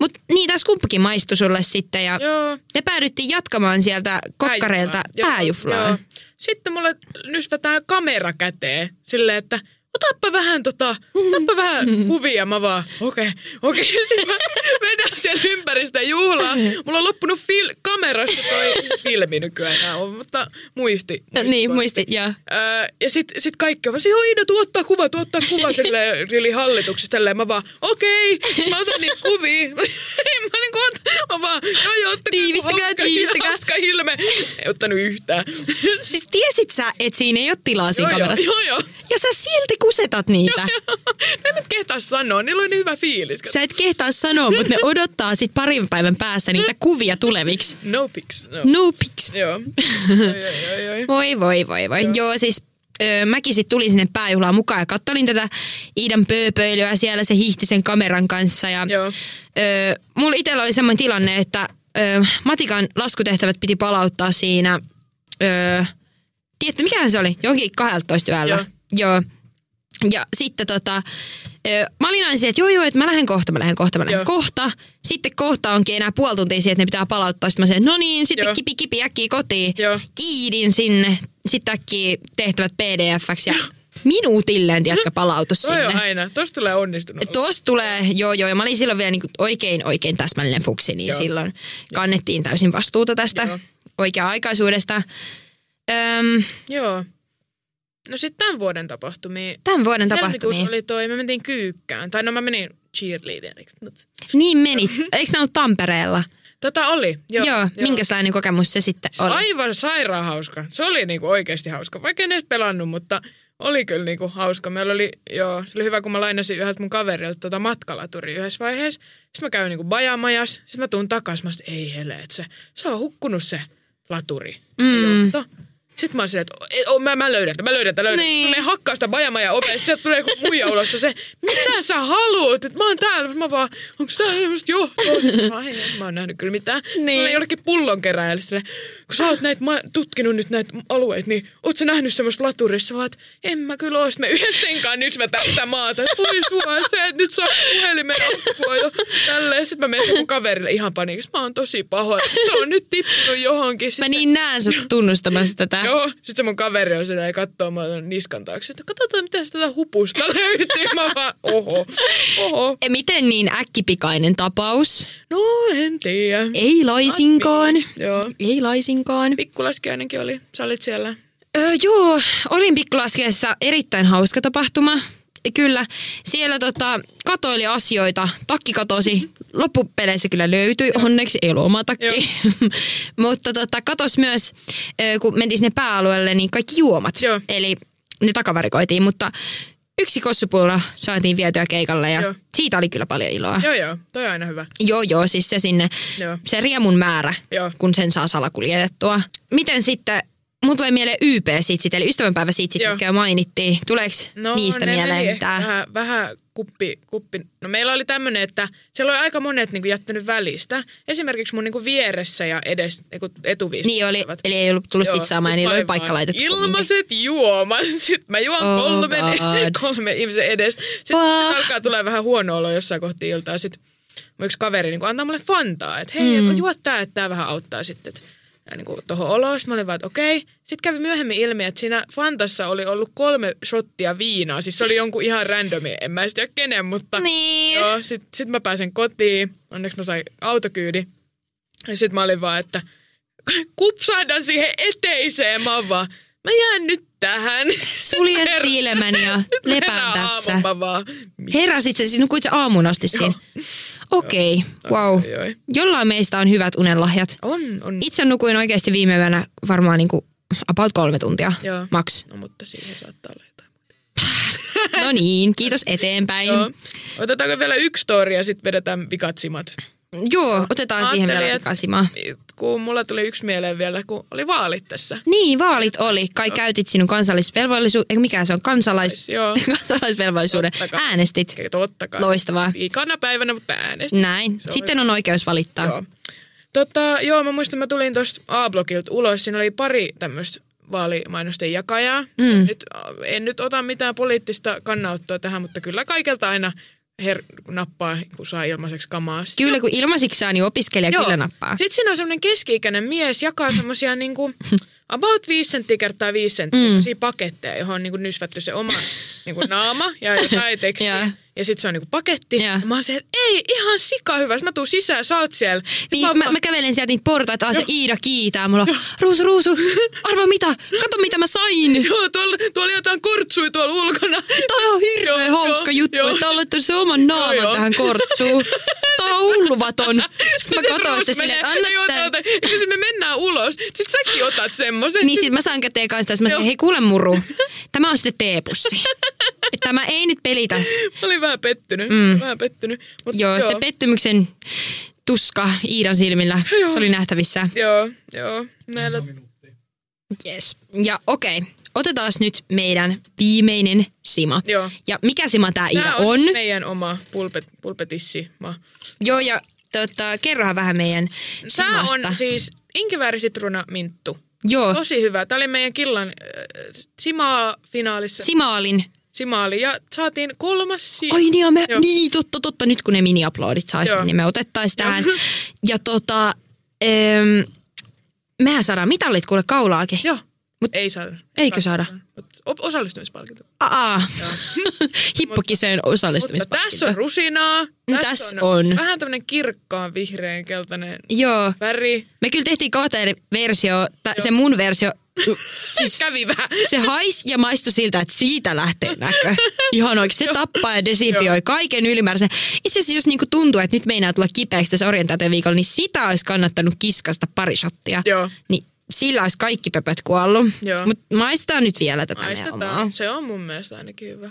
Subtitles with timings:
[0.00, 2.58] Mutta niitä skumppakin maistui sulle sitten ja Joo.
[2.74, 5.88] me päädyttiin jatkamaan sieltä kokkareilta pääjuflaan.
[5.88, 5.98] joo.
[6.36, 9.60] Sitten mulle nysvätään kamera käteen silleen, että
[9.94, 12.46] otappa vähän tota, otappa vähän kuvia.
[12.46, 13.32] Mä vaan, okei, okay,
[13.62, 13.84] okei.
[13.90, 14.06] Okay.
[14.08, 14.34] Sitten mä
[14.80, 16.56] vedän siellä ympäri sitä juhlaa.
[16.84, 21.24] Mulla on loppunut fil- kamerasta toi filmi nykyään enää on, mutta muisti.
[21.34, 22.26] No, niin, muistit, joo.
[22.52, 26.50] Öö, ja sit, sit kaikki on vaan, joo Iida, tuottaa kuva, tuottaa kuva silleen yli
[26.50, 27.10] hallituksesta.
[27.16, 28.38] Tälleen mä vaan, okei,
[28.70, 29.68] mä otan niitä kuvia.
[29.68, 29.82] mä
[30.60, 30.94] niinku ot,
[31.28, 33.48] mä vaan, joo joo, ottakaa Tiivistäkää, hauska, tiivistäkää.
[33.50, 34.16] hauska ilme.
[34.58, 35.44] Ei ottanut yhtään.
[36.00, 38.44] Siis tiesit sä, että siinä ei ole tilaa siinä joo, joo, kamerassa?
[38.44, 38.80] joo, joo.
[39.10, 40.62] Ja sä silti kusetat niitä.
[41.44, 43.40] En mä kehtaa sanoa, niillä oli niin hyvä fiilis.
[43.52, 47.76] Sä et kehtaa sanoa, mutta ne odottaa sit parin päivän päästä niitä kuvia tuleviksi.
[48.00, 48.60] No pics, no.
[48.64, 49.32] No pics.
[49.34, 49.54] Joo.
[49.54, 51.06] Oi, oi, oi, oi.
[51.08, 52.02] Voi, voi, voi, voi.
[52.02, 52.62] Joo, Joo siis
[53.02, 55.48] öö, mäkin sitten tulin sinne pääjuhlaan mukaan ja kattelin tätä
[55.96, 57.24] Iidan pööpöilyä siellä.
[57.24, 58.70] Se hiihti sen kameran kanssa.
[58.70, 59.12] Ja, Joo.
[59.58, 61.68] öö, mulla itsellä oli semmoinen tilanne, että
[61.98, 64.80] öö, Matikan laskutehtävät piti palauttaa siinä,
[65.42, 65.84] öö,
[66.58, 67.36] tietty, mikähän se oli?
[67.42, 68.54] Johonkin 12 yöllä.
[68.54, 68.64] Joo.
[68.92, 69.22] Joo.
[70.10, 71.02] Ja sitten tota,
[72.00, 74.18] mä olin aina että joo joo, että mä lähden kohta, mä lähden kohta, mä lähden
[74.18, 74.24] Joo.
[74.24, 74.70] kohta.
[75.04, 77.50] Sitten kohta onkin enää puoli tuntia siihen, että ne pitää palauttaa.
[77.50, 78.54] Sitten mä sanoin, no niin, sitten Joo.
[78.54, 79.74] kipi kipi äkkiä kotiin.
[79.78, 80.00] Joo.
[80.14, 83.56] Kiidin sinne, sitten äkkiä tehtävät pdf-ksi ja
[84.04, 86.02] minuutilleen, tiedätkö, palautus Toi on sinne.
[86.02, 86.30] aina.
[86.34, 87.24] Tosta tulee onnistunut.
[87.32, 91.06] Tuosta tulee, joo joo, ja mä olin silloin vielä niin oikein oikein täsmällinen fuksi, niin
[91.08, 91.18] Joo.
[91.18, 91.54] silloin
[91.94, 93.58] kannettiin täysin vastuuta tästä Joo.
[93.98, 95.02] oikea-aikaisuudesta.
[95.90, 97.04] Öm, Joo.
[98.08, 99.54] No sitten tämän vuoden tapahtumia.
[99.64, 100.68] tämän vuoden Helmikuussa tapahtumia.
[100.68, 102.10] oli toi, me mentiin kyykkään.
[102.10, 103.76] Tai no mä menin cheerleaderiksi.
[103.82, 104.08] Mut.
[104.32, 104.90] Niin menit.
[105.12, 106.24] Eikö nämä ollut Tampereella?
[106.60, 107.18] Tota oli.
[107.28, 107.68] Joo, Joo, joo.
[107.80, 109.30] minkälainen kokemus se sitten oli?
[109.34, 110.64] aivan sairaan hauska.
[110.68, 112.02] Se oli niinku oikeasti hauska.
[112.02, 113.20] Vaikka en edes pelannut, mutta
[113.58, 114.70] oli kyllä niinku hauska.
[114.70, 118.64] Meillä oli, joo, se oli hyvä, kun mä lainasin yhdeltä mun kaverilta tota matkalaturi yhdessä
[118.64, 119.00] vaiheessa.
[119.00, 120.54] Sitten mä käyn niinku bajamajas.
[120.54, 121.44] Sitten mä tuun takas.
[121.44, 122.44] Mä sanoin, ei hele, että se,
[122.74, 123.62] se on hukkunut se
[124.10, 124.56] laturi.
[124.80, 125.32] Mm.
[126.00, 128.24] Sitten mä oon silleen, että "Ei, oo, mä, mä löydän tämän, mä löydän tämän, löydän.
[128.24, 128.30] Niin.
[128.36, 128.46] Niin.
[128.46, 131.14] Mä menen hakkaa sitä bajamaja ovesta, sieltä tulee joku muija ulos ja se,
[131.46, 132.64] mitä sä haluut?
[132.64, 133.34] Että mä oon täällä.
[133.34, 133.68] Mä vaan,
[134.00, 135.20] onko tää semmoista johtoa?
[135.20, 136.82] Sitten mä, ei, en mä oon nähnyt kyllä mitään.
[136.94, 137.06] Niin.
[137.06, 137.22] Niin.
[137.22, 138.64] Mä jollekin pullonkeräjälle silleen,
[139.06, 142.94] kun sä oot näitä, ma- tutkinut nyt näitä alueita, niin oot sä nähnyt semmoista laturissa?
[142.94, 144.08] Vaan, että en mä kyllä oo.
[144.18, 146.02] Me yhdessä senkaan nyt vetää sitä maata.
[146.18, 148.16] Voi sua, että sä et nyt saa puhelimen
[148.50, 148.90] akkua jo
[149.26, 149.66] tälleen.
[149.66, 151.30] Sitten mä menen mun kaverille ihan paniikissa.
[151.34, 152.20] Mä oon tosi pahoin.
[152.46, 153.86] Se on nyt tippunut johonkin.
[153.86, 155.80] Mä Sitten niin näen sut tunnustamassa tätä.
[155.90, 159.38] Joo, sitten se mun kaveri on sitä ja katsoo tuon niskan taakse, että katsotaan mitä
[159.52, 160.84] tätä hupusta löytyy.
[160.94, 161.86] Mä vaan, oho,
[162.40, 162.76] oho.
[162.82, 165.06] E, Miten niin äkkipikainen tapaus?
[165.30, 165.38] No,
[165.74, 166.46] en tiedä.
[166.54, 167.74] Ei laisinkaan.
[167.96, 168.24] Joo.
[168.40, 169.32] Ei laisinkaan.
[169.36, 170.40] Pikkulaskiainenkin oli.
[170.54, 171.14] Sä olit siellä.
[171.56, 172.20] Öö, joo,
[172.50, 175.00] olin pikkulaskeessa erittäin hauska tapahtuma.
[175.54, 175.86] Kyllä,
[176.24, 182.30] siellä tota, katoili asioita, takki katosi, loppupeleissä kyllä löytyi, onneksi ei ollut oma takki.
[183.20, 184.52] Mutta tota, katos myös,
[185.20, 187.22] kun mentiin sinne pääalueelle, niin kaikki juomat.
[187.22, 187.40] Joo.
[187.48, 187.76] Eli
[188.22, 189.32] ne takavarikoitiin, mutta
[190.00, 192.34] yksi kossupulla saatiin vietyä keikalle ja Joo.
[192.56, 193.60] siitä oli kyllä paljon iloa.
[193.64, 193.96] Joo, joo.
[194.12, 194.66] Toi on aina hyvä.
[194.80, 195.88] Joo, joo, siis se sinne,
[196.18, 196.38] Joo.
[196.46, 197.70] se riemun määrä, Joo.
[197.78, 199.20] kun sen saa salakuljetettua.
[199.50, 200.22] Miten sitten,
[200.66, 202.92] mun tulee mieleen YP-sitsit, eli ystävänpäiväsitsit, Joo.
[202.92, 203.78] mitkä jo mainittiin.
[203.86, 205.62] Tuleeko No, niistä mieleen mitään?
[205.62, 207.40] Vähän, vähän kuppi, kuppi.
[207.60, 210.84] No meillä oli tämmöinen, että siellä oli aika monet niin kuin, jättänyt välistä.
[211.08, 213.86] Esimerkiksi mun niin kuin, vieressä ja edes niin kuin, etuviisi.
[213.86, 216.42] Niin oli, eli ei ollut tullut sit saamaan ja niillä oli paikka laitettu.
[216.42, 217.86] Ilmaiset juomat.
[217.98, 219.18] Sitten mä juon Oh kolme,
[219.80, 220.82] kolme ihmisen edestä.
[220.82, 221.56] Sitten Wah.
[221.56, 223.58] alkaa tulee vähän huono olo jossain kohti iltaa.
[223.58, 223.82] Sitten
[224.42, 226.56] yksi kaveri niin kuin, antaa mulle fantaa, että hei, mm.
[226.56, 228.10] juo tää, että tää vähän auttaa sitten.
[228.10, 228.39] että
[228.76, 229.60] niin kuin tuohon oloon.
[229.60, 230.40] Sitten mä olin vaan, että okei.
[230.40, 234.62] Sitten kävi myöhemmin ilmi, että siinä Fantassa oli ollut kolme shottia viinaa.
[234.62, 237.20] Siis se oli jonkun ihan randomi, en mä tiedä kenen, mutta...
[237.20, 237.80] Niin.
[237.80, 239.54] Joo, sit, sit mä pääsen kotiin.
[239.70, 241.04] Onneksi mä sain autokyydi.
[241.88, 242.82] Ja sit mä olin vaan, että
[243.76, 245.62] kupsahdan siihen eteiseen.
[245.62, 246.06] Mä vaan,
[246.44, 247.68] mä jään nyt tähän.
[247.98, 250.60] Suljen Her- silmäni ja lepään tässä.
[250.62, 251.04] vaan.
[251.54, 253.32] Heräsit sä, siis nukuit sä aamun asti siinä?
[254.10, 255.22] Okei, okay, wow.
[255.40, 255.56] Oi.
[255.68, 257.36] Jollain meistä on hyvät unenlahjat.
[257.42, 257.98] On, on.
[258.00, 260.26] Itse nukuin oikeasti viime yönä varmaan niinku
[260.68, 261.86] about kolme tuntia, Joo.
[261.90, 262.26] max.
[262.26, 263.70] No mutta siihen saattaa olla jotain.
[265.06, 266.48] No niin, kiitos eteenpäin.
[266.48, 266.70] Joo.
[267.18, 269.76] Otetaanko vielä yksi story ja sitten vedetään vikat simat?
[270.30, 272.06] Joo, otetaan siihen vielä pikasimaa.
[272.56, 275.18] Kun mulla tuli yksi mieleen vielä, kun oli vaalit tässä.
[275.26, 276.26] Niin, vaalit oli.
[276.34, 279.56] Kai käytit sinun kansallisvelvollisuuden, eikö mikä se on, kansalais, Joo.
[279.66, 280.72] kansalaisvelvollisuuden.
[280.72, 281.00] Totta kai.
[281.02, 281.56] Äänestit.
[281.70, 282.20] Totta kai.
[282.20, 282.72] Loistavaa.
[282.74, 284.22] Viikana päivänä, mutta äänestin.
[284.22, 284.60] Näin.
[284.60, 285.86] Se Sitten on oikeus valittaa.
[285.86, 286.04] Joo.
[286.72, 289.44] Tota, joo, mä muistan, mä tulin tuosta A-blogilta ulos.
[289.44, 290.60] Siinä oli pari tämmöistä
[290.92, 292.22] vaalimainosten jakajaa.
[292.22, 292.66] Mm.
[292.66, 292.84] Nyt,
[293.24, 296.72] en nyt ota mitään poliittista kannanottoa tähän, mutta kyllä kaikelta aina
[297.24, 299.44] her, nappaa, kun saa ilmaiseksi kamaa.
[299.44, 301.24] Sitten Kyllä, kun ilmaisiksi saa, niin opiskelija Joo.
[301.24, 301.76] kyllä nappaa.
[301.76, 304.52] Sitten siinä on semmoinen keski-ikäinen mies, jakaa semmoisia niinku
[305.08, 307.20] about 5 senttiä kertaa 5 senttiä mm.
[307.20, 308.92] paketteja, johon on niinku nysvätty se oma
[309.46, 311.20] niinku naama ja jotain tekstiä.
[311.20, 311.28] Joo.
[311.60, 312.56] Ja sitten se on niinku paketti.
[312.56, 314.54] Ja mä oon se, että ei, ihan sika hyvä.
[314.54, 315.82] Sitten mä tuun sisään, sä oot siellä.
[316.10, 318.86] Niin, mä, mä kävelen sieltä niitä portaita, se Iida kiitää mulla.
[319.20, 319.70] Ruusu, ruusu,
[320.22, 320.66] arva mitä,
[321.02, 322.04] kato mitä mä sain.
[322.06, 324.42] Joo, tuolla, tuolla jotain kortsui tuolla ulkona.
[324.68, 326.30] Toi on hirveän Joo, hauska joo, juttu, joo.
[326.30, 328.64] että olette se oman naaman Joo, tähän kortsuun.
[329.16, 330.22] Tää on hulvaton.
[330.56, 331.88] Sitten mä katsoin sitä silleen, että anna
[332.32, 332.68] sitä.
[332.68, 333.74] sitten me mennään ulos.
[333.74, 335.26] Sitten säkin otat semmoisen.
[335.26, 336.42] Niin sit mä saan käteen kanssa tässä.
[336.42, 337.38] Mä sanoin, hei kuule muru,
[337.92, 339.02] tämä on sitten teepussi.
[339.72, 340.74] Että tämä ei nyt pelitä.
[340.74, 342.10] Mä olin vähän pettynyt.
[342.10, 342.40] Mm.
[342.40, 343.00] Vähän pettynyt.
[343.24, 344.48] Mut Joo, se pettymyksen
[345.26, 346.90] tuska Iidan silmillä, Joo.
[346.90, 347.68] se oli nähtävissä.
[347.74, 348.66] Joo, joo.
[348.94, 349.22] Meillä...
[350.46, 350.76] Yes.
[351.04, 351.70] Ja okei, okay.
[351.94, 354.62] otetaan nyt meidän viimeinen sima.
[354.64, 354.90] Joo.
[355.06, 356.40] Ja mikä sima tää Iida on?
[356.40, 358.48] on, meidän oma pulpet, pulpetissi.
[359.20, 359.60] Joo, ja
[359.92, 361.28] tota, kerrohan vähän meidän
[361.76, 362.28] Tää simasta.
[362.28, 364.38] on siis inkiväärisitruuna minttu.
[364.64, 365.46] Joo, Tosi hyvä.
[365.46, 368.44] Tää oli meidän killan äh, Simaa-finaalissa.
[368.44, 369.04] Simaalin.
[369.40, 369.80] Simaali.
[369.80, 371.34] Ja saatiin kolmas sija.
[371.34, 372.00] Ai niin, me, Joo.
[372.00, 374.24] niin totta, totta, nyt kun ne mini-uploadit saisi, Joo.
[374.24, 375.24] niin me otettaisiin tähän.
[375.88, 376.52] Ja tota,
[377.00, 377.64] em,
[378.62, 380.20] mehän saadaan mitallit kuule kaulaakin.
[380.24, 380.36] Joo.
[380.84, 381.36] Mut- ei saada.
[381.56, 382.06] Eikö saada?
[382.78, 383.64] Osallistumispalkinto.
[383.80, 384.22] Aa,
[385.38, 386.90] hippokiseen Mutta osallistumispalkinto.
[386.90, 387.86] tässä on rusinaa.
[388.22, 388.96] Tässä on.
[388.96, 392.26] Vähän tämmönen kirkkaan vihreän keltainen Joo, väri.
[392.40, 394.06] me kyllä tehtiin kahteen versio,
[394.38, 395.10] se mun versio,
[395.92, 396.68] Siis kävi vähän.
[396.90, 399.54] se hais ja maistui siltä, että siitä lähtee näkö.
[399.92, 400.38] Ihan oikein.
[400.38, 402.48] Se tappaa ja desinfioi kaiken ylimääräisen.
[402.84, 406.44] Itse asiassa jos niinku tuntuu, että nyt meinaa tulla kipeäksi tässä orientaatioviikolla, niin sitä olisi
[406.44, 408.22] kannattanut kiskasta pari shottia.
[408.26, 408.50] Joo.
[408.68, 410.66] Niin sillä olisi kaikki pöpöt kuollut.
[411.06, 413.10] Mutta maistetaan nyt vielä tätä omaa.
[413.10, 414.50] Se on mun mielestä ainakin hyvä.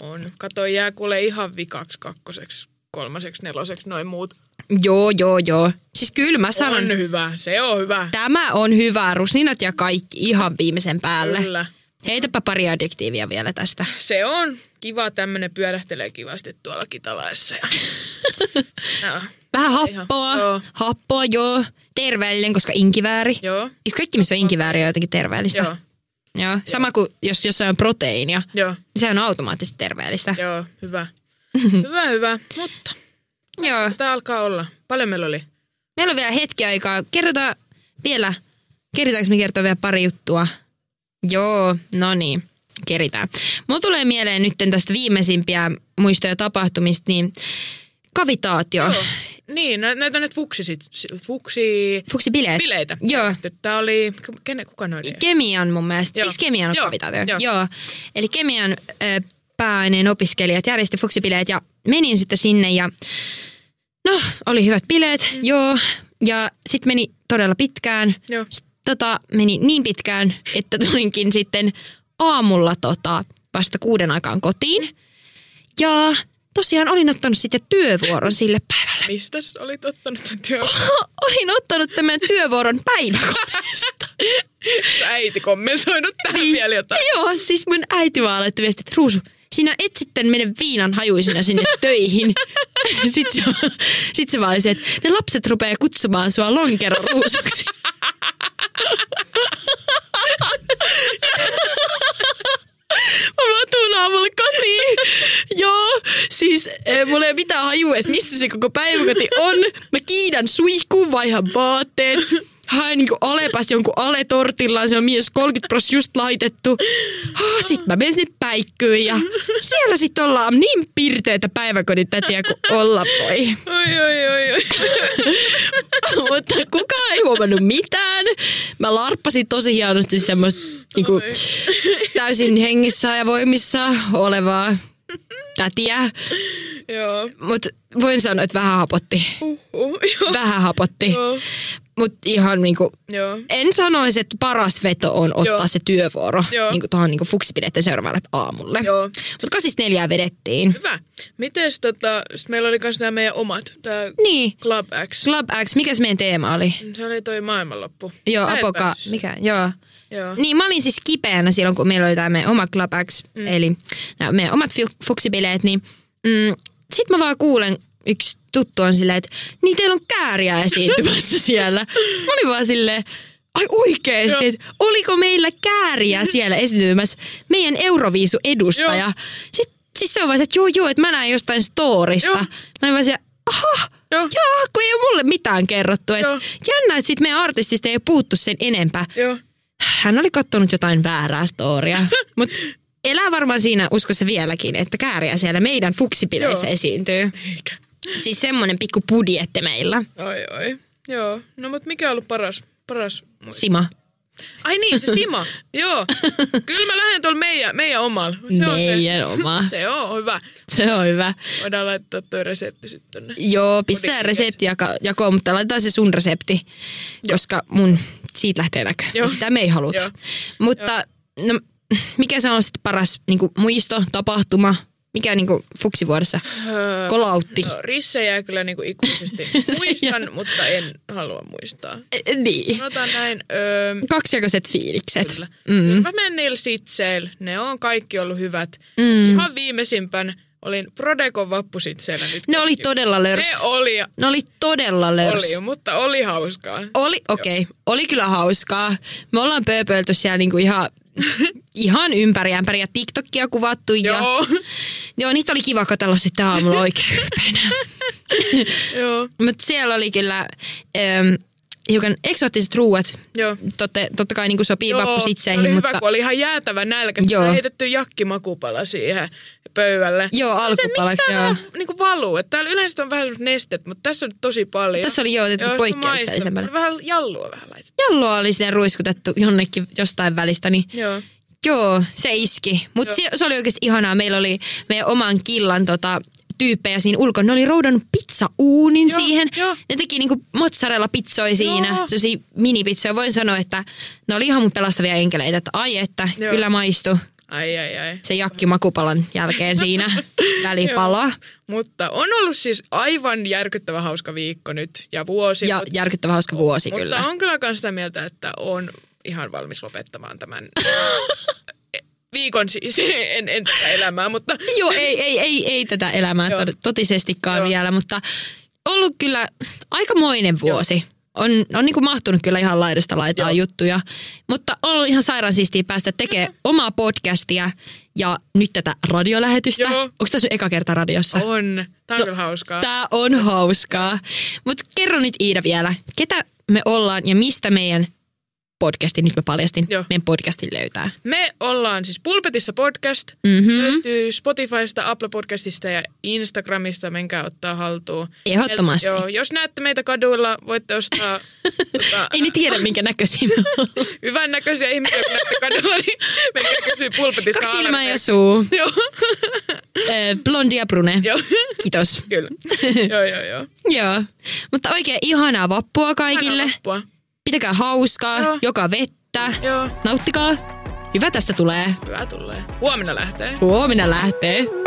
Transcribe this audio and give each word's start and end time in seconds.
On. 0.00 0.32
Kato, 0.38 0.66
jää 0.66 0.92
kuule 0.92 1.22
ihan 1.22 1.50
vikaksi 1.56 1.98
kakkoseksi, 1.98 2.68
kolmaseksi, 2.94 3.42
neloseksi, 3.42 3.88
noin 3.88 4.06
muut. 4.06 4.34
Joo, 4.82 5.10
joo, 5.18 5.38
joo. 5.38 5.72
Siis 5.94 6.12
kyllä 6.12 6.38
mä 6.38 6.52
sanon, 6.52 6.90
On 6.90 6.98
hyvä. 6.98 7.32
Se 7.36 7.62
on 7.62 7.78
hyvä. 7.78 8.08
tämä 8.10 8.52
on 8.52 8.76
hyvä. 8.76 9.14
Rusinat 9.14 9.62
ja 9.62 9.72
kaikki 9.72 10.18
ihan 10.20 10.54
viimeisen 10.58 11.00
päälle. 11.00 11.38
Kyllä. 11.38 11.66
Heitäpä 12.06 12.40
pari 12.40 12.68
adjektiivia 12.68 13.28
vielä 13.28 13.52
tästä. 13.52 13.84
Se 13.98 14.24
on 14.24 14.56
kiva 14.80 15.10
tämmönen 15.10 15.50
pyörähtelee 15.54 16.10
kivasti 16.10 16.56
tuolla 16.62 16.84
kitalaissa. 16.90 17.54
Ja... 17.54 17.68
Joo. 19.08 19.20
Vähän 19.52 19.72
happoa. 19.72 20.36
joo. 20.36 20.60
Happoa, 20.72 21.24
joo. 21.24 21.64
Terveellinen, 21.94 22.52
koska 22.52 22.72
inkivääri. 22.74 23.38
Joo. 23.42 23.70
Kaikki, 23.96 24.18
missä 24.18 24.34
on 24.34 24.38
inkivääri, 24.38 24.80
on 24.80 24.86
jotenkin 24.86 25.10
terveellistä? 25.10 25.58
Joo. 25.58 25.76
Joo. 26.38 26.58
Sama 26.64 26.92
kuin 26.92 27.08
jos 27.22 27.44
jossain 27.44 27.68
on 27.68 27.76
proteiinia, 27.76 28.42
Joo. 28.54 28.70
niin 28.70 29.00
sehän 29.00 29.18
on 29.18 29.24
automaattisesti 29.24 29.78
terveellistä. 29.78 30.34
Joo. 30.38 30.64
Hyvä. 30.82 31.06
hyvä, 31.72 32.04
hyvä. 32.06 32.38
Mutta 32.56 32.94
Joo. 33.58 33.90
tämä 33.96 34.12
alkaa 34.12 34.42
olla. 34.42 34.66
Paljon 34.88 35.08
meillä 35.08 35.26
oli? 35.26 35.42
Meillä 35.96 36.10
on 36.10 36.16
vielä 36.16 36.30
hetki 36.30 36.64
aikaa. 36.64 37.02
Kerrotaan 37.10 37.56
vielä 38.04 38.34
Keritäänkö 38.96 39.30
me 39.30 39.36
kertoa 39.36 39.62
vielä 39.62 39.76
pari 39.76 40.02
juttua? 40.02 40.46
Joo, 41.30 41.76
no 41.94 42.14
niin, 42.14 42.42
keritään. 42.86 43.28
Mulla 43.68 43.80
tulee 43.80 44.04
mieleen 44.04 44.42
nyt 44.42 44.52
tästä 44.70 44.92
viimeisimpiä 44.92 45.70
muistoja 46.00 46.36
tapahtumista, 46.36 47.04
niin 47.08 47.32
kavitaatio. 48.14 48.84
Joo. 48.84 49.04
Niin, 49.52 49.80
nä- 49.80 49.94
näitä 49.94 50.18
on 50.18 50.22
näitä 50.22 50.34
fuksisit, 50.34 50.80
fuksi... 51.22 51.60
Fuksibileet. 52.12 52.58
Bileitä. 52.58 52.96
Joo. 53.00 53.34
Tämä 53.62 53.78
oli, 53.78 54.12
kuka 54.68 54.88
noin? 54.88 55.04
Kemian 55.18 55.70
mun 55.70 55.84
mielestä. 55.84 56.20
Joo. 56.20 56.24
Eikö 56.26 56.34
Kemian 56.40 56.70
ole 56.70 56.76
Joo, 56.76 56.84
kavitaatio? 56.86 57.24
joo. 57.26 57.38
Joo. 57.38 57.66
Eli 58.14 58.28
Kemian 58.28 58.76
ö, 59.02 59.20
pääaineen 59.64 60.08
opiskelijat 60.08 60.66
järjesti 60.66 60.96
fuksibileet 60.96 61.48
ja 61.48 61.62
menin 61.88 62.18
sitten 62.18 62.38
sinne 62.38 62.70
ja 62.70 62.88
no, 64.08 64.20
oli 64.46 64.64
hyvät 64.64 64.84
bileet, 64.88 65.28
mm. 65.32 65.44
joo. 65.44 65.78
Ja 66.26 66.50
sitten 66.70 66.90
meni 66.90 67.10
todella 67.28 67.54
pitkään. 67.54 68.14
Joo. 68.28 68.46
Sit, 68.48 68.64
tota, 68.84 69.20
meni 69.32 69.58
niin 69.58 69.82
pitkään, 69.82 70.34
että 70.54 70.78
tulinkin 70.78 71.32
sitten 71.32 71.72
aamulla 72.18 72.74
tota, 72.80 73.24
vasta 73.54 73.78
kuuden 73.78 74.10
aikaan 74.10 74.40
kotiin. 74.40 74.96
Ja 75.80 76.14
tosiaan 76.54 76.88
olin 76.88 77.10
ottanut 77.10 77.38
sitten 77.38 77.60
työvuoron 77.68 78.32
sille 78.32 78.58
päivälle. 78.68 79.06
Mistäs 79.08 79.56
olit 79.56 79.84
ottanut 79.84 80.24
tämän 80.24 80.38
työn? 80.38 80.68
Olin 81.26 81.50
ottanut 81.50 81.90
tämän 81.90 82.20
työvuoron 82.28 82.80
päiväkodista. 82.84 84.08
Äiti 85.14 85.40
kommentoinut 85.40 86.14
tähän 86.22 86.46
vielä 86.46 86.74
jotain. 86.74 87.00
Joo, 87.14 87.32
siis 87.36 87.66
mun 87.66 87.82
äiti 87.90 88.22
vaan 88.22 88.40
laittoi 88.40 88.62
viesti, 88.62 88.80
että 88.80 88.92
Ruusu, 88.96 89.18
sinä 89.54 89.74
et 89.78 89.96
sitten 89.96 90.26
mene 90.26 90.52
viinan 90.60 90.94
hajuisena 90.94 91.42
sinne 91.42 91.62
töihin. 91.80 92.34
Sitten 93.10 93.44
se, 93.44 93.68
sit 94.12 94.30
se 94.30 94.40
vaan 94.40 94.62
se, 94.62 94.70
että 94.70 94.84
ne 95.04 95.10
lapset 95.10 95.46
rupeaa 95.46 95.76
kutsumaan 95.80 96.32
sua 96.32 96.54
lonkeroruusuksi. 96.54 97.64
Mä 103.36 103.42
vaan 103.50 103.66
tuun 103.70 103.94
aamulla 103.94 104.28
kotiin. 104.36 104.96
Joo, 105.56 106.00
siis 106.30 106.68
eh, 106.86 107.06
mulla 107.06 107.24
ei 107.24 107.30
ole 107.30 107.36
mitään 107.36 107.64
hajua 107.64 107.94
edes, 107.94 108.08
missä 108.08 108.38
se 108.38 108.48
koko 108.48 108.70
päiväkoti 108.70 109.28
on. 109.38 109.56
Mä 109.92 109.98
kiidän 110.06 110.48
suihkuun, 110.48 111.12
vaihan 111.12 111.54
vaatteet. 111.54 112.20
Haen 112.66 112.98
niinku 112.98 113.16
alepasta 113.20 113.74
jonkun 113.74 113.94
aletortillaan, 113.96 114.88
se 114.88 114.98
on 114.98 115.04
myös 115.04 115.30
30 115.30 115.68
pros 115.68 115.92
just 115.92 116.16
laitettu. 116.16 116.76
Ah, 117.34 117.66
sit 117.66 117.86
mä 117.86 117.96
menen 117.96 118.14
sinne 118.14 118.32
päikkyyn 118.40 119.04
ja 119.04 119.16
siellä 119.60 119.96
sit 119.96 120.18
ollaan 120.18 120.60
niin 120.60 120.84
pirteitä 120.94 121.48
päiväkodin 121.48 122.08
tätiä 122.08 122.42
kuin 122.42 122.78
olla 122.80 123.04
voi. 123.22 123.56
Oi, 123.66 124.00
oi, 124.00 124.26
oi, 124.26 124.52
oi. 124.52 124.62
Mutta 126.30 126.54
kukaan 126.70 127.12
ei 127.12 127.20
huomannut 127.24 127.60
mitään. 127.60 128.26
Mä 128.78 128.94
larppasin 128.94 129.46
tosi 129.46 129.74
hienosti 129.74 130.20
semmoista 130.20 130.60
niinku, 130.96 131.20
täysin 132.14 132.56
hengissä 132.56 133.16
ja 133.16 133.26
voimissa 133.26 133.94
olevaa 134.12 134.76
tätiä. 135.56 136.10
Joo. 136.88 137.30
Mutta 137.40 137.68
voin 138.00 138.20
sanoa, 138.20 138.42
että 138.42 138.58
vähän 138.58 138.78
hapotti. 138.78 139.26
Uhuh. 139.40 139.98
Joo. 140.20 140.32
Vähän 140.32 140.62
hapotti. 140.62 141.12
Joo. 141.12 141.38
Mutta 141.98 142.18
ihan 142.26 142.62
niinku, 142.62 142.92
Joo. 143.08 143.38
en 143.48 143.72
sanoisi, 143.72 144.20
että 144.20 144.36
paras 144.40 144.82
veto 144.82 145.14
on 145.20 145.30
ottaa 145.34 145.44
Joo. 145.44 145.68
se 145.68 145.78
työvuoro 145.84 146.44
Joo. 146.52 146.70
niinku 146.70 146.88
tuohon 146.90 147.10
niinku 147.10 147.24
fuksipidettä 147.24 147.82
seuraavalle 147.82 148.20
aamulle. 148.32 148.80
Joo. 148.84 149.02
Mutta 149.06 149.46
kasista 149.52 149.82
neljää 149.82 150.08
vedettiin. 150.08 150.74
Hyvä. 150.78 150.98
Mites 151.36 151.80
tota, 151.80 152.22
sit 152.34 152.48
meillä 152.48 152.68
oli 152.68 152.78
myös 152.82 153.00
nämä 153.00 153.10
meidän 153.10 153.34
omat, 153.34 153.72
tää 153.82 154.10
Niin. 154.22 154.52
Club 154.62 154.86
X. 155.08 155.24
Club 155.24 155.48
X, 155.64 155.76
mikäs 155.76 156.00
meidän 156.00 156.16
teema 156.16 156.54
oli? 156.54 156.74
Se 156.92 157.06
oli 157.06 157.22
toi 157.22 157.40
maailmanloppu. 157.40 158.12
Joo, 158.26 158.48
Apoka, 158.48 158.80
päässyt. 158.80 159.10
mikä, 159.10 159.36
joo. 159.40 159.70
Joo. 160.10 160.34
Niin, 160.34 160.56
mä 160.56 160.66
olin 160.66 160.82
siis 160.82 160.96
kipeänä 161.04 161.52
silloin, 161.52 161.74
kun 161.76 161.88
meillä 161.88 162.06
oli 162.06 162.14
tämä 162.16 162.28
meidän 162.30 162.50
oma 162.50 162.66
Club 162.66 162.92
X, 163.10 163.22
mm. 163.34 163.46
eli 163.46 163.76
nämä 164.18 164.32
meidän 164.32 164.52
omat 164.54 164.70
fu- 164.70 164.94
fuksibileet, 165.06 165.62
niin 165.62 165.82
mm, 166.26 166.54
sit 166.94 167.10
mä 167.10 167.18
vaan 167.18 167.36
kuulen, 167.38 167.78
yksi 168.06 168.38
tuttu 168.54 168.82
on 168.82 168.96
silleen, 168.96 169.18
että 169.18 169.36
niin 169.62 169.76
teillä 169.76 169.94
on 169.94 170.06
kääriä 170.08 170.62
esiintymässä 170.62 171.38
siellä. 171.48 171.80
Mä 172.26 172.32
olin 172.32 172.48
vaan 172.48 172.66
silleen, 172.66 173.04
ai 173.54 173.64
oikeesti, 173.70 174.46
että 174.46 174.64
oliko 174.78 175.16
meillä 175.16 175.48
kääriä 175.60 176.24
siellä 176.24 176.56
esiintymässä 176.56 177.18
meidän 177.48 177.76
Euroviisu-edustaja. 177.76 178.96
Joo. 178.96 179.12
Sitten 179.52 179.78
siis 179.98 180.14
se 180.14 180.22
on 180.22 180.28
vaan 180.28 180.38
se, 180.38 180.42
että 180.44 180.58
joo 180.58 180.66
joo, 180.74 180.88
että 180.88 181.00
mä 181.00 181.12
näin 181.12 181.32
jostain 181.32 181.62
storista. 181.62 182.28
Joo. 182.28 182.36
Mä 182.36 182.46
olin 182.82 182.92
vaan 182.92 183.04
siellä, 183.04 183.24
aha, 183.46 183.88
Joo. 184.10 184.22
Joo, 184.22 184.66
kun 184.72 184.82
ei 184.82 184.94
ole 184.94 185.02
mulle 185.02 185.22
mitään 185.22 185.66
kerrottu. 185.66 186.12
Et 186.12 186.22
Joo. 186.22 186.40
jännä, 186.68 186.96
että 186.98 187.06
sit 187.06 187.20
meidän 187.20 187.38
artistista 187.38 187.88
ei 187.88 187.98
puuttu 187.98 188.36
sen 188.36 188.56
enempää. 188.60 189.06
Joo. 189.16 189.38
Hän 189.82 190.18
oli 190.18 190.30
kattonut 190.30 190.72
jotain 190.72 191.02
väärää 191.02 191.46
storia. 191.46 192.06
Mutta 192.38 192.56
elää 193.04 193.30
varmaan 193.30 193.60
siinä 193.60 193.88
uskossa 193.90 194.26
vieläkin, 194.26 194.76
että 194.76 194.98
kääriä 194.98 195.36
siellä 195.36 195.60
meidän 195.60 195.92
fuksipileissä 195.92 196.66
Joo. 196.66 196.72
esiintyy. 196.72 197.32
Eikä. 197.56 197.83
Siis 198.20 198.40
semmonen 198.40 198.78
pikku 198.78 199.00
budjetti 199.08 199.62
meillä. 199.62 199.96
Oi, 200.18 200.58
oi. 200.58 200.78
Joo. 201.08 201.40
No 201.56 201.68
mut 201.68 201.86
mikä 201.86 202.06
on 202.08 202.12
ollut 202.12 202.28
paras, 202.28 202.64
paras? 202.86 203.24
Sima. 203.50 203.84
Ai 204.64 204.78
niin, 204.78 205.00
se 205.00 205.14
Sima. 205.14 205.46
Joo. 205.74 206.04
Kyllä 206.66 206.92
mä 206.92 206.96
lähden 206.96 207.22
tuolla 207.22 207.38
meidän, 207.38 207.76
meidän 207.76 208.00
omalla. 208.02 208.36
Se 208.58 208.66
on 208.66 208.74
Meidän 208.74 209.20
se. 209.30 209.34
oma. 209.34 209.64
Se 209.70 209.88
on 209.88 210.16
hyvä. 210.18 210.40
Se 210.68 210.94
on 210.94 211.06
hyvä. 211.06 211.34
Voidaan 211.60 211.86
laittaa 211.86 212.22
toi 212.22 212.44
resepti 212.44 212.88
sitten 212.88 213.10
tonne. 213.22 213.34
Joo, 213.38 213.82
Kodikirjassa. 213.82 214.22
resepti 214.22 214.64
jaka- 214.64 214.96
jakoon, 215.02 215.34
mutta 215.34 215.54
laitetaan 215.54 215.82
se 215.82 215.90
sun 215.90 216.14
resepti, 216.14 216.66
koska 217.30 217.62
mun 217.68 217.98
siitä 218.36 218.60
lähtee 218.62 218.84
näkö. 218.84 219.04
Joo. 219.14 219.28
Sitä 219.28 219.50
me 219.50 219.60
ei 219.60 219.68
haluta. 219.68 219.98
Joo. 219.98 220.10
Mutta 220.58 221.04
no, 221.40 221.60
mikä 222.16 222.40
se 222.40 222.50
on 222.50 222.62
sitten 222.62 222.82
paras 222.82 223.20
niinku, 223.26 223.52
muisto, 223.58 224.04
tapahtuma, 224.12 224.74
mikä 225.14 225.34
niinku 225.34 225.64
fuksivuodessa 225.82 226.40
Öö, 226.68 227.08
kolautti? 227.08 227.62
No, 227.62 227.76
Risse 227.80 228.24
jää 228.24 228.42
kyllä 228.42 228.64
niinku 228.64 228.82
ikuisesti. 228.82 229.48
Muistan, 229.78 230.28
mutta 230.32 230.66
en 230.66 230.94
halua 231.12 231.42
muistaa. 231.50 231.98
Eh, 232.12 232.36
Niin. 232.36 232.78
Sanotaan 232.78 233.08
näin. 233.12 233.44
Öö, 233.52 233.94
Kaksijakoiset 234.10 234.70
fiilikset. 234.70 235.32
Kyllä. 235.34 235.46
Mm. 235.68 236.02
Mä 236.02 236.12
menen 236.12 236.36
niillä 236.36 236.56
sitseillä. 236.56 237.30
Ne 237.38 237.58
on 237.60 237.78
kaikki 237.78 238.18
ollut 238.18 238.38
hyvät. 238.38 238.80
Mm. 238.96 239.30
Ihan 239.30 239.54
viimeisimpän 239.54 240.34
olin 240.62 240.86
Prodekon 240.94 241.50
vappusitseillä 241.50 242.26
nyt. 242.34 242.42
Ne 242.48 242.58
oli 242.58 242.76
todella 242.76 243.22
lörs. 243.22 243.46
Ne 243.52 243.56
oli, 243.60 243.96
Ne 244.16 244.26
oli 244.26 244.40
todella 244.60 245.16
lörs. 245.16 245.44
oli, 245.54 245.60
mutta 245.60 245.96
oli 245.96 246.22
hauskaa. 246.22 246.82
Oli, 246.94 247.20
okei, 247.28 247.60
okay. 247.60 247.74
oli 247.86 248.06
kyllä 248.06 248.26
hauskaa. 248.26 248.96
Me 249.32 249.40
ollaan 249.40 249.64
pööpöilty 249.64 250.14
siellä 250.14 250.38
niinku 250.38 250.56
ihan, 250.58 250.90
ihan 251.74 252.12
ympäri 252.12 252.54
ämpäri 252.54 252.80
ja 252.80 252.86
TikTokia 252.92 253.48
kuvattu. 253.48 253.94
Ja, 253.94 254.12
Joo. 254.12 254.46
joo, 255.20 255.32
niitä 255.32 255.52
oli 255.52 255.62
kiva 255.62 255.84
katsella 255.84 256.16
sitten 256.16 256.46
aamulla 256.46 256.80
oikein. 256.80 257.18
Joo. 259.00 259.28
Mutta 259.38 259.66
siellä 259.66 259.94
oli 259.94 260.10
kyllä 260.10 260.46
ähm, 260.96 261.34
hiukan 261.90 262.16
eksoottiset 262.24 262.74
ruuat. 262.74 263.18
Joo. 263.36 263.56
Totte, 263.76 264.08
totta 264.16 264.34
kai 264.34 264.48
niinku 264.48 264.64
sopii 264.64 264.90
Joo, 264.90 265.00
vappusitseihin, 265.00 265.60
oli 265.60 265.68
mutta 265.74 265.88
hyvä, 265.88 266.00
kun 266.00 266.08
oli 266.08 266.18
ihan 266.18 266.38
jäätävä 266.38 266.84
nälkä. 266.84 267.22
Sitten 267.22 267.34
Joo. 267.34 267.52
heitetty 267.52 267.86
jakkimakupala 267.86 268.84
siihen 268.84 269.28
pöydälle. 269.74 270.28
Joo, 270.32 270.52
alkupalaksi, 270.52 271.22
Miksi 271.26 271.32
vähän 271.32 271.58
niin 271.78 271.98
valuu? 271.98 272.36
Että 272.36 272.50
täällä 272.50 272.70
yleensä 272.70 273.02
on 273.02 273.10
vähän 273.10 273.28
nestet, 273.38 273.86
mutta 273.86 274.00
tässä 274.02 274.26
on 274.26 274.32
tosi 274.40 274.64
paljon. 274.64 275.02
Tässä 275.04 275.22
oli 275.22 275.32
joo, 275.32 275.46
Joo, 275.46 275.76
poikkeuksellisempänä. 275.76 276.72
Vähän 276.72 276.94
jallua 277.02 277.50
vähän 277.50 277.68
laitettu. 277.70 278.02
jalloa 278.08 278.38
oli 278.38 278.52
sitten 278.52 278.72
ruiskutettu 278.72 279.32
jonnekin 279.36 279.88
jostain 279.98 280.36
välistä, 280.36 280.70
niin 280.70 280.84
Joo. 280.92 281.22
Joo, 281.64 282.02
se 282.16 282.34
iski. 282.36 282.86
Mutta 282.94 283.14
se, 283.14 283.22
se 283.34 283.44
oli 283.44 283.56
oikeasti 283.56 283.78
ihanaa. 283.82 284.14
Meillä 284.14 284.38
oli 284.38 284.58
meidän 284.88 285.06
oman 285.06 285.36
killan 285.44 285.86
tota, 285.86 286.20
tyyppejä 286.58 287.00
siinä 287.00 287.18
ulkona. 287.18 287.46
Ne 287.46 287.52
oli 287.52 287.64
roudannut 287.64 288.02
pizzauunin 288.12 289.08
Joo, 289.10 289.20
siihen. 289.20 289.48
joo. 289.56 289.76
Ne 289.88 289.96
teki 289.96 290.18
niinku 290.18 290.42
mozzarella 290.52 291.08
pizzoja 291.08 291.56
siinä, 291.56 291.88
sellaisia 291.88 292.38
minipizzoja. 292.56 293.14
Voin 293.14 293.32
sanoa, 293.32 293.56
että 293.56 293.84
ne 294.28 294.34
oli 294.34 294.46
ihan 294.46 294.62
mun 294.62 294.72
pelastavia 294.72 295.14
enkeleitä. 295.14 295.56
Että 295.56 295.70
ai 295.72 295.98
että, 295.98 296.28
Joo. 296.38 296.50
kyllä 296.50 296.70
maistu 296.70 297.18
Ai 297.48 297.78
ai 297.78 297.98
ai. 297.98 298.18
se 298.22 298.34
jakki 298.34 298.66
makupalan 298.66 299.24
jälkeen 299.34 299.78
siinä 299.78 300.10
välipala. 300.62 301.32
Mutta 301.66 302.10
on 302.10 302.28
ollut 302.38 302.56
siis 302.56 302.82
aivan 302.90 303.46
järkyttävä 303.46 304.00
hauska 304.00 304.34
viikko 304.34 304.72
nyt 304.72 305.08
ja 305.12 305.26
vuosi. 305.26 305.68
Ja 305.68 305.76
mutta, 305.76 305.90
järkyttävä 305.94 306.32
hauska 306.32 306.56
vuosi 306.56 306.88
mutta 306.90 307.02
kyllä. 307.02 307.26
on 307.26 307.38
kyllä 307.38 307.58
myös 307.62 307.76
sitä 307.76 307.92
mieltä, 307.92 308.26
että 308.26 308.52
on 308.56 308.90
ihan 309.24 309.52
valmis 309.52 309.82
lopettamaan 309.82 310.38
tämän 310.38 310.68
viikon 312.32 312.68
siis. 312.68 312.98
en, 313.08 313.48
en 313.48 313.64
tätä 313.64 313.88
elämää, 313.88 314.28
mutta 314.28 314.56
Joo, 314.78 314.90
ei, 314.92 315.20
ei, 315.22 315.38
ei, 315.38 315.66
ei 315.72 315.84
tätä 315.86 316.10
elämää 316.10 316.48
Joo. 316.50 316.64
totisestikaan 316.82 317.58
Joo. 317.58 317.68
vielä, 317.68 317.90
mutta 317.90 318.20
ollut 318.88 319.14
kyllä 319.18 319.48
aikamoinen 319.90 320.60
vuosi. 320.60 321.04
On, 321.34 321.50
on 321.74 321.84
niin 321.84 321.94
kuin 321.94 322.04
mahtunut 322.04 322.40
kyllä 322.44 322.58
ihan 322.58 322.80
laidasta 322.80 323.18
laitaa 323.18 323.50
Joo. 323.50 323.58
juttuja, 323.58 324.00
mutta 324.48 324.76
on 324.82 324.92
ollut 324.92 325.08
ihan 325.08 325.22
sairaan 325.22 325.52
siistiä 325.52 325.84
päästä 325.84 326.12
tekemään 326.16 326.54
omaa 326.64 326.90
podcastia 326.90 327.70
ja 328.18 328.36
nyt 328.54 328.70
tätä 328.72 328.94
radiolähetystä. 329.08 329.82
Joo. 329.82 330.00
Onko 330.02 330.26
tässä 330.32 330.48
eka 330.50 330.68
kerta 330.68 330.94
radiossa? 330.94 331.38
on. 331.44 331.84
Tämä 332.06 332.16
on 332.16 332.20
No, 332.20 332.24
kyllä 332.24 332.36
hauskaa. 332.36 332.80
Tää 332.80 333.06
on 333.10 333.34
hauskaa. 333.34 334.18
Mutta 334.64 334.84
kerro 334.96 335.20
nyt 335.20 335.34
Iida 335.40 335.62
vielä, 335.62 335.94
ketä 336.18 336.44
me 336.70 336.82
ollaan 336.84 337.22
ja 337.26 337.34
mistä 337.34 337.70
meidän 337.70 338.06
podcastin. 338.78 339.24
Nyt 339.24 339.36
mä 339.36 339.42
paljastin. 339.46 339.86
Joo. 339.90 340.04
Meidän 340.10 340.24
podcastin 340.24 340.68
löytää. 340.72 341.10
Me 341.24 341.50
ollaan 341.60 342.04
siis 342.04 342.20
Pulpetissa 342.20 342.72
podcast. 342.72 343.32
Mhm. 343.46 343.68
Löytyy 343.68 344.32
Spotifysta, 344.32 345.10
Apple 345.10 345.28
Podcastista 345.28 345.88
ja 345.88 346.02
Instagramista. 346.22 347.10
Menkää 347.10 347.44
ottaa 347.44 347.74
haltuun. 347.74 348.28
Ehdottomasti. 348.46 349.08
Joo, 349.08 349.26
jos 349.28 349.52
näette 349.52 349.80
meitä 349.80 350.02
kaduilla, 350.02 350.56
voitte 350.66 350.94
ostaa 350.94 351.40
tota, 351.92 352.28
Ei 352.32 352.40
ne 352.40 352.50
tiedä, 352.52 352.78
minkä 352.78 353.02
näköisiä 353.02 353.48
me 353.48 353.64
hyvän 354.28 354.50
näköisiä 354.50 354.88
ihmisiä, 354.88 355.18
kun 355.22 355.32
näette 355.32 355.54
kadulla, 355.60 355.96
niin 355.96 356.18
menkää 356.54 356.90
kysyä 356.90 357.10
Pulpetista. 357.16 357.60
Kaksi 357.60 357.76
silmää 357.76 358.04
ja 358.04 358.18
suu. 358.18 358.64
Joo, 358.78 358.90
Blondi 360.44 360.76
ja 360.76 360.86
brune. 360.86 361.20
joo. 361.24 361.38
Kiitos. 361.82 362.24
Kyllä. 362.28 362.48
joo, 363.08 363.22
joo, 363.22 363.42
joo. 363.42 363.66
Joo. 363.88 364.22
Mutta 364.72 364.90
oikein 364.92 365.18
ihanaa 365.22 365.68
vappua 365.68 366.14
kaikille. 366.14 366.62
Ihanaa 366.62 366.74
loppua. 366.74 367.13
Pitäkää 367.44 367.72
hauskaa, 367.72 368.38
Joo. 368.38 368.58
joka 368.62 368.90
vettä. 368.90 369.52
Joo. 369.62 369.88
Nauttikaa. 370.04 370.50
Hyvä 371.14 371.30
tästä 371.30 371.52
tulee. 371.52 371.94
Hyvä 372.06 372.26
tulee. 372.26 372.64
Huomenna 372.80 373.14
lähtee. 373.14 373.52
Huomenna 373.60 374.10
lähtee. 374.10 374.62
Mm-hmm. 374.62 374.84